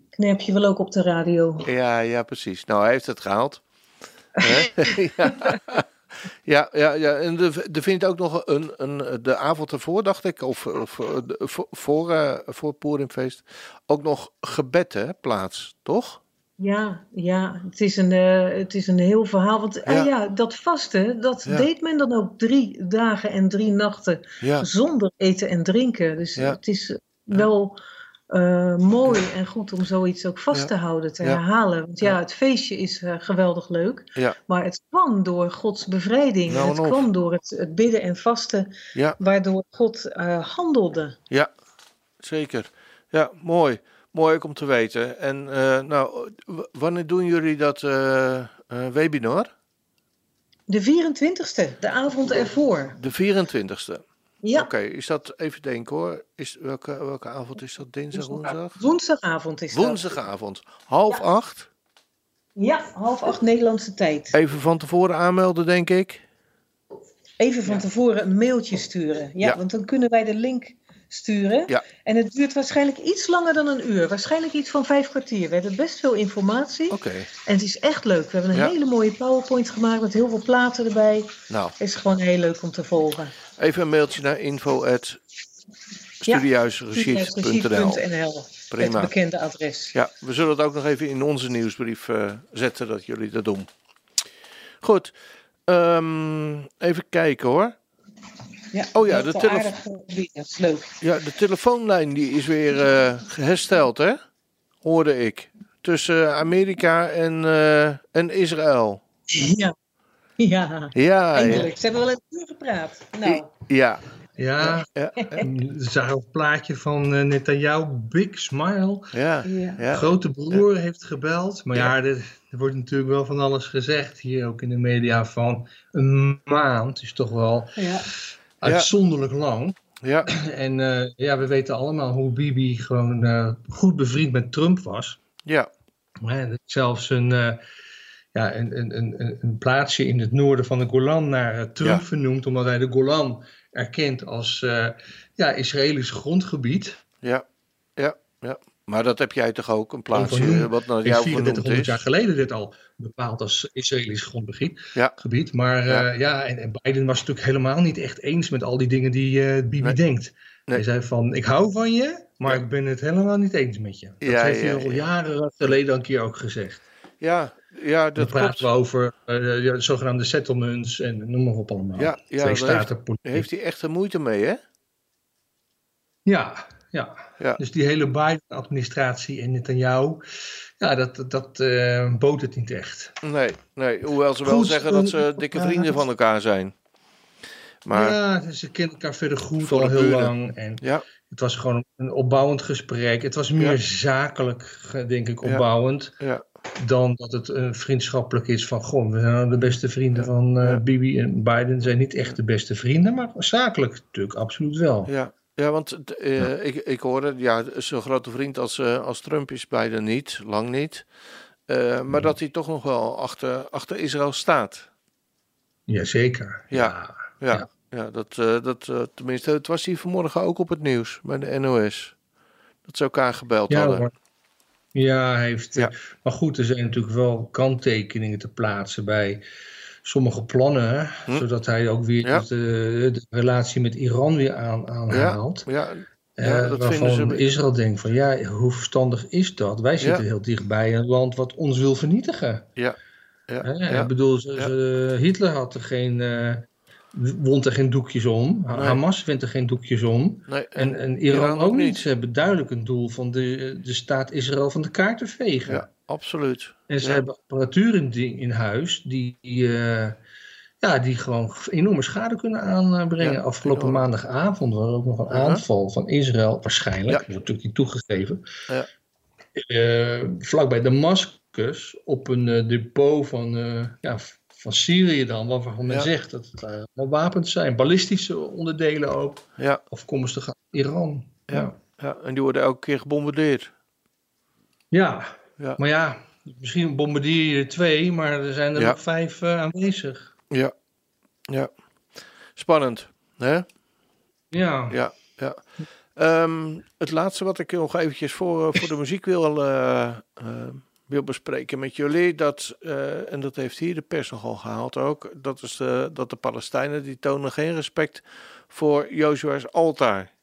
Knerp 0.09 0.39
je 0.41 0.53
wel 0.53 0.65
ook 0.65 0.79
op 0.79 0.91
de 0.91 1.01
radio. 1.01 1.61
Ja, 1.65 1.99
ja, 1.99 2.23
precies. 2.23 2.65
Nou, 2.65 2.81
hij 2.83 2.91
heeft 2.91 3.05
het 3.05 3.19
gehaald. 3.19 3.61
Hè? 4.31 4.69
ja. 5.17 5.35
Ja, 6.43 6.69
ja, 6.71 6.93
ja, 6.93 7.15
en 7.15 7.39
er, 7.39 7.81
vindt 7.81 8.05
ook 8.05 8.17
nog 8.17 8.41
een, 8.45 8.71
een, 8.75 9.23
de 9.23 9.35
avond 9.35 9.71
ervoor, 9.71 10.03
dacht 10.03 10.23
ik, 10.23 10.41
of, 10.41 10.65
of 10.67 10.99
eh, 10.99 11.17
de- 11.25 11.35
voor, 11.39 11.67
voor, 11.71 12.11
eh, 12.11 12.39
voor 12.45 12.73
Purimfeest, 12.73 13.41
ook 13.85 14.03
nog 14.03 14.31
gebed 14.41 14.93
hè, 14.93 15.13
plaats, 15.13 15.75
toch? 15.83 16.21
Ja, 16.61 17.05
ja 17.11 17.61
het, 17.69 17.81
is 17.81 17.97
een, 17.97 18.11
eh, 18.11 18.57
het 18.57 18.73
is 18.73 18.87
een 18.87 18.99
heel 18.99 19.25
verhaal. 19.25 19.59
Want 19.59 19.85
ah 19.85 19.93
Ja. 19.93 20.03
ja, 20.03 20.27
dat 20.27 20.55
vasten, 20.55 21.21
dat 21.21 21.43
Ja. 21.43 21.55
deed 21.55 21.81
men 21.81 21.97
dan 21.97 22.13
ook 22.13 22.37
drie 22.39 22.87
dagen 22.87 23.29
en 23.29 23.49
drie 23.49 23.71
nachten 23.71 24.19
Ja, 24.39 24.63
zonder 24.63 25.11
eten 25.17 25.49
en 25.49 25.63
drinken. 25.63 26.17
Dus 26.17 26.35
het 26.35 26.67
is 26.67 26.97
wel 27.23 27.79
eh, 28.27 28.75
mooi 28.77 29.21
en 29.35 29.45
goed 29.45 29.73
om 29.73 29.83
zoiets 29.83 30.25
ook 30.25 30.39
vast 30.39 30.67
te 30.67 30.75
houden, 30.75 31.13
te 31.13 31.23
herhalen. 31.23 31.85
Want 31.85 31.99
ja, 31.99 32.19
het 32.19 32.33
feestje 32.33 32.77
is 32.77 33.01
eh, 33.01 33.15
geweldig 33.17 33.69
leuk. 33.69 34.03
Maar 34.45 34.63
het 34.63 34.81
kwam 34.89 35.23
door 35.23 35.51
Gods 35.51 35.85
bevrijding. 35.87 36.53
Nou, 36.53 36.67
het 36.69 36.87
kwam 36.87 37.11
door 37.11 37.31
het, 37.33 37.49
het 37.57 37.75
bidden 37.75 38.01
en 38.01 38.15
vasten, 38.15 38.75
waardoor 39.17 39.63
God 39.69 40.05
eh, 40.05 40.55
handelde. 40.55 41.17
ja, 41.23 41.51
zeker. 42.17 42.69
Ja, 43.09 43.31
mooi. 43.41 43.79
Mooi 44.17 44.35
ook 44.35 44.43
om 44.43 44.53
te 44.53 44.65
weten. 44.65 45.19
En 45.19 45.53
eh, 45.53 45.79
nou, 45.81 46.31
wanneer 46.71 47.07
doen 47.07 47.25
jullie 47.25 47.55
dat 47.55 47.83
eh, 47.83 48.37
eh, 48.37 48.47
webinar? 48.93 49.55
De 50.65 50.81
24ste, 50.81 51.79
de 51.79 51.89
avond 51.89 52.31
ervoor. 52.31 52.95
De 53.01 53.11
24ste. 53.11 54.05
Ja, 54.39 54.61
Oké, 54.61 54.77
is 54.77 55.05
dat 55.07 55.33
even 55.35 55.61
denken 55.61 55.95
hoor. 55.95 56.23
Is, 56.35 56.57
welke, 56.61 57.05
welke 57.05 57.29
avond 57.29 57.61
is 57.61 57.75
dat? 57.75 57.93
Dinsdag, 57.93 58.27
woensdag? 58.27 58.73
woensdagavond 58.79 59.61
is 59.61 59.73
dat. 59.73 59.85
Woensdagavond, 59.85 60.61
half 60.85 61.21
acht. 61.21 61.69
Ja, 62.53 62.91
half 62.93 63.23
acht 63.23 63.41
Nederlandse 63.41 63.93
tijd. 63.93 64.33
Even 64.33 64.59
van 64.59 64.77
tevoren 64.77 65.15
aanmelden, 65.15 65.65
denk 65.65 65.89
ik. 65.89 66.27
Even 67.37 67.63
van 67.63 67.79
tevoren 67.79 68.21
een 68.21 68.37
mailtje 68.37 68.77
sturen. 68.77 69.31
Ja, 69.33 69.47
Ja. 69.47 69.57
want 69.57 69.71
dan 69.71 69.85
kunnen 69.85 70.09
wij 70.09 70.23
de 70.23 70.35
link 70.35 70.75
sturen. 71.07 71.63
Ja. 71.67 71.83
En 72.03 72.15
het 72.15 72.31
duurt 72.31 72.53
waarschijnlijk 72.53 72.97
iets 72.97 73.27
langer 73.27 73.53
dan 73.53 73.67
een 73.67 73.91
uur. 73.91 74.07
Waarschijnlijk 74.07 74.53
iets 74.53 74.69
van 74.69 74.85
vijf 74.85 75.09
kwartier. 75.09 75.47
We 75.49 75.53
hebben 75.53 75.75
best 75.75 75.99
veel 75.99 76.13
informatie. 76.13 76.91
Oké, 76.91 77.11
En 77.45 77.53
het 77.53 77.61
is 77.61 77.79
echt 77.79 78.05
leuk. 78.05 78.23
We 78.31 78.37
hebben 78.37 78.51
een 78.51 78.57
Ja. 78.63 78.69
hele 78.69 78.85
mooie 78.85 79.11
PowerPoint 79.11 79.69
gemaakt 79.69 80.01
met 80.01 80.13
heel 80.13 80.29
veel 80.29 80.41
platen 80.41 80.85
erbij. 80.85 81.23
nou, 81.47 81.69
Het 81.71 81.81
is 81.81 81.95
gewoon 81.95 82.17
heel 82.19 82.37
leuk 82.37 82.61
om 82.61 82.71
te 82.71 82.83
volgen. 82.83 83.29
even 83.59 83.81
een 83.81 83.89
mailtje 83.89 84.21
naar 84.21 84.39
info. 84.39 84.83
Prima. 88.69 88.99
Het 88.99 89.07
bekende 89.07 89.39
adres. 89.39 89.91
Ja, 89.91 90.11
we 90.19 90.33
zullen 90.33 90.49
het 90.57 90.59
ook 90.65 90.73
nog 90.73 90.85
even 90.85 91.09
in 91.09 91.21
onze 91.21 91.49
nieuwsbrief 91.49 92.09
eh, 92.09 92.31
zetten 92.53 92.87
dat 92.87 93.05
jullie 93.05 93.29
dat 93.29 93.45
doen. 93.45 93.67
Goed, 94.79 95.13
ehm, 95.63 96.57
even 96.77 97.03
kijken 97.09 97.47
hoor. 97.49 97.75
Ja, 98.71 98.85
Oh 98.93 99.07
ja, 99.07 99.21
de. 99.21 99.31
Ja, 100.99 101.19
de 101.19 101.33
telefoonlijn 101.37 102.13
die 102.13 102.31
is 102.31 102.45
weer 102.45 102.85
eh, 102.85 103.13
hersteld, 103.27 103.97
hè? 103.97 104.13
Hoorde 104.79 105.25
ik. 105.25 105.51
Tussen 105.81 106.35
Amerika 106.35 107.07
en, 107.07 107.45
eh, 107.45 107.87
en 108.11 108.29
Israël. 108.29 109.01
Ja. 109.25 109.75
Ja, 110.35 110.89
Ja, 110.89 110.89
ja, 110.89 111.35
eindelijk. 111.35 111.77
Ze 111.77 111.85
hebben 111.85 112.05
wel 112.05 112.11
een 112.11 112.21
uur 112.29 112.45
gepraat. 112.47 113.01
Nou, 113.19 113.43
ja. 113.67 113.99
Ja, 114.35 114.85
ja, 114.93 115.11
er 115.13 115.73
zag 115.77 116.11
een 116.11 116.25
plaatje 116.31 116.75
van 116.75 117.15
eh, 117.15 117.23
Netanyahu, 117.23 117.85
Big 118.09 118.39
Smile. 118.39 119.05
ja, 119.11 119.43
ja. 119.45 119.75
ja. 119.77 119.95
Grote 119.95 120.31
broer 120.31 120.77
heeft 120.77 121.03
gebeld. 121.03 121.65
Maar 121.65 121.77
ja, 121.77 121.95
er, 121.97 122.15
er 122.49 122.57
wordt 122.57 122.75
natuurlijk 122.75 123.09
wel 123.09 123.25
van 123.25 123.39
alles 123.39 123.65
gezegd. 123.65 124.19
Hier 124.19 124.47
ook 124.47 124.61
in 124.61 124.69
de 124.69 124.77
media 124.77 125.25
van 125.25 125.67
een 125.91 126.41
maand 126.43 127.01
is 127.01 127.13
toch 127.13 127.29
wel 127.29 127.69
ja. 127.75 127.99
Uitzonderlijk 128.59 129.31
lang. 129.33 129.77
ja. 130.01 130.25
En 130.65 130.79
eh, 130.79 131.11
ja, 131.15 131.37
we 131.37 131.47
weten 131.47 131.75
allemaal 131.75 132.11
hoe 132.11 132.31
Bibi 132.31 132.77
gewoon 132.77 133.23
eh, 133.25 133.53
goed 133.67 133.95
bevriend 133.95 134.31
met 134.31 134.51
Trump 134.51 134.79
was. 134.79 135.19
ja. 135.43 135.69
Dat 136.21 136.59
zelfs 136.65 137.09
een, 137.09 137.31
eh, 137.31 137.53
ja, 138.31 138.55
een, 138.55 138.77
een, 138.77 138.97
een, 138.97 139.37
een 139.39 139.57
plaatsje 139.57 140.07
in 140.07 140.19
het 140.19 140.31
noorden 140.31 140.65
van 140.65 140.79
de 140.79 140.87
Golan 140.87 141.29
naar 141.29 141.71
Trump 141.71 141.99
Ja. 141.99 142.05
vernoemd, 142.05 142.45
omdat 142.45 142.65
hij 142.65 142.77
de 142.77 142.91
Golan 142.91 143.43
erkent 143.71 144.25
als 144.25 144.59
ja, 145.33 145.51
Israëlisch 145.51 146.11
grondgebied. 146.11 147.05
Ja, 147.19 147.45
ja, 147.93 148.15
ja. 148.39 148.59
Maar 148.89 149.03
dat 149.03 149.19
heb 149.19 149.31
jij 149.31 149.51
toch 149.51 149.71
ook, 149.71 149.93
een 149.93 150.01
plaatsje 150.01 150.43
eh, 150.43 150.65
wat 150.65 150.85
naar 150.85 151.01
jou 151.07 151.21
vernoemd 151.23 151.43
3400 151.43 151.85
jaar 151.85 151.99
geleden 151.99 152.35
dit 152.35 152.51
al 152.51 152.73
bepaald 152.95 153.41
als 153.41 153.69
Israëlisch 153.73 154.21
grondgebied. 154.23 154.89
Ja. 154.93 155.11
Gebied. 155.15 155.53
Maar 155.53 155.85
Ja. 155.85 156.01
ja, 156.01 156.11
ja 156.11 156.43
en, 156.45 156.57
en 156.57 156.71
Biden 156.81 157.05
was 157.05 157.19
natuurlijk 157.19 157.45
helemaal 157.45 157.81
niet 157.81 157.97
echt 157.97 158.21
eens 158.21 158.49
met 158.49 158.63
al 158.63 158.77
die 158.77 158.87
dingen 158.87 159.11
die 159.11 159.41
eh, 159.49 159.55
Bibi 159.55 159.81
Nee. 159.81 159.93
denkt. 159.93 160.33
Nee. 160.65 160.75
Hij 160.75 160.83
zei 160.83 161.01
van, 161.01 161.33
ik 161.35 161.45
hou 161.45 161.71
van 161.71 161.93
je, 161.93 162.25
maar 162.37 162.55
Ja. 162.55 162.61
ik 162.63 162.69
ben 162.69 162.85
het 162.85 162.99
helemaal 162.99 163.37
niet 163.37 163.53
eens 163.53 163.77
met 163.79 163.99
je. 163.99 164.07
Dat 164.17 164.41
heeft 164.41 164.61
hij 164.61 164.73
al 164.75 164.79
ja. 164.81 164.91
jaren 164.93 165.51
geleden 165.57 165.95
een 165.95 166.01
keer 166.01 166.19
ook 166.21 166.37
gezegd. 166.37 166.81
Ja, 167.17 167.53
ja, 167.81 168.03
Dan 168.03 168.13
dat 168.13 168.27
praten 168.27 168.55
klopt. 168.55 168.59
we 168.59 168.67
over 168.79 169.13
eh, 169.25 169.35
de 169.35 169.73
zogenaamde 169.77 170.23
settlements 170.23 170.99
en 170.99 171.31
noem 171.31 171.43
maar 171.43 171.53
op 171.53 171.71
allemaal. 171.71 171.99
Ja, 171.99 172.19
ja, 172.27 172.53
Twee 172.53 172.75
heeft- 172.77 173.11
heeft 173.21 173.51
hij 173.51 173.61
echt 173.61 173.81
er 173.81 173.89
moeite 173.91 174.19
mee, 174.19 174.43
hè? 174.43 174.53
Ja, 176.21 176.67
ja. 176.97 177.15
Ja. 177.39 177.53
Dus 177.53 177.71
die 177.71 177.85
hele 177.85 178.07
Biden-administratie 178.07 179.41
en 179.41 179.51
Netanyahu, 179.51 180.15
ja, 180.77 180.95
dat, 180.95 181.25
dat, 181.31 181.59
eh, 181.59 182.13
bood 182.13 182.41
het 182.41 182.55
niet 182.55 182.71
echt. 182.71 183.11
Nee, 183.21 183.49
nee. 183.73 184.03
Hoewel 184.03 184.33
ze 184.33 184.45
wel 184.45 184.63
zeggen 184.63 184.91
dat 184.91 185.03
eh, 185.03 185.09
ze 185.09 185.33
dikke 185.37 185.57
ja. 185.57 185.65
vrienden 185.67 185.93
van 185.93 186.07
elkaar 186.07 186.41
zijn. 186.41 186.75
Maar 187.85 188.11
ja, 188.11 188.51
ze 188.51 188.71
kennen 188.71 188.93
elkaar 188.93 189.15
verder 189.15 189.37
goed 189.37 189.71
al 189.71 189.89
heel 189.89 190.01
buren. 190.01 190.19
lang. 190.21 190.55
En 190.55 190.73
ja, 190.81 191.03
het 191.29 191.39
was 191.39 191.55
gewoon 191.55 191.83
een 191.95 192.11
opbouwend 192.11 192.61
gesprek. 192.61 193.21
Het 193.21 193.35
was 193.35 193.51
meer 193.51 193.77
zakelijk, 193.77 194.79
eh, 194.93 195.07
denk 195.07 195.27
ik, 195.27 195.43
opbouwend. 195.43 196.15
ja, 196.17 196.43
Dan 196.85 197.13
dat 197.15 197.31
het 197.31 197.49
een 197.49 197.75
vriendschappelijk 197.75 198.47
is 198.47 198.67
van, 198.67 198.83
goh, 198.83 199.11
we 199.11 199.19
zijn 199.19 199.33
nou 199.33 199.49
de 199.49 199.57
beste 199.57 199.89
vrienden 199.89 200.25
van 200.25 200.59
eh. 200.59 200.77
Bibi 200.77 201.19
en 201.19 201.43
Biden 201.43 201.81
zijn 201.81 201.97
niet 201.97 202.13
echt 202.13 202.35
de 202.35 202.43
beste 202.43 202.75
vrienden, 202.75 203.13
maar 203.13 203.29
zakelijk 203.37 203.93
natuurlijk 203.93 204.37
absoluut 204.37 204.77
wel. 204.77 205.05
ja. 205.09 205.33
Ja, 205.59 205.71
want 205.71 206.15
eh, 206.15 206.65
Ik, 206.65 206.75
ik 206.75 206.99
hoorde, 206.99 207.33
ja, 207.37 207.63
zo'n 207.77 208.01
grote 208.01 208.31
vriend 208.31 208.57
als, 208.57 208.79
eh, 208.79 209.03
als 209.05 209.21
Trump 209.21 209.51
is 209.51 209.67
Biden 209.67 210.03
niet, 210.03 210.39
lang 210.45 210.69
niet. 210.69 211.05
Eh, 211.65 212.01
maar 212.01 212.21
dat 212.21 212.39
hij 212.39 212.49
toch 212.49 212.67
nog 212.67 212.83
wel 212.83 213.19
achter, 213.19 213.69
achter 213.69 213.97
Israël 213.97 214.31
staat. 214.31 214.89
Jazeker. 215.83 216.65
Ja. 216.69 217.15
Ja, 217.39 217.47
ja. 217.47 217.69
Ja. 217.89 218.09
dat, 218.11 218.35
dat 218.63 219.09
tenminste, 219.13 219.51
het 219.51 219.67
was 219.67 219.85
hier 219.85 219.97
vanmorgen 219.97 220.41
ook 220.41 220.59
op 220.59 220.69
het 220.69 220.81
nieuws 220.81 221.19
bij 221.23 221.37
de 221.37 221.59
NOS. 221.59 222.15
Dat 222.85 222.97
ze 222.97 223.03
elkaar 223.03 223.33
gebeld 223.33 223.71
Ja, 223.71 223.79
hadden. 223.79 223.97
hoor. 223.97 224.11
Ja, 224.91 225.35
hij 225.35 225.45
heeft. 225.45 225.73
Ja. 225.73 225.91
Maar 226.23 226.33
goed, 226.33 226.57
er 226.57 226.65
zijn 226.65 226.83
natuurlijk 226.83 227.13
wel 227.13 227.47
kanttekeningen 227.51 228.39
te 228.39 228.47
plaatsen 228.49 229.05
bij 229.05 229.43
sommige 230.07 230.43
plannen. 230.43 231.09
Hm. 231.25 231.37
Zodat 231.37 231.65
hij 231.65 231.89
ook 231.89 232.05
weer 232.05 232.27
Ja. 232.27 232.39
de, 232.39 233.09
de 233.13 233.25
relatie 233.29 233.81
met 233.81 233.95
Iran 233.95 234.35
weer 234.35 234.53
aan, 234.55 234.89
aanhaalt. 234.89 235.63
Ja, 235.67 235.89
Eh, 236.33 236.45
Ja, 236.47 236.67
dat 236.67 236.77
waarvan 236.79 237.09
ze- 237.09 237.37
Israël 237.37 237.73
denkt 237.73 237.99
van 237.99 238.13
ja, 238.13 238.43
hoe 238.43 238.71
verstandig 238.71 239.25
is 239.29 239.55
dat? 239.55 239.79
Wij 239.81 239.97
zitten 239.97 240.23
heel 240.23 240.41
dichtbij 240.41 240.95
een 240.95 241.05
land 241.05 241.35
wat 241.35 241.53
ons 241.55 241.79
wil 241.79 241.95
vernietigen. 241.95 242.63
ja. 242.73 242.95
Ik 244.01 244.07
bedoel, 244.07 244.37
ze- 244.39 245.17
Hitler 245.19 245.49
had 245.51 245.73
er 245.73 245.81
geen, 245.81 246.21
eh, 246.21 246.55
wond 247.37 247.65
er 247.65 247.71
geen 247.71 247.89
doekjes 247.89 248.25
om. 248.25 248.63
Nee. 248.65 248.75
Hamas 248.77 249.23
vindt 249.23 249.41
er 249.41 249.47
geen 249.49 249.67
doekjes 249.67 250.03
om. 250.03 250.43
Nee, 250.47 250.67
En, 250.67 250.95
en 250.95 251.17
Iran, 251.17 251.59
ook 251.59 251.75
niet. 251.75 251.85
niet. 251.85 251.97
Ze 251.97 252.07
hebben 252.07 252.33
duidelijk 252.33 252.69
een 252.71 252.83
doel 252.83 253.09
van 253.09 253.31
de, 253.31 253.77
de 253.81 253.93
staat 253.93 254.31
Israël 254.31 254.69
van 254.69 254.81
de 254.81 254.89
kaart 254.91 255.17
te 255.17 255.27
vegen. 255.27 255.89
Absoluut. 256.07 256.73
En 256.87 256.99
ze 256.99 257.07
Ja. 257.07 257.13
hebben 257.13 257.33
apparatuur 257.35 257.95
in, 257.95 258.13
in 258.39 258.51
huis 258.51 259.01
die, 259.01 259.37
eh, 259.41 260.11
ja, 260.79 260.99
die 260.99 261.15
gewoon 261.15 261.53
enorme 261.69 262.01
schade 262.01 262.35
kunnen 262.35 262.61
aanbrengen. 262.61 263.33
Ja, 263.33 263.41
Afgelopen 263.41 263.87
enorm. 263.87 264.01
maandagavond 264.01 264.73
was 264.73 264.87
er 264.87 264.93
ook 264.93 265.05
nog 265.05 265.19
een 265.19 265.29
aanval 265.29 265.89
van 265.89 266.07
Israël, 266.09 266.59
waarschijnlijk. 266.61 267.09
Ja. 267.11 267.17
Dat 267.17 267.27
wordt 267.27 267.39
natuurlijk 267.47 267.65
niet 267.65 267.75
toegegeven. 267.75 268.41
Ja. 268.67 268.85
Eh, 269.67 270.23
vlakbij 270.39 270.81
Damascus 270.81 271.97
op 272.05 272.27
een 272.27 272.47
eh, 272.47 272.67
depot 272.67 273.27
van, 273.27 273.49
ja, 274.01 274.17
van 274.47 274.71
Syrië 274.73 275.25
dan, 275.25 275.47
waarvan 275.47 275.85
men 275.85 276.01
zegt 276.01 276.31
dat 276.31 276.51
het 276.55 276.85
wapens 276.93 277.51
zijn. 277.51 277.75
Ballistische 277.75 278.37
onderdelen 278.37 279.15
ook, 279.15 279.37
Ja, 279.55 279.81
afkomstig 279.89 280.47
uit 280.47 280.55
Iran. 280.71 281.25
Ja. 281.45 281.77
ja, 281.97 282.17
en 282.23 282.33
die 282.33 282.43
worden 282.43 282.61
elke 282.61 282.79
keer 282.79 282.99
gebombardeerd. 282.99 283.71
Ja, 284.87 285.37
Ja. 285.57 285.73
maar 285.77 285.87
ja, 285.87 286.17
misschien 286.59 286.95
bombardeer 286.95 287.55
je 287.55 287.63
er 287.63 287.67
twee, 287.67 288.11
maar 288.11 288.31
er 288.31 288.53
zijn 288.53 288.75
er 288.75 288.81
nog 288.81 289.01
vijf 289.01 289.41
eh, 289.41 289.61
aanwezig. 289.61 290.35
Ja, 290.47 290.71
ja. 291.41 291.69
Spannend, 292.53 293.07
hè? 293.37 293.59
Ja, 294.49 294.87
Ja, 294.91 295.13
ja. 295.35 295.55
Ehm, 296.13 296.79
het 296.97 297.11
laatste 297.11 297.43
wat 297.43 297.59
ik 297.59 297.71
nog 297.71 297.95
eventjes 297.95 298.33
voor, 298.33 298.67
eh, 298.67 298.79
voor 298.79 298.87
de 298.87 298.95
muziek 299.03 299.25
wil, 299.25 299.63
eh, 299.65 300.17
wil 301.05 301.23
bespreken 301.23 301.79
met 301.79 301.95
jullie, 301.95 302.35
dat, 302.35 302.77
en 303.29 303.39
dat 303.39 303.55
heeft 303.55 303.77
hier 303.77 303.95
de 303.95 304.01
pers 304.01 304.31
nogal 304.31 304.55
gehaald 304.55 304.97
ook, 304.97 305.31
dat 305.35 305.61
is 305.61 305.75
de, 305.75 306.09
dat 306.13 306.29
de 306.29 306.35
Palestijnen 306.35 307.03
die 307.03 307.19
tonen 307.19 307.51
geen 307.51 307.75
respect 307.75 308.23
voor 308.67 309.13
Joshua's 309.13 309.71
altaar. 309.71 310.35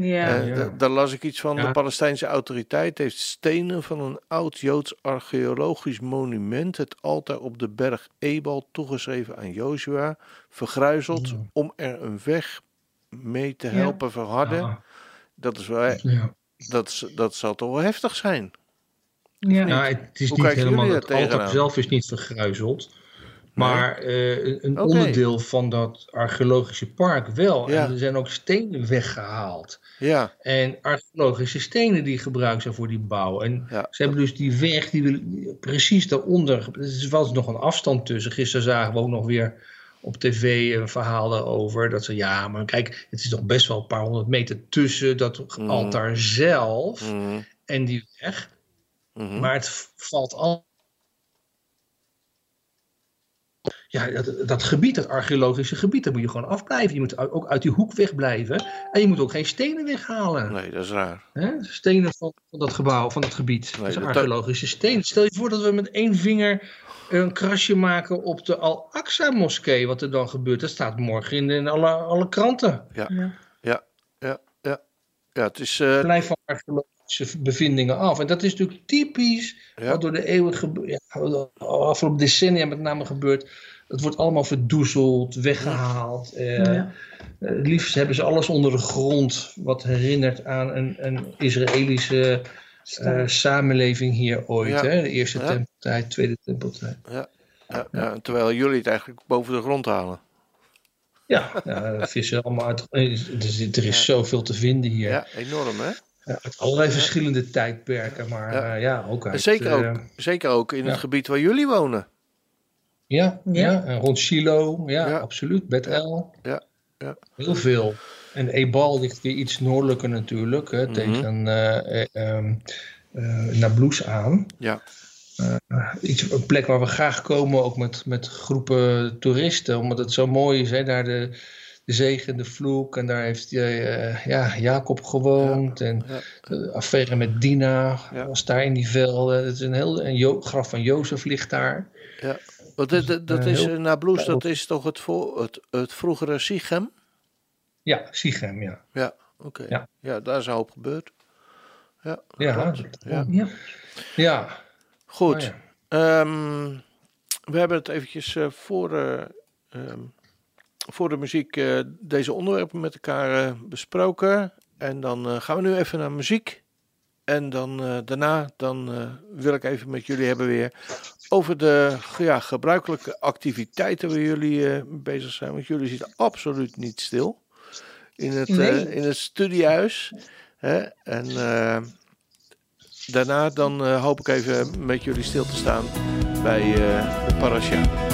Ja, 0.00 0.40
Eh, 0.42 0.66
Daar 0.78 0.88
las 0.88 1.12
ik 1.12 1.22
iets 1.22 1.40
van. 1.40 1.56
Ja. 1.56 1.66
De 1.66 1.70
Palestijnse 1.70 2.26
autoriteit 2.26 2.98
heeft 2.98 3.18
stenen 3.18 3.82
van 3.82 4.00
een 4.00 4.18
oud 4.28 4.58
Joods 4.58 4.94
archeologisch 5.02 6.00
monument, 6.00 6.76
het 6.76 6.94
altaar 7.00 7.38
op 7.38 7.58
de 7.58 7.68
berg 7.68 8.08
Ebal, 8.18 8.68
toegeschreven 8.72 9.36
aan 9.36 9.52
Joshua, 9.52 10.16
vergruizeld 10.48 11.28
Ja. 11.28 11.36
om 11.52 11.72
er 11.76 12.02
een 12.02 12.20
weg 12.24 12.60
mee 13.08 13.56
te 13.56 13.66
Ja. 13.66 13.72
helpen 13.72 14.10
verharden. 14.10 14.78
Dat, 15.34 15.58
is 15.58 15.66
wel, 15.68 15.96
ja. 16.02 16.34
dat, 16.56 17.08
dat 17.14 17.34
zal 17.34 17.54
toch 17.54 17.70
wel 17.70 17.82
heftig 17.82 18.16
zijn. 18.16 18.50
ja. 19.38 19.66
Ja, 19.66 19.84
het 19.84 20.20
is 20.20 20.28
Hoe 20.28 20.42
niet 20.42 20.52
helemaal, 20.52 20.88
het 20.88 21.10
altaar 21.10 21.48
zelf 21.48 21.76
is 21.76 21.88
niet 21.88 22.06
vergruizeld. 22.06 22.90
Maar 23.52 23.98
eh, 23.98 24.62
een- 24.62 24.80
onderdeel 24.80 25.38
van 25.38 25.68
dat 25.68 26.06
archeologische 26.10 26.92
park 26.92 27.26
wel. 27.28 27.70
Ja. 27.70 27.84
En 27.84 27.92
er 27.92 27.98
zijn 27.98 28.16
ook 28.16 28.28
stenen 28.28 28.86
weggehaald. 28.88 29.80
Ja, 29.98 30.34
En 30.40 30.78
archeologische 30.82 31.60
stenen 31.60 32.04
die 32.04 32.18
gebruikt 32.18 32.62
zijn 32.62 32.74
voor 32.74 32.88
die 32.88 32.98
bouw. 32.98 33.40
En 33.40 33.66
Ja. 33.70 33.86
ze 33.90 34.02
hebben 34.02 34.20
dus 34.20 34.34
die 34.36 34.56
weg, 34.56 34.90
die 34.90 35.02
willen 35.02 35.56
precies 35.60 36.08
daaronder. 36.08 36.68
Er 36.72 36.80
is 36.80 37.08
wel 37.08 37.32
nog 37.32 37.46
een 37.46 37.54
afstand 37.56 38.06
tussen. 38.06 38.32
Gisteren 38.32 38.64
zagen 38.64 38.92
we 38.92 38.98
ook 38.98 39.08
nog 39.08 39.26
weer 39.26 39.54
op 40.00 40.16
tv 40.16 40.74
een 40.76 40.88
verhaal 40.88 41.28
daarover. 41.28 41.90
Dat 41.90 42.04
ze, 42.04 42.14
ja, 42.14 42.48
maar 42.48 42.64
kijk, 42.64 43.06
het 43.10 43.20
is 43.20 43.30
nog 43.30 43.42
best 43.42 43.68
wel 43.68 43.78
een 43.78 43.86
paar 43.86 44.02
honderd 44.02 44.26
meter 44.26 44.68
tussen 44.68 45.16
dat 45.16 45.44
Mhm. 45.58 45.70
altaar 45.70 46.16
zelf 46.16 47.12
mhm, 47.12 47.40
en 47.64 47.84
die 47.84 48.08
weg. 48.20 48.50
mhm. 49.14 49.38
Maar 49.40 49.52
het 49.54 49.90
valt 49.96 50.34
al. 50.34 50.64
Ja, 53.92 54.06
dat, 54.10 54.48
dat 54.48 54.62
gebied, 54.62 54.94
dat 54.94 55.08
archeologische 55.08 55.76
gebied, 55.76 56.04
daar 56.04 56.12
moet 56.12 56.22
je 56.22 56.28
gewoon 56.28 56.48
afblijven. 56.48 56.94
Je 56.94 57.00
moet 57.00 57.18
ook 57.18 57.46
uit 57.46 57.62
die 57.62 57.70
hoek 57.70 57.92
wegblijven. 57.94 58.64
En 58.92 59.00
je 59.00 59.06
moet 59.06 59.20
ook 59.20 59.30
geen 59.30 59.46
stenen 59.46 59.84
weghalen. 59.84 60.52
nee, 60.52 60.70
dat 60.70 60.84
is 60.84 60.90
raar. 60.90 61.24
Hè? 61.32 61.50
Stenen 61.60 62.12
van, 62.18 62.32
van 62.50 62.58
dat 62.58 62.72
gebouw, 62.72 63.10
van 63.10 63.22
dat 63.22 63.34
gebied. 63.34 63.72
dat 63.76 63.84
dat- 63.84 63.92
zijn 63.92 64.04
archeologische 64.04 64.66
stenen. 64.66 65.02
Stel 65.02 65.22
je 65.22 65.32
voor 65.34 65.48
dat 65.48 65.62
we 65.62 65.72
met 65.72 65.90
één 65.90 66.14
vinger 66.14 66.70
een 67.10 67.32
krasje 67.32 67.76
maken 67.76 68.22
op 68.22 68.46
de 68.46 68.56
Al-Aqsa-moskee. 68.56 69.86
Wat 69.86 70.02
er 70.02 70.10
dan 70.10 70.28
gebeurt. 70.28 70.60
Dat 70.60 70.70
staat 70.70 70.98
morgen 70.98 71.36
in, 71.36 71.50
in 71.50 71.68
alle, 71.68 71.90
alle 71.90 72.28
kranten. 72.28 72.84
Ja. 72.92 73.06
Ja, 73.60 73.84
ja, 74.18 74.38
ja. 74.60 74.80
Ja, 75.32 75.42
het 75.42 75.58
is. 75.58 75.80
eh, 75.80 76.00
Blijf 76.00 76.26
van 76.26 76.36
archeologische 76.44 77.38
bevindingen 77.38 77.98
af. 77.98 78.18
En 78.18 78.26
dat 78.26 78.42
is 78.42 78.50
natuurlijk 78.54 78.86
typisch 78.86 79.56
ja, 79.74 79.88
wat 79.88 80.00
door 80.00 80.12
de 80.12 80.24
eeuwen 80.26 80.54
gebeurt. 80.54 80.88
Ja, 81.08 81.20
afgelopen 81.66 82.18
decennia 82.18 82.66
met 82.66 82.78
name 82.78 83.04
gebeurt. 83.04 83.50
Het 83.92 84.00
wordt 84.00 84.16
allemaal 84.16 84.44
verdoezeld, 84.44 85.34
weggehaald. 85.34 86.32
Eh, 86.32 86.56
Ja. 86.56 86.92
eh, 87.38 87.48
het 87.48 87.66
liefst 87.66 87.94
hebben 87.94 88.14
ze 88.14 88.22
alles 88.22 88.48
onder 88.48 88.70
de 88.70 88.78
grond. 88.78 89.52
Wat 89.56 89.82
herinnert 89.82 90.44
aan 90.44 90.76
een, 90.76 90.96
een 90.98 91.34
Israëlische 91.38 92.40
eh, 92.96 93.22
samenleving 93.26 94.14
hier 94.14 94.46
ooit. 94.48 94.70
Ja. 94.72 94.82
Hè? 94.84 95.02
De 95.02 95.08
eerste 95.08 95.38
Ja. 95.38 95.46
tempeltijd, 95.46 96.10
tweede 96.10 96.36
tempeltijd. 96.44 96.96
ja, 97.10 97.28
ja, 97.92 98.18
terwijl 98.22 98.52
jullie 98.52 98.76
het 98.78 98.86
eigenlijk 98.86 99.20
boven 99.26 99.54
de 99.54 99.60
grond 99.62 99.84
halen. 99.84 100.20
Ja, 101.26 101.50
ja 101.64 102.06
vissen 102.06 102.42
allemaal 102.42 102.66
uit. 102.66 102.86
Er 102.90 103.10
is, 103.10 103.28
er 103.76 103.84
is 103.84 104.04
zoveel 104.04 104.42
te 104.42 104.54
vinden 104.54 104.90
hier. 104.90 105.08
Ja, 105.08 105.26
enorm 105.36 105.80
hè? 105.80 105.90
Ja, 106.24 106.38
uit 106.42 106.58
allerlei 106.58 106.90
verschillende 106.90 107.50
tijdperken. 107.50 108.28
Maar 108.28 108.80
Ja. 108.80 109.04
ook 109.08 109.26
uit... 109.26 109.40
Zeker, 109.40 109.72
ook, 109.90 110.00
zeker 110.16 110.50
ook 110.50 110.72
in 110.72 110.84
ja. 110.84 110.90
het 110.90 110.98
gebied 110.98 111.26
waar 111.26 111.38
jullie 111.40 111.66
wonen. 111.66 112.06
Ja, 113.12 113.40
ja. 113.52 113.84
En 113.84 113.98
rond 113.98 114.18
Shiloh, 114.18 114.88
ja, 114.88 115.18
absoluut. 115.18 115.68
Bethel. 115.68 116.34
Ja, 116.42 116.62
ja. 116.98 117.16
Heel 117.36 117.54
veel. 117.54 117.94
En 118.34 118.48
Ebal 118.48 119.00
ligt 119.00 119.20
weer 119.22 119.34
iets 119.34 119.60
noordelijker 119.60 120.08
natuurlijk, 120.08 120.70
hè, 120.70 120.84
Mhm. 120.84 120.92
tegen 120.92 121.46
eh 121.48 122.02
eh, 122.02 122.06
ehm, 122.12 122.54
eh, 123.12 123.44
Nablus 123.58 124.04
aan. 124.04 124.46
Ja, 124.58 124.82
Iets, 126.00 126.30
een 126.30 126.46
plek 126.46 126.66
waar 126.66 126.80
we 126.80 126.86
graag 126.86 127.22
komen, 127.22 127.64
ook 127.64 127.76
met, 127.76 128.06
met 128.06 128.26
groepen 128.28 129.18
toeristen, 129.18 129.78
omdat 129.78 129.98
het 129.98 130.12
zo 130.12 130.26
mooi 130.26 130.60
is. 130.60 130.70
Hè, 130.70 130.84
daar 130.84 131.04
de, 131.04 131.28
de 131.84 131.92
zegen, 131.92 132.36
de 132.36 132.44
vloek, 132.44 132.96
en 132.96 133.06
daar 133.06 133.22
heeft 133.22 133.50
ja, 133.50 134.56
Jacob 134.58 135.02
gewoond. 135.04 135.80
En 135.80 136.02
ja. 136.08 136.20
de 136.40 136.70
affaire 136.72 137.16
met 137.16 137.40
Dina 137.40 137.98
was 138.26 138.44
daar 138.44 138.64
in 138.64 138.72
die 138.74 138.88
velden. 138.88 139.44
Het 139.44 139.54
is 139.54 139.60
een 139.60 139.72
heel, 139.72 140.04
een 140.04 140.42
graf 140.42 140.68
van 140.70 140.82
Jozef 140.82 141.24
ligt 141.24 141.50
daar. 141.50 141.88
ja. 142.20 142.38
Want 142.74 142.88
dat, 142.88 143.06
dat, 143.06 143.26
dat 143.26 143.38
eh, 143.38 143.46
is 143.52 143.64
heel- 143.64 143.74
uh, 143.74 143.78
Nablus, 143.80 144.24
dat 144.24 144.44
is 144.44 144.66
toch 144.66 144.84
het, 144.84 145.00
voor, 145.00 145.42
het, 145.42 145.60
het 145.70 145.92
vroegere 145.92 146.38
Sichem? 146.38 146.90
Ja, 147.82 148.06
Sichem, 148.10 148.62
ja. 148.62 148.80
Ja, 148.92 149.14
oké. 149.38 149.66
Ja. 149.68 149.88
Ja. 150.00 150.20
daar 150.20 150.38
is 150.38 150.46
een 150.46 150.52
hoop 150.52 150.70
gebeurd. 150.70 151.12
Ja, 152.02 152.22
Ja, 152.36 152.72
ja. 153.00 153.24
Ja. 153.28 153.46
Ja, 154.16 154.60
Goed. 155.06 155.52
Oh. 155.88 155.98
Ehm, 156.00 156.76
we 157.44 157.58
hebben 157.58 157.76
het 157.76 157.88
eventjes 157.88 158.36
eh, 158.36 158.50
voor, 158.50 158.96
eh, 158.98 159.24
ehm, 159.68 160.00
voor 160.92 161.08
de 161.08 161.16
muziek 161.16 161.56
eh, 161.56 161.80
deze 161.86 162.32
onderwerpen 162.32 162.80
met 162.80 162.94
elkaar 162.94 163.46
eh, 163.46 163.52
besproken. 163.64 164.52
En 164.78 165.00
dan 165.00 165.26
eh, 165.28 165.40
gaan 165.40 165.56
we 165.56 165.62
nu 165.62 165.74
even 165.76 165.98
naar 165.98 166.12
muziek. 166.12 166.61
En 167.34 167.50
dan 167.50 167.84
eh, 167.84 167.98
daarna 168.04 168.50
dan, 168.56 168.92
eh, 168.94 169.08
wil 169.40 169.54
ik 169.54 169.64
even 169.64 169.90
met 169.90 170.06
jullie 170.06 170.26
hebben 170.26 170.46
weer 170.46 170.72
over 171.28 171.56
de 171.56 171.96
ja, 172.18 172.40
gebruikelijke 172.40 173.20
activiteiten 173.20 174.08
waar 174.08 174.18
jullie 174.18 174.70
eh, 174.72 174.82
bezig 174.86 175.32
zijn. 175.32 175.52
Want 175.52 175.66
jullie 175.66 175.88
zitten 175.88 176.12
absoluut 176.16 176.76
niet 176.76 177.00
stil 177.00 177.42
in 178.16 178.32
het, 178.32 178.48
Nee. 178.48 178.94
in 178.94 179.02
het 179.02 179.16
studiehuis. 179.16 180.12
Hè? 180.56 180.78
En 181.04 181.28
daarna 183.06 183.50
dan 183.50 183.96
hoop 183.96 184.20
ik 184.20 184.28
even 184.28 184.86
met 184.86 185.04
jullie 185.04 185.22
stil 185.22 185.44
te 185.44 185.56
staan 185.56 185.84
bij 186.42 186.74
de 187.28 187.34
parasha. 187.38 188.11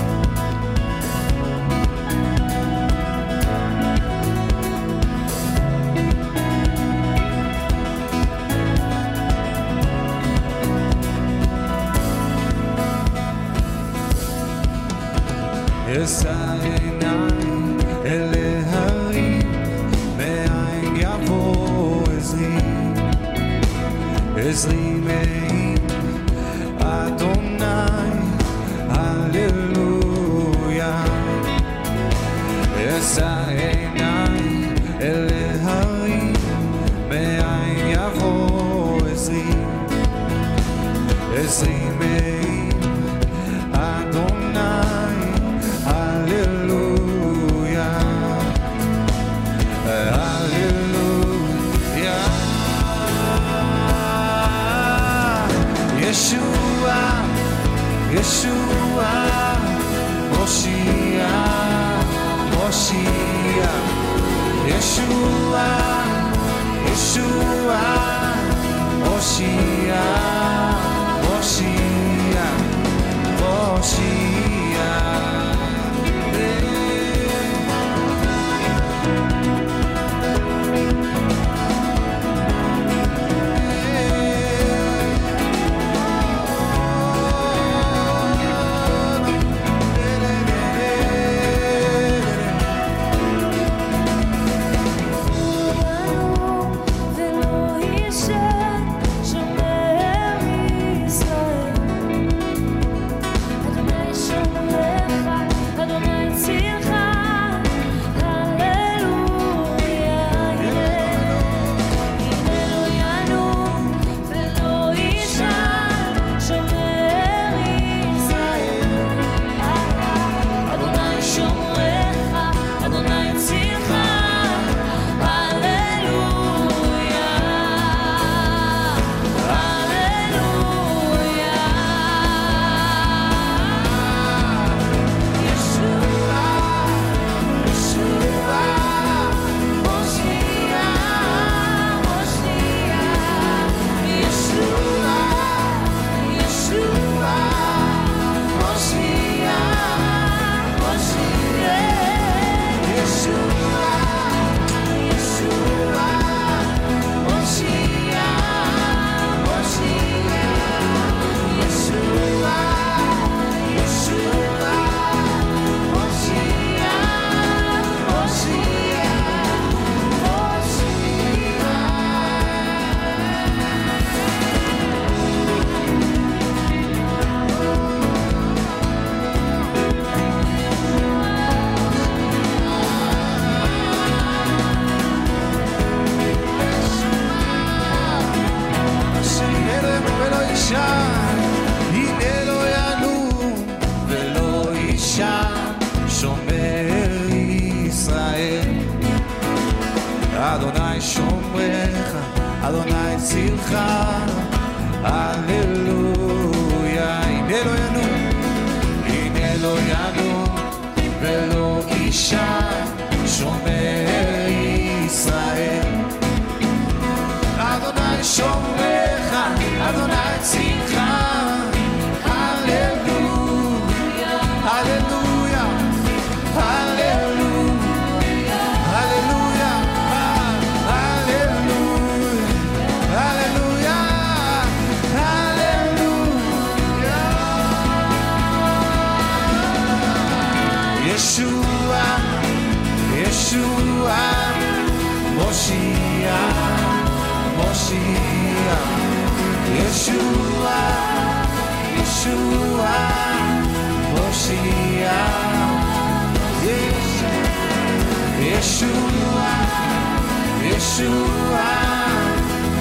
Yeshua, 260.98 261.66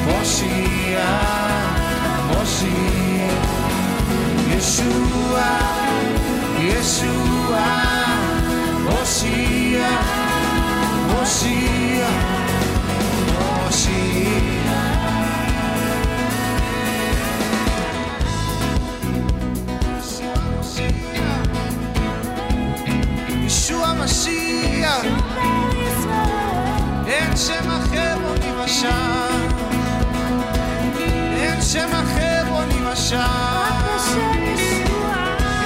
Moshiach, 0.08 1.06
Moshiach, 2.34 3.45
Yeshua, 4.49 5.49
Yeshua, 6.65 7.65
Moshiach, 8.86 10.01
Moshiach, 11.12 12.17
Moshiach. 13.38 14.88
Yeshua 23.43 23.89
Moshiach. 23.99 25.06
Yeshua 27.08 27.60
Mashiach. 27.67 27.87
אחר 28.66 28.66
בו 28.66 28.66
נמשל, 28.66 28.87
אין 31.35 31.62
שם 31.62 31.88
אחר 31.92 32.42
בו 32.48 32.61
נמשל. 32.62 33.16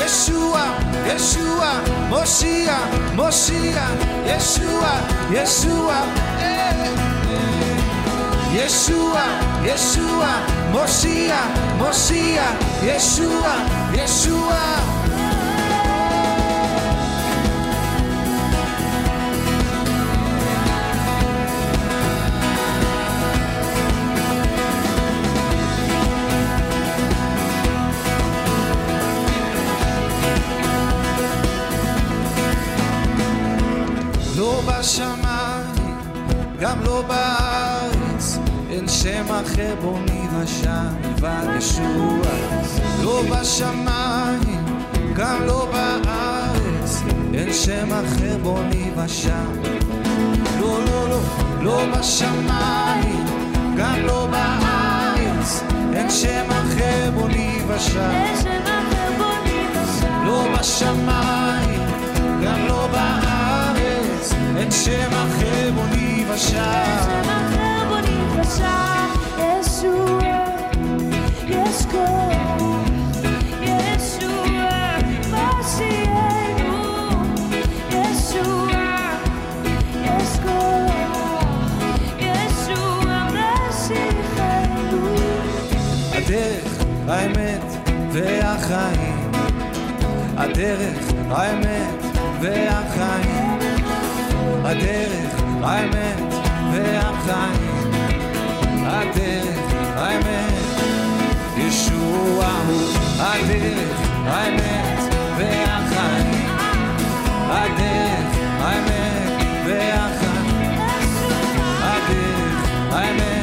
ישוע, 0.04 0.62
ישוע, 1.06 1.70
מושיע, 2.08 2.76
מושיע, 3.14 3.82
ישוע, 4.26 4.88
ישוע, 5.30 5.94
אה, 6.38 6.70
אה. 6.70 7.06
ישוע, 8.52 9.22
ישוע, 9.64 10.26
מושיע, 10.70 11.36
מושיע, 11.78 12.42
ישוע, 12.82 13.52
ישוע. 13.92 14.89
גם 36.61 36.83
לא 36.83 37.03
בארץ, 37.07 38.37
אין 38.69 38.87
שם 38.87 39.25
אחר 39.29 39.75
בו 39.81 39.97
נרשע 39.99 40.81
מלבד 41.01 41.47
ישוע. 41.57 42.21
לא 43.03 43.21
בשמיים, 43.31 44.65
גם 45.15 45.45
לא 45.45 45.67
בארץ, 45.71 47.01
אין 47.33 47.53
שם 47.53 47.87
אחר 47.91 48.37
בו 48.43 48.57
נרשע. 48.63 49.43
לא, 50.59 50.85
לא, 50.85 51.09
לא, 51.09 51.19
לא 51.61 51.85
בשמיים, 51.97 53.25
גם 53.77 53.95
לא 54.05 54.27
בארץ, 54.31 55.63
אין 55.93 56.09
שם 56.09 56.49
אחר 56.49 57.11
בו 57.13 57.27
נרשע. 57.27 58.11
לא 60.25 60.47
בשמיים, 60.59 61.81
גם 62.43 62.65
לא 62.67 62.87
בארץ, 62.91 64.33
אין 64.57 64.71
שם 64.71 65.09
אחר 65.11 65.70
והחיים. 88.16 89.32
הדרך, 90.36 91.12
האמת 91.30 92.04
והחיים. 92.40 93.58
הדרך, 94.64 95.29
האמת 95.62 96.34
והחיים. 96.72 97.90
הדרך, 98.86 99.74
האמת, 99.96 100.52
ישוע 101.56 102.46
הוא 102.66 102.88
הדרך, 103.18 104.00
האמת 104.26 105.14
והחיים. 105.38 106.46
הדרך, 107.48 108.36
האמת 108.60 109.42
והחיים. 109.66 110.80
הדרך, 111.80 112.70
האמת 112.92 113.39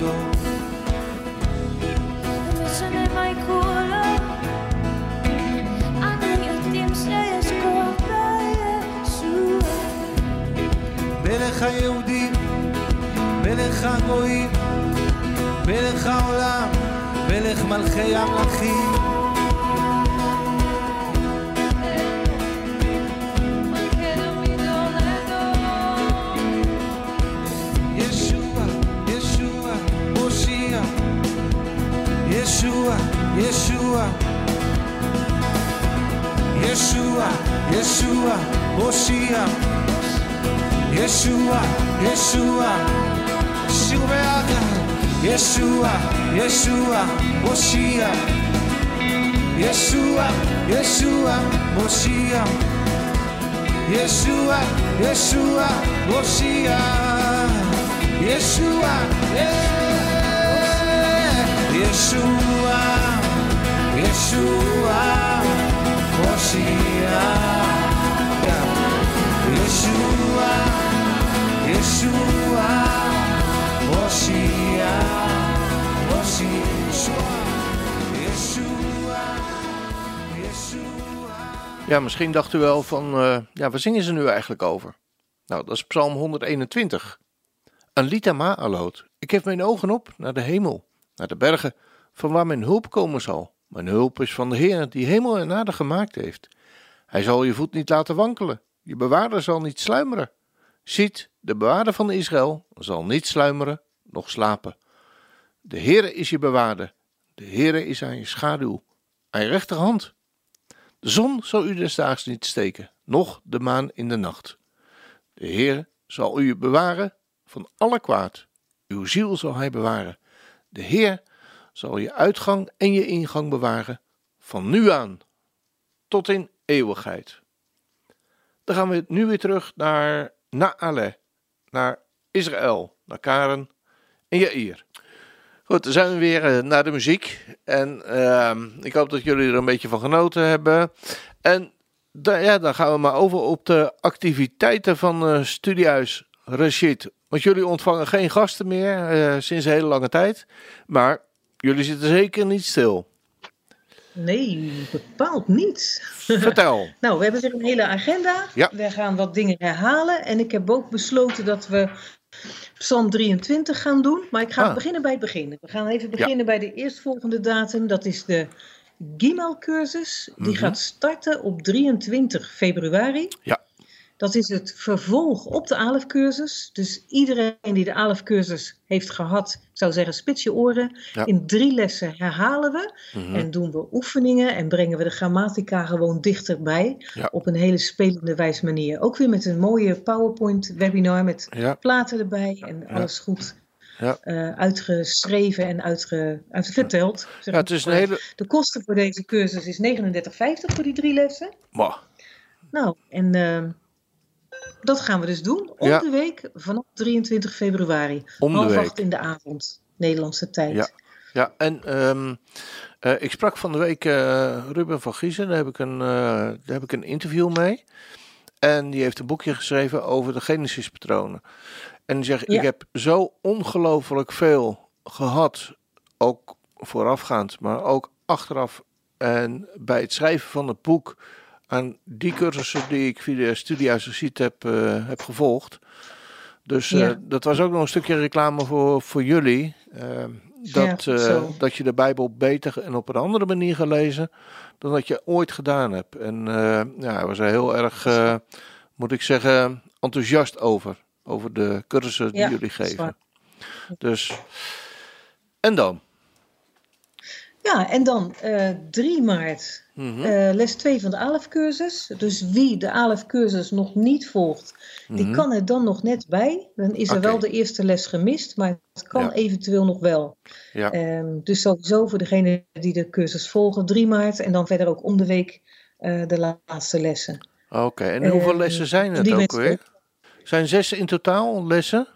Cristo. 0.00 0.29
Ja, 81.90 82.00
misschien 82.00 82.32
dacht 82.32 82.52
u 82.52 82.58
wel 82.58 82.82
van, 82.82 83.14
eh, 83.14 83.38
ja, 83.52 83.70
waar 83.70 83.78
zingen 83.78 84.02
ze 84.02 84.12
nu 84.12 84.26
eigenlijk 84.26 84.62
over? 84.62 84.96
Nou, 85.46 85.64
dat 85.64 85.74
is 85.74 85.84
Psalm 85.84 86.12
121. 86.12 87.20
Een 87.92 88.04
lied 88.04 88.32
Ma'aloot. 88.32 89.06
Ik 89.18 89.30
heb 89.30 89.44
mijn 89.44 89.62
ogen 89.62 89.90
op 89.90 90.14
naar 90.16 90.32
de 90.32 90.40
hemel, 90.40 90.88
naar 91.14 91.26
de 91.26 91.36
bergen, 91.36 91.74
van 92.12 92.32
waar 92.32 92.46
mijn 92.46 92.62
hulp 92.62 92.90
komen 92.90 93.20
zal. 93.20 93.54
Mijn 93.66 93.86
hulp 93.86 94.20
is 94.20 94.34
van 94.34 94.50
de 94.50 94.56
Heer 94.56 94.88
die 94.88 95.06
hemel 95.06 95.38
en 95.38 95.52
aarde 95.52 95.72
gemaakt 95.72 96.14
heeft. 96.14 96.48
Hij 97.06 97.22
zal 97.22 97.44
je 97.44 97.54
voet 97.54 97.72
niet 97.72 97.88
laten 97.88 98.16
wankelen, 98.16 98.60
je 98.82 98.96
bewaarder 98.96 99.42
zal 99.42 99.60
niet 99.60 99.80
sluimeren. 99.80 100.30
Ziet, 100.82 101.30
de 101.40 101.56
bewaarder 101.56 101.92
van 101.92 102.10
Israël 102.10 102.66
zal 102.74 103.04
niet 103.04 103.26
sluimeren, 103.26 103.80
noch 104.02 104.30
slapen. 104.30 104.76
De 105.60 105.80
Heere 105.80 106.14
is 106.14 106.30
je 106.30 106.38
bewaarder, 106.38 106.94
de 107.34 107.44
Heere 107.44 107.86
is 107.86 108.02
aan 108.02 108.16
je 108.16 108.26
schaduw, 108.26 108.82
aan 109.30 109.42
je 109.42 109.48
rechterhand. 109.48 110.14
De 111.00 111.08
zon 111.08 111.42
zal 111.42 111.66
u 111.66 111.74
des 111.74 111.94
daags 111.94 112.24
niet 112.24 112.44
steken, 112.44 112.90
noch 113.04 113.40
de 113.44 113.60
maan 113.60 113.90
in 113.92 114.08
de 114.08 114.16
nacht. 114.16 114.58
De 115.34 115.46
Heer 115.46 115.88
zal 116.06 116.40
u 116.40 116.56
bewaren 116.56 117.14
van 117.44 117.68
alle 117.76 118.00
kwaad. 118.00 118.46
Uw 118.88 119.04
ziel 119.04 119.36
zal 119.36 119.54
hij 119.54 119.70
bewaren. 119.70 120.18
De 120.68 120.82
Heer 120.82 121.22
zal 121.72 121.96
je 121.96 122.12
uitgang 122.12 122.70
en 122.76 122.92
je 122.92 123.06
ingang 123.06 123.50
bewaren 123.50 124.00
van 124.38 124.70
nu 124.70 124.90
aan 124.90 125.18
tot 126.08 126.28
in 126.28 126.50
eeuwigheid. 126.64 127.40
Dan 128.64 128.76
gaan 128.76 128.88
we 128.88 129.04
nu 129.08 129.26
weer 129.26 129.38
terug 129.38 129.72
naar 129.74 130.32
Naale, 130.50 131.18
naar 131.70 131.98
Israël, 132.30 132.96
naar 133.04 133.18
Karen 133.18 133.70
en 134.28 134.38
Jair. 134.38 134.84
Goed, 135.70 135.82
dan 135.82 135.92
zijn 135.92 136.12
we 136.12 136.18
weer 136.18 136.44
eh, 136.44 136.62
naar 136.62 136.84
de 136.84 136.90
muziek. 136.90 137.44
En 137.64 138.02
ehm, 138.06 138.68
ik 138.82 138.92
hoop 138.92 139.10
dat 139.10 139.22
jullie 139.22 139.48
er 139.48 139.54
een 139.54 139.64
beetje 139.64 139.88
van 139.88 140.00
genoten 140.00 140.42
hebben. 140.42 140.92
En 141.40 141.72
da- 142.12 142.36
ja, 142.36 142.58
dan 142.58 142.74
gaan 142.74 142.92
we 142.92 142.98
maar 142.98 143.14
over 143.14 143.38
op 143.38 143.66
de 143.66 143.92
activiteiten 144.00 144.96
van 144.96 145.26
eh 145.28 145.44
Studiehuis 145.44 146.24
Rashid. 146.44 147.10
Want 147.28 147.42
jullie 147.42 147.66
ontvangen 147.66 148.06
geen 148.06 148.30
gasten 148.30 148.66
meer 148.66 149.08
eh, 149.08 149.34
sinds 149.38 149.64
een 149.64 149.72
hele 149.72 149.86
lange 149.86 150.08
tijd. 150.08 150.46
Maar 150.86 151.20
jullie 151.56 151.84
zitten 151.84 152.08
zeker 152.08 152.46
niet 152.46 152.64
stil. 152.64 153.08
Nee, 154.12 154.72
bepaald 154.92 155.48
niet. 155.48 156.02
Vertel. 156.16 156.88
Nou, 157.00 157.18
we 157.18 157.22
hebben 157.24 157.40
weer 157.40 157.54
een 157.54 157.64
hele 157.64 157.84
agenda. 157.86 158.46
Ja. 158.54 158.70
We 158.72 158.90
gaan 158.90 159.16
wat 159.16 159.34
dingen 159.34 159.56
herhalen. 159.58 160.24
En 160.24 160.38
ik 160.38 160.50
heb 160.50 160.70
ook 160.70 160.90
besloten 160.90 161.44
dat 161.44 161.66
we 161.68 161.88
Psalm 162.78 163.10
23 163.10 163.82
gaan 163.82 164.02
doen. 164.02 164.22
Maar 164.30 164.42
ik 164.42 164.52
ga 164.52 164.62
Ah. 164.62 164.74
beginnen 164.74 165.02
bij 165.02 165.10
het 165.10 165.20
begin. 165.20 165.58
We 165.60 165.68
gaan 165.68 165.86
even 165.86 166.10
beginnen 166.10 166.46
bij 166.46 166.58
de 166.58 166.72
eerstvolgende 166.74 167.40
datum. 167.40 167.86
Dat 167.86 168.04
is 168.04 168.24
de 168.24 168.46
Gimel-cursus. 169.16 170.30
Die 170.36 170.48
Mhm. 170.48 170.58
gaat 170.58 170.78
starten 170.78 171.42
op 171.42 171.62
23 171.62 172.50
februari. 172.52 173.28
Ja. 173.42 173.60
Dat 174.20 174.34
is 174.34 174.48
het 174.48 174.72
vervolg 174.76 175.44
op 175.44 175.66
de 175.66 175.76
ALEF-cursus. 175.76 176.70
Dus 176.72 177.04
iedereen 177.06 177.56
die 177.72 177.84
de 177.84 177.94
ALEF-cursus 177.94 178.80
heeft 178.84 179.10
gehad, 179.10 179.58
ik 179.62 179.68
zou 179.72 179.92
zeggen, 179.92 180.14
spits 180.14 180.42
je 180.42 180.52
oren. 180.52 180.98
Ja. 181.12 181.26
In 181.26 181.46
drie 181.46 181.74
lessen 181.74 182.14
herhalen 182.16 182.72
we. 182.72 182.92
Mhm. 183.12 183.34
En 183.34 183.50
doen 183.50 183.70
we 183.70 183.86
oefeningen 183.92 184.56
en 184.56 184.68
brengen 184.68 184.98
we 184.98 185.04
de 185.04 185.10
grammatica 185.10 185.84
gewoon 185.86 186.20
dichterbij. 186.20 186.96
Ja. 187.14 187.28
Op 187.32 187.46
een 187.46 187.54
hele 187.54 187.78
spelende 187.78 188.34
wijze 188.34 188.64
manier. 188.64 189.00
Ook 189.00 189.16
weer 189.16 189.28
met 189.28 189.44
een 189.44 189.58
mooie 189.58 190.00
PowerPoint-webinar 190.00 191.24
met 191.24 191.46
Ja, 191.50 191.74
platen 191.74 192.18
erbij 192.18 192.62
en 192.66 192.86
alles 192.88 193.18
goed 193.18 193.54
Ja. 193.98 194.18
eh, 194.22 194.52
uitgeschreven 194.52 195.66
en 195.66 195.82
uitge, 195.82 196.42
uitverteld. 196.50 197.20
zeg 197.40 197.54
ja 197.54 197.60
het 197.60 197.70
is 197.70 197.84
een 197.84 197.92
hele. 197.92 198.20
De 198.36 198.46
kosten 198.46 198.82
voor 198.84 198.94
deze 198.94 199.24
cursus 199.24 199.66
is 199.66 199.78
39,50 199.78 200.74
voor 200.74 200.84
die 200.84 200.94
drie 200.94 201.14
lessen. 201.14 201.50
Mwah. 201.70 201.96
Nou, 202.70 202.94
en 203.08 203.34
ehm, 203.34 203.70
dat 204.80 205.00
gaan 205.00 205.20
we 205.20 205.26
dus 205.26 205.42
doen. 205.42 205.72
Om 205.78 205.88
Ja. 205.88 205.98
de 205.98 206.10
week 206.10 206.50
vanaf 206.54 206.84
23 206.94 207.54
februari. 207.54 208.24
Om 208.38 208.52
de 208.52 208.58
half 208.58 208.70
week. 208.70 208.78
acht 208.78 208.98
in 208.98 209.08
de 209.10 209.18
avond, 209.18 209.82
Nederlandse 209.96 210.50
tijd. 210.50 210.74
Ja. 210.74 210.88
Ja, 211.32 211.52
en 211.56 211.84
ehm, 211.84 212.34
eh, 213.00 213.22
ik 213.22 213.30
sprak 213.30 213.56
van 213.56 213.72
de 213.72 213.78
week 213.78 214.04
eh, 214.04 214.64
Ruben 214.72 215.00
van 215.00 215.14
Giezen, 215.14 215.48
daar 215.48 215.56
heb, 215.56 215.66
ik 215.66 215.78
een, 215.78 215.92
eh, 216.00 216.06
daar 216.08 216.56
heb 216.64 216.82
ik 216.82 216.92
een 216.92 217.04
interview 217.04 217.56
mee. 217.56 217.84
En 218.58 218.90
die 218.90 219.02
heeft 219.02 219.18
een 219.18 219.26
boekje 219.26 219.54
geschreven 219.54 220.04
over 220.04 220.32
de 220.32 220.40
Genesis-patronen. 220.40 221.42
En 222.06 222.16
die 222.16 222.24
zegt, 222.24 222.46
Ja. 222.46 222.56
ik 222.56 222.62
heb 222.62 222.84
zo 222.92 223.32
ongelooflijk 223.42 224.32
veel 224.32 224.88
gehad, 225.04 225.72
ook 226.18 226.54
voorafgaand, 226.76 227.60
maar 227.60 227.82
ook 227.82 228.10
achteraf. 228.24 228.82
En 229.16 229.68
bij 229.74 230.00
het 230.00 230.12
schrijven 230.12 230.50
van 230.50 230.68
het 230.68 230.82
boek, 230.82 231.16
aan 231.70 231.96
die 232.04 232.32
cursussen 232.32 232.82
die 232.88 233.08
ik 233.08 233.22
via 233.22 233.36
de 233.36 233.54
Studiehuis 233.54 234.22
heb, 234.32 234.64
eh, 234.64 235.06
heb 235.08 235.22
gevolgd. 235.22 235.78
Dus 236.64 236.92
eh, 236.92 236.98
Ja. 236.98 237.18
dat 237.20 237.44
was 237.44 237.60
ook 237.60 237.70
nog 237.72 237.80
een 237.80 237.88
stukje 237.88 238.18
reclame 238.20 238.64
voor, 238.64 239.02
voor 239.02 239.22
jullie. 239.22 239.74
eh, 239.92 240.24
dat, 240.72 241.04
Ja, 241.04 241.40
dat 241.58 241.74
je 241.74 241.82
de 241.82 241.94
Bijbel 241.94 242.30
beter 242.34 242.82
en 242.82 242.94
op 242.94 243.08
een 243.08 243.14
andere 243.14 243.46
manier 243.46 243.76
gaat 243.76 243.86
lezen 243.86 244.30
dan 244.78 244.92
dat 244.92 245.08
je 245.08 245.22
ooit 245.24 245.52
gedaan 245.52 245.92
hebt. 245.92 246.16
En 246.16 246.44
ja, 246.98 247.26
was 247.26 247.38
er 247.38 247.48
heel 247.48 247.76
erg, 247.76 248.06
moet 248.94 249.12
ik 249.12 249.22
zeggen, 249.22 249.82
enthousiast 250.00 250.58
over. 250.60 250.96
Over 251.22 251.52
de 251.52 251.84
cursussen 251.88 252.32
die 252.32 252.40
Ja, 252.40 252.48
jullie 252.50 252.70
geven. 252.70 253.16
Dus, 253.98 254.32
en 255.60 255.74
dan? 255.74 256.00
Ja, 257.62 257.90
en 257.90 258.04
dan 258.04 258.34
eh 258.34 258.70
3 258.90 259.22
maart 259.22 259.84
Mhm. 260.00 260.22
eh, 260.24 260.54
les 260.54 260.74
2 260.74 261.00
van 261.00 261.10
de 261.10 261.16
ALEF-cursus. 261.16 262.10
Dus 262.18 262.50
wie 262.50 262.76
de 262.76 262.92
ALEF-cursus 262.92 263.70
nog 263.70 263.94
niet 263.94 264.28
volgt, 264.28 264.74
die 265.08 265.24
Mhm. 265.24 265.34
kan 265.34 265.52
er 265.52 265.64
dan 265.64 265.84
nog 265.84 266.02
net 266.02 266.26
bij. 266.28 266.68
Dan 266.74 266.94
is 266.94 267.10
er 267.10 267.20
wel 267.20 267.38
de 267.38 267.48
eerste 267.50 267.84
les 267.84 268.06
gemist, 268.06 268.56
maar 268.56 268.80
het 268.92 269.08
kan 269.08 269.22
Ja. 269.22 269.32
eventueel 269.32 269.84
nog 269.84 269.98
wel. 270.00 270.36
Ja. 270.72 270.92
Ehm, 270.92 271.38
dus 271.44 271.60
sowieso 271.60 272.06
voor 272.06 272.18
degenen 272.18 272.66
die 272.72 272.92
de 272.92 273.10
cursus 273.10 273.48
volgen, 273.50 273.86
3 273.86 274.06
maart. 274.06 274.40
En 274.40 274.52
dan 274.52 274.66
verder 274.66 274.86
ook 274.86 275.04
om 275.04 275.16
de 275.16 275.26
week 275.26 275.60
eh, 275.98 276.26
de 276.26 276.38
laatste 276.66 277.00
lessen. 277.00 277.48
Oké, 277.70 278.04
en 278.04 278.26
hoeveel 278.28 278.50
Ehm, 278.50 278.58
lessen 278.58 278.86
zijn 278.86 279.12
het 279.14 279.32
ook 279.32 279.52
weer? 279.52 279.78
Zijn 280.44 280.68
zes 280.68 280.92
in 280.92 281.06
totaal 281.06 281.66
lessen? 281.66 282.08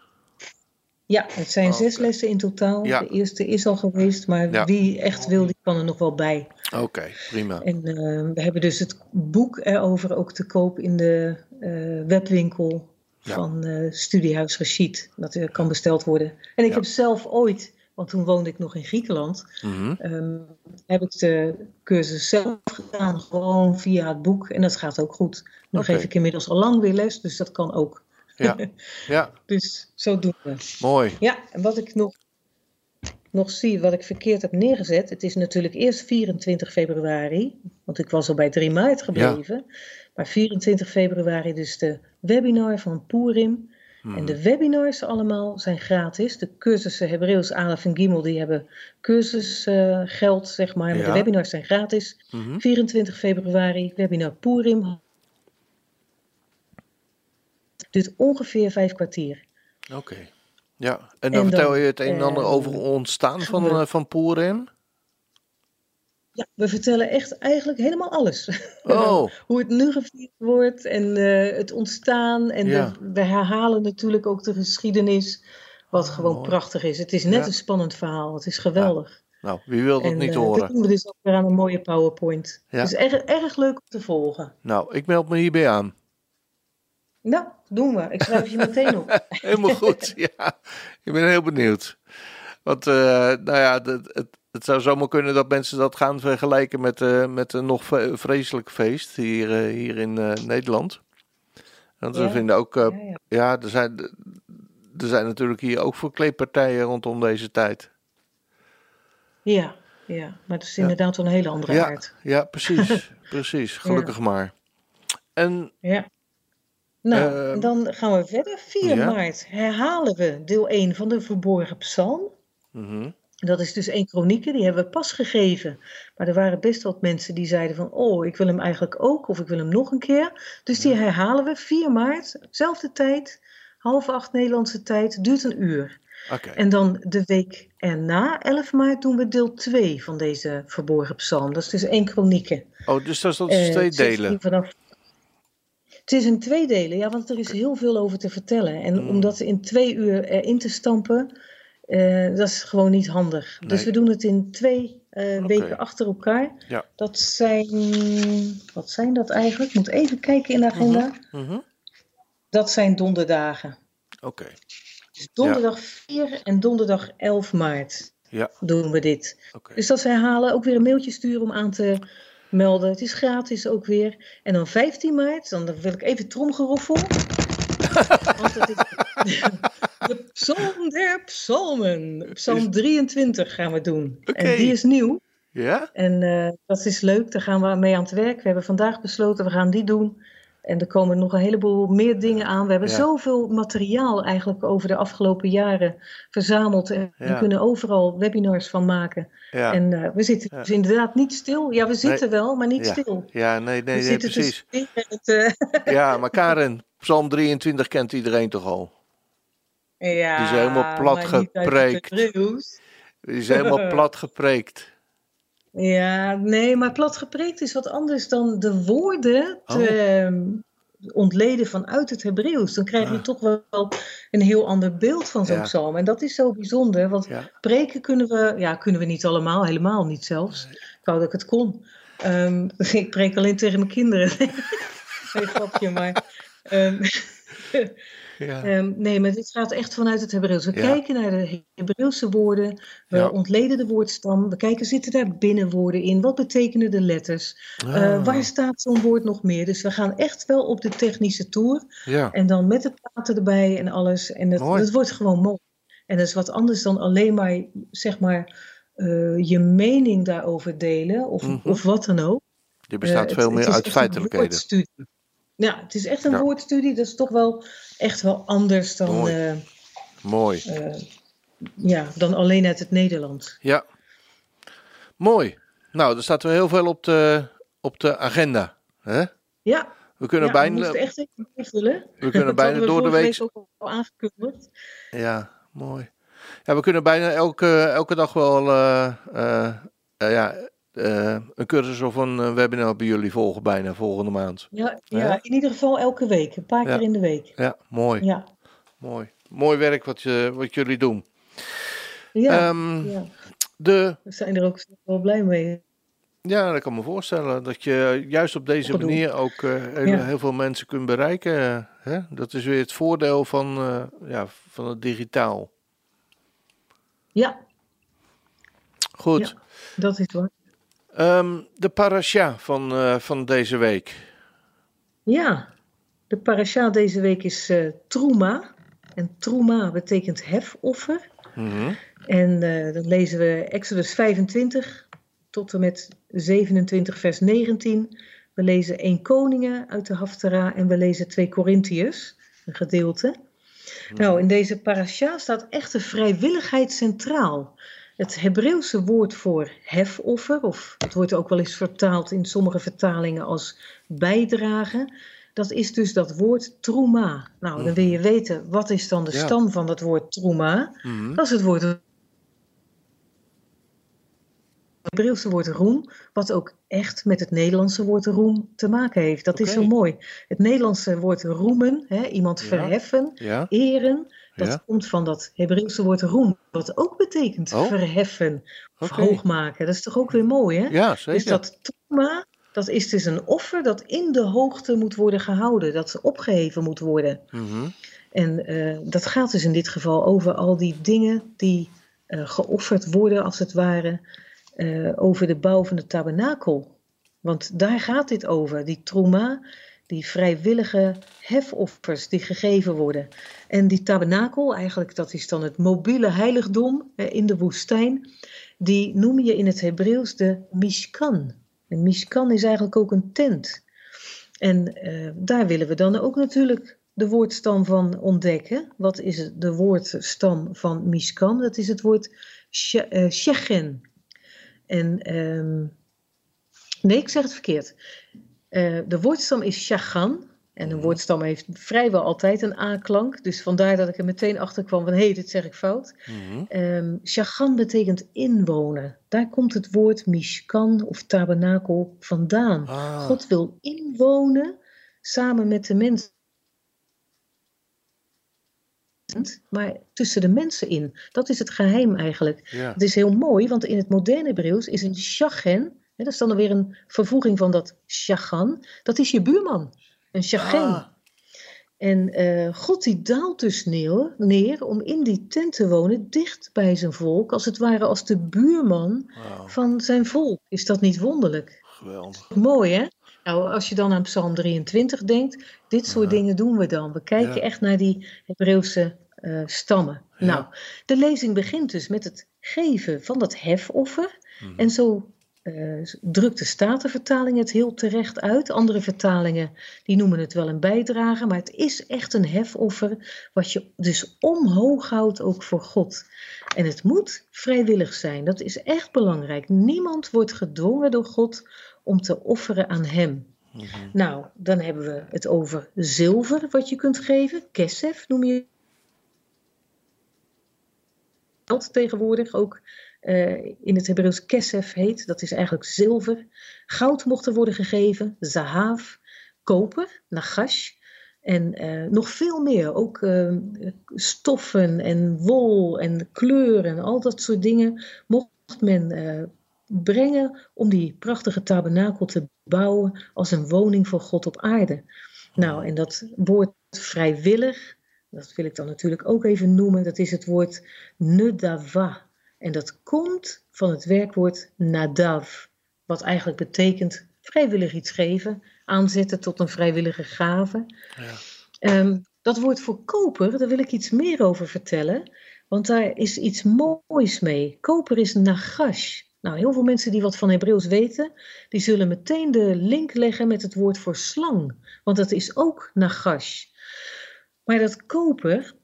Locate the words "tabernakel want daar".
396.06-398.00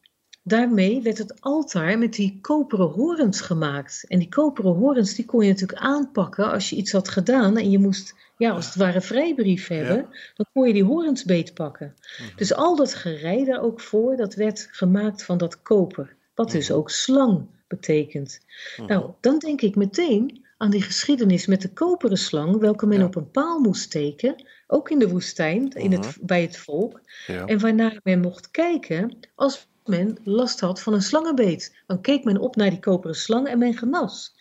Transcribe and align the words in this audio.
daarmee 0.43 1.03
werd 1.03 1.19
het 1.19 1.41
altaar 1.41 1.99
met 1.99 2.13
die 2.13 2.39
koperen 2.41 2.87
horens 2.89 3.41
gemaakt. 3.41 4.05
En 4.09 4.19
die 4.19 4.29
koperen 4.29 4.75
horens, 4.75 5.15
die 5.15 5.25
kon 5.25 5.43
je 5.45 5.51
natuurlijk 5.51 5.81
aanpakken 5.81 6.51
als 6.51 6.71
je 6.71 6.77
iets 6.77 6.93
had 6.93 7.09
gedaan 7.09 7.57
en 7.57 7.71
je 7.71 7.79
moest, 7.79 8.15
ja, 8.37 8.51
als 8.51 8.67
het 8.67 8.75
ware 8.75 9.01
vrijbrief 9.01 9.67
hebben, 9.69 10.09
dan 10.35 10.47
kon 10.53 10.67
je 10.67 10.73
die 10.73 10.85
horens 10.85 11.25
beetpakken. 11.25 11.95
Dus 12.37 12.55
al 12.55 12.77
dat 12.77 12.95
gerei 12.95 13.45
daar 13.45 13.63
ook 13.63 13.81
voor, 13.81 14.17
dat 14.17 14.35
werd 14.35 14.69
gemaakt 14.71 15.25
van 15.25 15.39
dat 15.39 15.63
koper, 15.63 16.17
wat 16.35 16.51
dus 16.51 16.73
ook 16.73 16.91
slang 16.91 17.47
betekent. 17.69 18.41
Nou, 18.87 19.11
dan 19.21 19.39
denk 19.39 19.61
ik 19.61 19.77
meteen 19.77 20.45
aan 20.57 20.71
die 20.71 20.83
geschiedenis 20.83 21.47
met 21.47 21.63
de 21.63 21.73
koperen 21.73 22.17
slang, 22.17 22.59
welke 22.59 22.87
men 22.87 22.99
Ja. 22.99 23.05
op 23.05 23.15
een 23.17 23.31
paal 23.31 23.59
moest 23.61 23.83
steken, 23.83 24.45
ook 24.67 24.91
in 24.91 24.99
de 24.99 25.09
woestijn, 25.09 25.71
in 25.71 25.93
het, 25.93 26.19
bij 26.21 26.43
het 26.43 26.57
volk. 26.57 27.01
Ja. 27.27 27.47
En 27.47 27.59
waarnaar 27.61 28.01
men 28.03 28.21
mocht 28.21 28.51
kijken 28.51 29.19
als 29.35 29.69
men 29.91 30.19
last 30.25 30.61
had 30.61 30.83
van 30.83 30.93
een 30.93 31.03
slangenbeet. 31.03 31.77
Dan 31.87 32.01
keek 32.01 32.25
men 32.25 32.39
op 32.39 32.57
naar 32.57 32.71
die 32.71 32.81
koperen 32.81 33.17
slang 33.17 33.49
en 33.49 33.59
men 33.59 33.75
genas. 33.75 34.35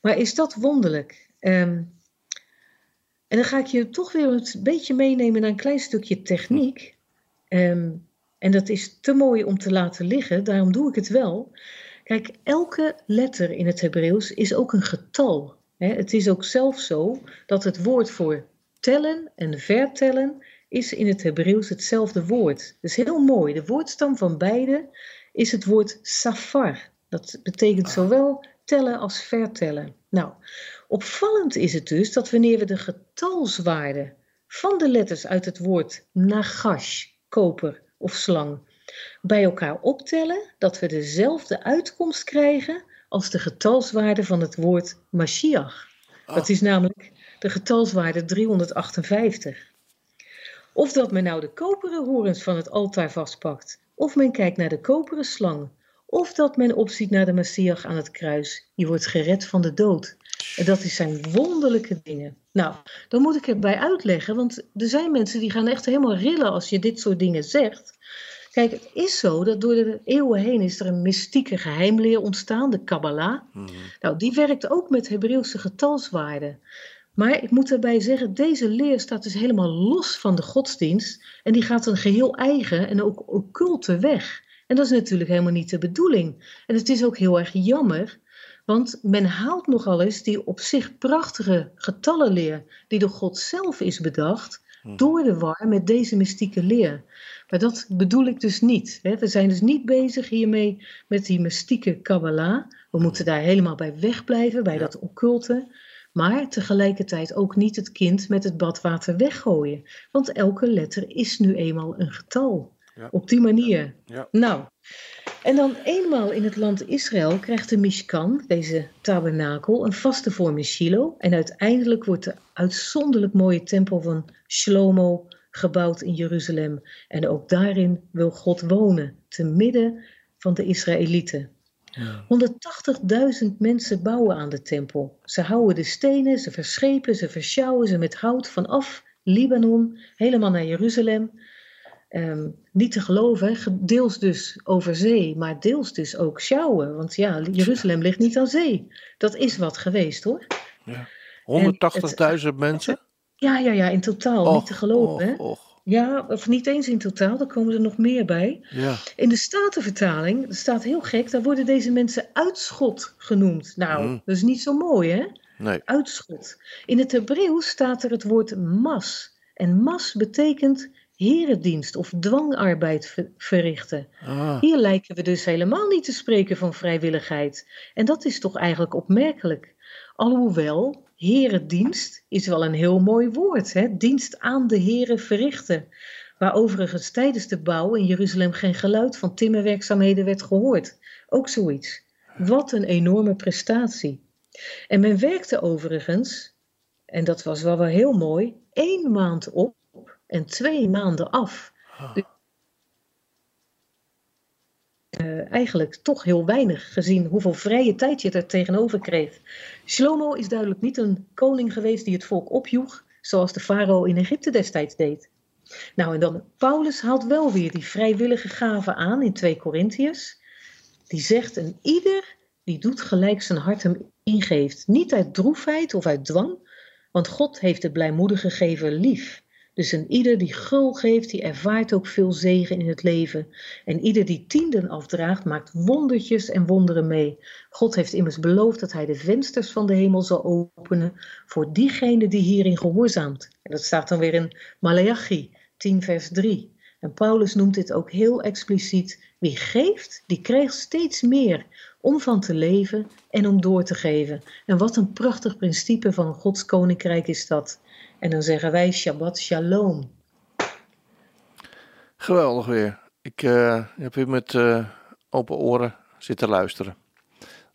Maar 0.00 0.16
is 0.16 0.34
dat 0.34 0.54
wonderlijk? 0.54 1.30
Ehm, 1.38 1.82
en 3.28 3.38
dan 3.38 3.44
ga 3.44 3.58
ik 3.58 3.66
je 3.66 3.88
toch 3.88 4.12
weer 4.12 4.26
een 4.26 4.46
beetje 4.62 4.94
meenemen 4.94 5.40
naar 5.40 5.50
een 5.50 5.56
klein 5.56 5.78
stukje 5.78 6.22
techniek. 6.22 6.96
Ehm, 7.48 7.90
en 8.38 8.50
dat 8.50 8.68
is 8.68 8.98
te 9.00 9.12
mooi 9.12 9.44
om 9.44 9.58
te 9.58 9.70
laten 9.70 10.06
liggen, 10.06 10.44
daarom 10.44 10.72
doe 10.72 10.88
ik 10.88 10.94
het 10.94 11.08
wel. 11.08 11.52
Kijk, 12.04 12.30
elke 12.42 12.96
letter 13.06 13.50
in 13.50 13.66
het 13.66 13.80
Hebreeuws 13.80 14.30
is 14.30 14.54
ook 14.54 14.72
een 14.72 14.82
getal. 14.82 15.56
Het 15.76 16.12
is 16.12 16.28
ook 16.28 16.44
zelf 16.44 16.80
zo 16.80 17.22
dat 17.46 17.64
het 17.64 17.82
woord 17.82 18.10
voor 18.10 18.44
tellen 18.80 19.32
en 19.34 19.58
vertellen 19.58 20.42
is 20.72 20.92
in 20.92 21.06
het 21.06 21.22
Hebreeuws 21.22 21.68
hetzelfde 21.68 22.26
woord. 22.26 22.76
Dus 22.80 22.96
heel 22.96 23.18
mooi. 23.18 23.54
De 23.54 23.64
woordstam 23.66 24.16
van 24.16 24.38
beide 24.38 24.88
is 25.32 25.52
het 25.52 25.64
woord 25.64 25.98
safar. 26.02 26.90
Dat 27.08 27.38
betekent 27.42 27.90
zowel 27.90 28.44
tellen 28.64 28.98
als 28.98 29.22
vertellen. 29.22 29.94
Nou, 30.08 30.32
opvallend 30.88 31.56
is 31.56 31.72
het 31.72 31.88
dus 31.88 32.12
dat 32.12 32.30
wanneer 32.30 32.58
we 32.58 32.64
de 32.64 32.76
getalswaarde 32.76 34.14
van 34.46 34.78
de 34.78 34.88
letters 34.88 35.26
uit 35.26 35.44
het 35.44 35.58
woord 35.58 36.06
nagash, 36.12 37.06
koper 37.28 37.82
of 37.96 38.12
slang, 38.12 38.58
bij 39.22 39.44
elkaar 39.44 39.80
optellen, 39.80 40.42
dat 40.58 40.78
we 40.78 40.86
dezelfde 40.86 41.62
uitkomst 41.62 42.24
krijgen 42.24 42.84
als 43.08 43.30
de 43.30 43.38
getalswaarde 43.38 44.24
van 44.24 44.40
het 44.40 44.56
woord 44.56 44.96
Mashiach. 45.10 45.88
Dat 46.26 46.48
is 46.48 46.60
namelijk 46.60 47.12
de 47.38 47.50
getalswaarde 47.50 48.24
358. 48.24 49.71
Of 50.72 50.92
dat 50.92 51.12
men 51.12 51.22
nou 51.24 51.40
de 51.40 51.52
koperen 51.52 52.04
horens 52.04 52.42
van 52.42 52.56
het 52.56 52.70
altaar 52.70 53.12
vastpakt, 53.12 53.80
of 53.94 54.16
men 54.16 54.32
kijkt 54.32 54.56
naar 54.56 54.68
de 54.68 54.80
koperen 54.80 55.24
slang, 55.24 55.68
of 56.06 56.34
dat 56.34 56.56
men 56.56 56.74
opziet 56.74 57.10
naar 57.10 57.26
de 57.26 57.32
Messias 57.32 57.86
aan 57.86 57.96
het 57.96 58.10
kruis, 58.10 58.66
die 58.74 58.86
wordt 58.86 59.06
gered 59.06 59.46
van 59.46 59.60
de 59.62 59.74
dood. 59.74 60.16
En 60.56 60.64
dat 60.64 60.78
zijn 60.78 61.30
wonderlijke 61.30 62.00
dingen. 62.02 62.36
Nou, 62.52 62.74
dan 63.08 63.22
moet 63.22 63.36
ik 63.36 63.46
erbij 63.46 63.76
uitleggen, 63.76 64.36
want 64.36 64.62
er 64.76 64.88
zijn 64.88 65.10
mensen 65.10 65.40
die 65.40 65.50
gaan 65.50 65.68
echt 65.68 65.84
helemaal 65.84 66.16
rillen 66.16 66.50
als 66.52 66.68
je 66.68 66.78
dit 66.78 67.00
soort 67.00 67.18
dingen 67.18 67.44
zegt. 67.44 67.98
Kijk, 68.52 68.70
het 68.70 68.90
is 68.92 69.18
zo 69.18 69.44
dat 69.44 69.60
door 69.60 69.74
de 69.74 70.00
eeuwen 70.04 70.40
heen 70.40 70.60
is 70.60 70.80
er 70.80 70.86
een 70.86 71.02
mystieke 71.02 71.58
geheimleer 71.58 72.20
ontstaan, 72.20 72.70
de 72.70 72.84
Kabbalah. 72.84 73.40
Nou, 74.00 74.16
die 74.16 74.32
werkt 74.32 74.70
ook 74.70 74.90
met 74.90 75.08
Hebreeuwse 75.08 75.58
getalswaarden. 75.58 76.60
Maar 77.14 77.42
ik 77.42 77.50
moet 77.50 77.72
erbij 77.72 78.00
zeggen, 78.00 78.34
deze 78.34 78.68
leer 78.68 79.00
staat 79.00 79.22
dus 79.22 79.34
helemaal 79.34 79.68
los 79.68 80.18
van 80.18 80.34
de 80.34 80.42
godsdienst. 80.42 81.24
En 81.42 81.52
die 81.52 81.62
gaat 81.62 81.86
een 81.86 81.96
geheel 81.96 82.34
eigen 82.34 82.88
en 82.88 83.02
ook 83.02 83.32
occulte 83.32 83.98
weg. 83.98 84.42
En 84.66 84.76
dat 84.76 84.84
is 84.84 84.92
natuurlijk 84.92 85.30
helemaal 85.30 85.52
niet 85.52 85.70
de 85.70 85.78
bedoeling. 85.78 86.60
En 86.66 86.74
het 86.74 86.88
is 86.88 87.04
ook 87.04 87.18
heel 87.18 87.38
erg 87.38 87.50
jammer, 87.52 88.18
want 88.64 88.98
men 89.02 89.24
haalt 89.24 89.66
nogal 89.66 90.02
eens 90.02 90.22
die 90.22 90.46
op 90.46 90.60
zich 90.60 90.98
prachtige 90.98 91.70
getallenleer, 91.74 92.64
die 92.88 92.98
door 92.98 93.10
God 93.10 93.38
zelf 93.38 93.80
is 93.80 94.00
bedacht, 94.00 94.62
door 94.96 95.22
de 95.22 95.38
war 95.38 95.68
met 95.68 95.86
deze 95.86 96.16
mystieke 96.16 96.62
leer. 96.62 97.04
Maar 97.48 97.58
dat 97.58 97.86
bedoel 97.88 98.26
ik 98.26 98.40
dus 98.40 98.60
niet. 98.60 98.98
Hè. 99.02 99.16
We 99.16 99.26
zijn 99.26 99.48
dus 99.48 99.60
niet 99.60 99.84
bezig 99.84 100.28
hiermee 100.28 100.86
met 101.08 101.26
die 101.26 101.40
mystieke 101.40 102.00
Kabbalah. 102.00 102.64
We 102.90 102.98
moeten 102.98 103.24
daar 103.24 103.40
helemaal 103.40 103.74
bij 103.74 103.98
wegblijven, 103.98 104.62
bij 104.62 104.78
dat 104.78 104.98
occulte. 104.98 105.66
Maar 106.12 106.48
tegelijkertijd 106.48 107.34
ook 107.34 107.56
niet 107.56 107.76
het 107.76 107.92
kind 107.92 108.28
met 108.28 108.44
het 108.44 108.56
badwater 108.56 109.16
weggooien. 109.16 109.82
Want 110.10 110.32
elke 110.32 110.66
letter 110.70 111.10
is 111.10 111.38
nu 111.38 111.54
eenmaal 111.54 112.00
een 112.00 112.12
getal. 112.12 112.76
Ja. 112.94 113.08
Op 113.10 113.28
die 113.28 113.40
manier. 113.40 113.94
Ja. 114.04 114.28
Nou, 114.30 114.64
en 115.42 115.56
dan 115.56 115.76
eenmaal 115.84 116.30
in 116.30 116.44
het 116.44 116.56
land 116.56 116.88
Israël 116.88 117.38
krijgt 117.38 117.68
de 117.68 117.76
Mishkan, 117.76 118.44
deze 118.46 118.88
tabernakel, 119.00 119.84
een 119.84 119.92
vaste 119.92 120.30
vorm 120.30 120.58
in 120.58 120.64
Shiloh. 120.64 121.14
En 121.18 121.34
uiteindelijk 121.34 122.04
wordt 122.04 122.24
de 122.24 122.34
uitzonderlijk 122.52 123.32
mooie 123.32 123.62
tempel 123.62 124.02
van 124.02 124.24
Shlomo 124.46 125.26
gebouwd 125.50 126.02
in 126.02 126.14
Jeruzalem. 126.14 126.82
En 127.08 127.28
ook 127.28 127.48
daarin 127.48 128.08
wil 128.10 128.30
God 128.30 128.60
wonen, 128.60 129.16
te 129.28 129.44
midden 129.44 130.04
van 130.38 130.54
de 130.54 130.64
Israëlieten. 130.64 131.50
180.000 131.98 133.56
mensen 133.58 134.02
bouwen 134.02 134.36
aan 134.36 134.48
de 134.48 134.62
tempel. 134.62 135.18
Ze 135.24 135.40
houden 135.40 135.74
de 135.74 135.84
stenen, 135.84 136.38
ze 136.38 136.50
verschepen, 136.50 137.14
ze 137.14 137.28
versjouwen 137.28 137.88
ze 137.88 137.98
met 137.98 138.14
hout 138.14 138.48
vanaf 138.48 139.04
Libanon 139.22 139.98
helemaal 140.16 140.50
naar 140.50 140.64
Jeruzalem. 140.64 141.30
Ehm, 142.08 142.48
niet 142.72 142.92
te 142.92 143.00
geloven, 143.00 143.86
deels 143.86 144.18
dus 144.18 144.60
over 144.64 144.96
zee, 144.96 145.36
maar 145.36 145.60
deels 145.60 145.92
dus 145.92 146.16
ook 146.16 146.40
sjouwen. 146.40 146.96
Want 146.96 147.14
ja, 147.14 147.40
Jeruzalem 147.52 148.00
ligt 148.00 148.18
niet 148.18 148.38
aan 148.38 148.46
zee. 148.46 148.86
Dat 149.18 149.36
is 149.36 149.56
wat 149.56 149.78
geweest 149.78 150.24
hoor. 150.24 150.46
180.000 151.44 152.54
mensen? 152.56 153.00
Ja, 153.36 153.58
ja, 153.58 153.72
ja, 153.72 153.88
in 153.88 154.00
totaal. 154.00 154.54
niet 154.54 154.66
te 154.66 154.74
geloven. 154.74 155.26
hè? 155.26 155.32
och, 155.32 155.50
och. 155.50 155.71
Ja, 155.84 156.24
of 156.28 156.48
niet 156.48 156.66
eens 156.66 156.88
in 156.88 156.98
totaal, 156.98 157.36
daar 157.38 157.46
komen 157.46 157.74
er 157.74 157.80
nog 157.80 157.96
meer 157.98 158.24
bij. 158.24 158.66
Ja. 158.70 158.96
In 159.16 159.28
de 159.28 159.36
Statenvertaling, 159.36 160.46
dat 160.46 160.56
staat 160.56 160.82
heel 160.82 161.00
gek, 161.00 161.30
daar 161.30 161.42
worden 161.42 161.66
deze 161.66 161.90
mensen 161.90 162.26
uitschot 162.32 163.14
genoemd. 163.16 163.72
Nou, 163.76 164.04
Mm. 164.06 164.22
dat 164.24 164.36
is 164.36 164.42
niet 164.42 164.62
zo 164.62 164.72
mooi, 164.76 165.10
hè? 165.10 165.26
Nee. 165.58 165.80
Uitschot. 165.84 166.56
In 166.84 166.98
het 166.98 167.12
Hebreeuws 167.12 167.68
staat 167.68 168.02
er 168.02 168.10
het 168.10 168.22
woord 168.22 168.56
mas. 168.56 169.36
En 169.54 169.82
mas 169.82 170.12
betekent 170.14 170.90
herendienst 171.16 171.96
of 171.96 172.12
dwangarbeid 172.20 173.06
ver- 173.06 173.30
verrichten. 173.36 174.08
Ah, 174.26 174.60
Hier 174.60 174.76
lijken 174.76 175.14
we 175.14 175.22
dus 175.22 175.44
helemaal 175.44 175.88
niet 175.88 176.04
te 176.04 176.12
spreken 176.12 176.56
van 176.56 176.74
vrijwilligheid. 176.74 177.68
En 177.94 178.04
dat 178.04 178.24
is 178.24 178.40
toch 178.40 178.56
eigenlijk 178.56 178.94
opmerkelijk. 178.94 179.74
Alhoewel, 180.14 181.04
herendienst 181.22 182.24
is 182.28 182.46
wel 182.46 182.64
een 182.64 182.74
heel 182.74 183.00
mooi 183.00 183.28
woord. 183.28 183.72
Hè? 183.72 183.96
Dienst 183.96 184.38
aan 184.38 184.66
de 184.66 184.76
heren 184.76 185.18
verrichten. 185.18 185.88
Waar 186.38 186.54
overigens 186.54 187.10
tijdens 187.10 187.46
de 187.46 187.62
bouw 187.62 187.94
in 187.94 188.04
Jeruzalem 188.04 188.52
geen 188.52 188.74
geluid 188.74 189.16
van 189.16 189.34
timmerwerkzaamheden 189.34 190.24
werd 190.24 190.42
gehoord. 190.42 190.98
Ook 191.28 191.48
zoiets. 191.48 192.04
Wat 192.38 192.72
een 192.72 192.84
enorme 192.84 193.36
prestatie. 193.36 194.26
En 194.88 195.00
men 195.00 195.18
werkte 195.18 195.60
overigens, 195.60 196.56
en 197.04 197.24
dat 197.24 197.42
was 197.42 197.62
wel 197.62 197.78
wel 197.78 197.86
heel 197.86 198.12
mooi, 198.12 198.56
één 198.72 199.10
maand 199.10 199.50
op 199.50 199.74
en 200.26 200.46
twee 200.46 200.88
maanden 200.88 201.30
af. 201.30 201.72
Eh, 205.22 205.52
eigenlijk 205.52 205.98
toch 206.02 206.22
heel 206.22 206.44
weinig 206.44 206.92
gezien 206.92 207.26
hoeveel 207.26 207.52
vrije 207.52 207.94
tijd 207.94 208.22
je 208.22 208.30
er 208.30 208.46
tegenover 208.46 208.98
kreeg. 208.98 209.40
Shlomo 209.86 210.32
is 210.32 210.48
duidelijk 210.48 210.80
niet 210.80 210.96
een 210.96 211.26
koning 211.34 211.72
geweest 211.72 212.04
die 212.04 212.14
het 212.14 212.24
volk 212.24 212.52
opjoeg, 212.52 213.04
zoals 213.20 213.52
de 213.52 213.60
farao 213.60 214.04
in 214.04 214.16
Egypte 214.16 214.50
destijds 214.50 214.96
deed. 214.96 215.28
Nou, 215.94 216.14
en 216.14 216.20
dan 216.20 216.42
Paulus 216.56 217.00
haalt 217.00 217.26
wel 217.26 217.52
weer 217.52 217.70
die 217.70 217.84
vrijwillige 217.84 218.48
gave 218.48 218.94
aan 218.94 219.22
in 219.22 219.32
2 219.32 219.56
Korintiërs. 219.56 220.40
Die 221.06 221.20
zegt, 221.20 221.56
en 221.56 221.78
ieder 221.82 222.36
die 222.64 222.78
doet 222.78 223.00
gelijk 223.00 223.42
zijn 223.42 223.58
hart 223.58 223.82
hem 223.82 224.10
ingeeft. 224.22 224.86
Niet 224.86 225.14
uit 225.14 225.34
droefheid 225.34 225.94
of 225.94 226.06
uit 226.06 226.24
dwang, 226.24 226.56
want 227.12 227.28
God 227.28 227.60
heeft 227.60 227.82
de 227.82 227.92
blijmoedige 227.92 228.50
gever 228.50 228.90
lief. 228.90 229.41
Dus 229.74 229.92
een 229.92 230.10
ieder 230.10 230.38
die 230.38 230.52
gul 230.52 230.92
geeft, 230.92 231.30
die 231.30 231.42
ervaart 231.42 231.92
ook 231.92 232.06
veel 232.06 232.32
zegen 232.32 232.80
in 232.80 232.88
het 232.88 233.02
leven. 233.02 233.46
En 233.84 234.00
ieder 234.00 234.24
die 234.24 234.44
tienden 234.46 234.88
afdraagt, 234.88 235.44
maakt 235.44 235.70
wondertjes 235.72 236.50
en 236.50 236.66
wonderen 236.66 237.06
mee. 237.06 237.38
God 237.70 237.94
heeft 237.94 238.12
immers 238.12 238.38
beloofd 238.38 238.80
dat 238.80 238.92
hij 238.92 239.06
de 239.06 239.14
vensters 239.14 239.70
van 239.70 239.86
de 239.86 239.94
hemel 239.94 240.22
zal 240.22 240.44
openen 240.44 241.12
voor 241.46 241.72
diegene 241.72 242.28
die 242.28 242.42
hierin 242.42 242.78
gehoorzaamt. 242.78 243.48
En 243.62 243.70
dat 243.70 243.84
staat 243.84 244.08
dan 244.08 244.18
weer 244.18 244.34
in 244.34 244.56
Malachi 244.78 245.50
10 245.76 246.02
vers 246.02 246.28
3. 246.32 246.72
En 247.00 247.14
Paulus 247.14 247.54
noemt 247.54 247.74
dit 247.74 247.92
ook 247.92 248.10
heel 248.10 248.42
expliciet. 248.42 249.24
Wie 249.38 249.56
geeft, 249.56 250.22
die 250.26 250.40
krijgt 250.40 250.74
steeds 250.74 251.22
meer 251.22 251.66
om 252.00 252.20
van 252.20 252.40
te 252.40 252.54
leven 252.54 253.06
en 253.30 253.46
om 253.46 253.60
door 253.60 253.84
te 253.84 253.94
geven. 253.94 254.42
En 254.66 254.78
wat 254.78 254.96
een 254.96 255.12
prachtig 255.12 255.56
principe 255.56 256.12
van 256.12 256.34
Gods 256.34 256.64
koninkrijk 256.64 257.28
is 257.28 257.46
dat. 257.46 257.80
En 258.22 258.30
dan 258.30 258.42
zeggen 258.42 258.72
wij 258.72 258.92
Shabbat 258.92 259.38
Shalom. 259.38 260.10
geweldig 262.16 262.66
weer. 262.66 262.98
Ik 263.22 263.42
eh, 263.42 263.84
heb 263.96 264.14
weer 264.14 264.28
met 264.28 264.54
eh, 264.54 264.86
open 265.30 265.56
oren 265.56 265.96
zitten 266.18 266.48
luisteren. 266.48 266.96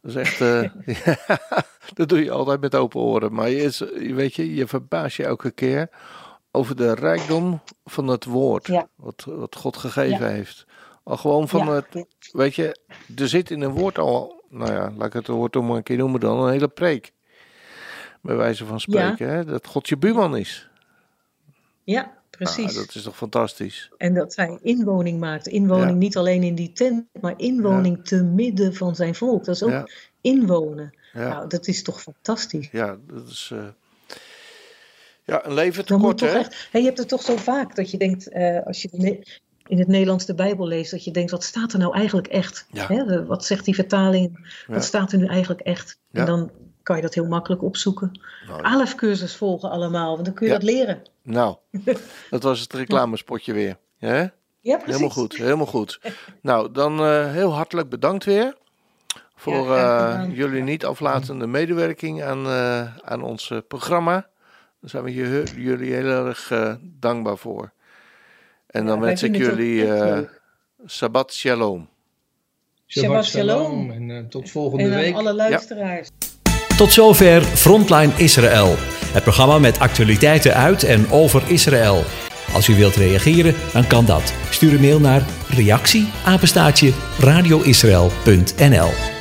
Dat 0.02 0.16
is 0.16 0.16
echt, 0.16 0.42
eh, 0.42 0.64
ja, 1.06 1.18
dat 1.94 2.10
doe 2.10 2.24
je 2.24 2.32
altijd 2.32 2.62
met 2.62 2.76
open 2.76 3.00
oren. 3.00 3.34
Maar 3.34 3.50
je, 3.50 3.56
is, 3.62 3.78
je 3.78 4.14
weet 4.14 4.36
je, 4.36 4.56
je 4.56 4.68
verbaast 4.68 5.18
je 5.18 5.26
elke 5.26 5.52
keer 5.52 5.90
over 6.52 6.76
de 6.76 6.94
rijkdom 6.94 7.62
van 7.86 8.08
het 8.08 8.26
woord. 8.26 8.68
Ja. 8.68 8.88
Wat, 8.96 9.24
wat 9.26 9.56
God 9.56 9.78
gegeven 9.78 10.26
Ja. 10.26 10.32
heeft. 10.32 10.66
Al 11.04 11.18
gewoon 11.18 11.48
van 11.48 11.68
het, 11.68 12.06
weet 12.32 12.56
je, 12.56 12.80
er 13.16 13.28
zit 13.28 13.52
in 13.52 13.62
een 13.62 13.74
woord 13.74 13.98
al, 13.98 14.44
nou 14.50 14.72
ja, 14.72 14.92
laat 14.98 15.08
ik 15.08 15.14
het 15.14 15.28
woord 15.28 15.56
om 15.56 15.72
een 15.72 15.84
keer 15.84 15.98
noemen 15.98 16.20
dan, 16.20 16.40
een 16.40 16.52
hele 16.52 16.68
preek. 16.68 17.16
Bij 18.28 18.36
wijze 18.36 18.66
van 18.66 18.80
spreken, 18.80 19.30
hè, 19.30 19.46
dat 19.46 19.68
God 19.68 19.88
je 19.90 19.98
buurman 19.98 20.38
is. 20.38 20.70
Ja, 21.84 22.12
precies. 22.30 22.74
Nou, 22.74 22.86
dat 22.86 22.96
is 22.96 23.02
toch 23.04 23.18
fantastisch. 23.18 23.90
En 23.98 24.14
dat 24.14 24.36
hij 24.36 24.58
inwoning 24.62 25.20
maakt. 25.20 25.48
Inwoning 25.48 25.90
Ja. 25.90 25.96
niet 25.96 26.18
alleen 26.18 26.44
in 26.44 26.56
die 26.56 26.72
tent, 26.74 27.06
maar 27.22 27.34
inwoning 27.38 28.06
te 28.06 28.24
midden 28.24 28.74
van 28.76 28.96
zijn 28.96 29.16
volk. 29.16 29.46
Dat 29.46 29.56
is 29.56 29.64
ook 29.64 29.92
inwonen. 30.22 30.94
Nou, 31.14 31.48
dat 31.50 31.68
is 31.68 31.84
toch 31.84 32.02
fantastisch. 32.02 32.70
Ja, 32.72 32.98
dat 33.08 33.28
is. 33.28 33.50
eh, 33.54 33.66
ja, 35.24 35.46
een 35.46 35.54
leven 35.54 35.86
te 35.86 35.92
Dan 35.94 36.02
moet 36.02 36.08
kort, 36.10 36.18
toch 36.20 36.30
hè? 36.32 36.38
echt, 36.38 36.68
je 36.72 36.82
hebt 36.82 36.98
het 36.98 37.08
toch 37.08 37.22
zo 37.22 37.36
vaak 37.36 37.76
dat 37.76 37.92
je 37.92 37.98
denkt, 37.98 38.28
eh, 38.30 38.66
als 38.66 38.82
je 38.82 38.90
in 39.68 39.80
het 39.80 39.88
Nederlands 39.88 40.26
de 40.26 40.34
Bijbel 40.36 40.68
leest, 40.68 40.92
dat 40.92 41.04
je 41.04 41.12
denkt, 41.12 41.32
wat 41.32 41.44
staat 41.44 41.74
er 41.74 41.80
nou 41.80 41.94
eigenlijk 41.96 42.28
echt? 42.28 42.66
Ja. 42.72 42.88
Hè, 42.88 43.26
wat 43.26 43.46
zegt 43.46 43.66
die 43.66 43.76
vertaling? 43.76 44.54
Ja. 44.68 44.74
Wat 44.74 44.84
staat 44.84 45.12
er 45.12 45.18
nu 45.18 45.26
eigenlijk 45.26 45.62
echt? 45.62 45.98
Ja. 46.12 46.20
En 46.20 46.26
dan 46.26 46.52
kan 46.88 46.96
je 46.96 47.02
dat 47.02 47.14
heel 47.14 47.26
makkelijk 47.28 47.64
opzoeken. 47.64 48.20
Nou, 48.48 48.64
Alef 48.64 48.96
cursus 48.96 49.36
volgen 49.36 49.70
allemaal, 49.70 50.14
want 50.14 50.26
dan 50.26 50.34
kun 50.34 50.46
je 50.48 50.52
Ja. 50.54 50.60
dat 50.60 50.68
leren. 50.70 51.02
Nou, 51.22 51.56
dat 52.30 52.44
was 52.44 52.60
het 52.60 52.74
reclamespotje 52.74 53.54
weer. 53.54 53.78
Hè? 53.98 54.20
Ja, 54.20 54.30
precies. 54.62 54.86
Helemaal 54.86 55.10
goed, 55.10 55.38
helemaal 55.38 55.66
goed. 55.66 56.00
Nou, 56.42 56.72
dan 56.72 57.00
eh, 57.00 57.32
heel 57.32 57.54
hartelijk 57.54 57.90
bedankt 57.90 58.26
weer. 58.26 58.56
Voor 59.36 59.54
Ja, 59.76 60.24
eh, 60.24 60.36
jullie 60.36 60.64
niet 60.64 60.86
aflatende 60.86 61.48
medewerking 61.48 62.24
aan, 62.24 62.46
eh, 62.46 62.98
aan 62.98 63.22
ons 63.24 63.52
programma. 63.68 64.14
Daar 64.82 64.90
zijn 64.90 65.04
we 65.04 65.14
je- 65.14 65.44
jullie 65.56 65.94
heel 65.94 66.26
erg 66.26 66.52
dankbaar 66.82 67.38
voor. 67.38 67.72
En 68.68 68.86
dan 68.86 69.00
Ja, 69.00 69.06
wens 69.06 69.24
ik 69.24 69.36
jullie 69.36 69.94
eh. 69.94 70.20
Shabbat 70.88 71.34
Shalom. 71.34 71.90
Shabbat 72.88 73.26
shalom. 73.26 73.92
En 73.92 74.30
tot 74.30 74.50
volgende 74.50 74.84
En 74.84 74.90
week. 74.90 75.16
alle 75.16 75.34
luisteraars. 75.34 76.10
Tot 76.78 76.92
zover 76.92 77.42
Frontline 77.42 78.12
Israël. 78.16 78.76
Het 79.12 79.24
programma 79.24 79.60
met 79.60 79.80
actualiteiten 79.80 80.54
uit 80.54 80.84
en 80.84 81.12
over 81.12 81.44
Israël. 81.48 82.04
Als 82.54 82.68
u 82.68 82.76
wilt 82.76 82.96
reageren, 82.96 83.56
dan 83.74 83.88
kan 83.88 84.06
dat. 84.06 84.34
Stuur 84.50 84.74
een 84.74 84.82
mail 84.82 85.00
naar 85.00 85.26
reactie 85.48 86.08
radioisrael.nl 87.20 89.17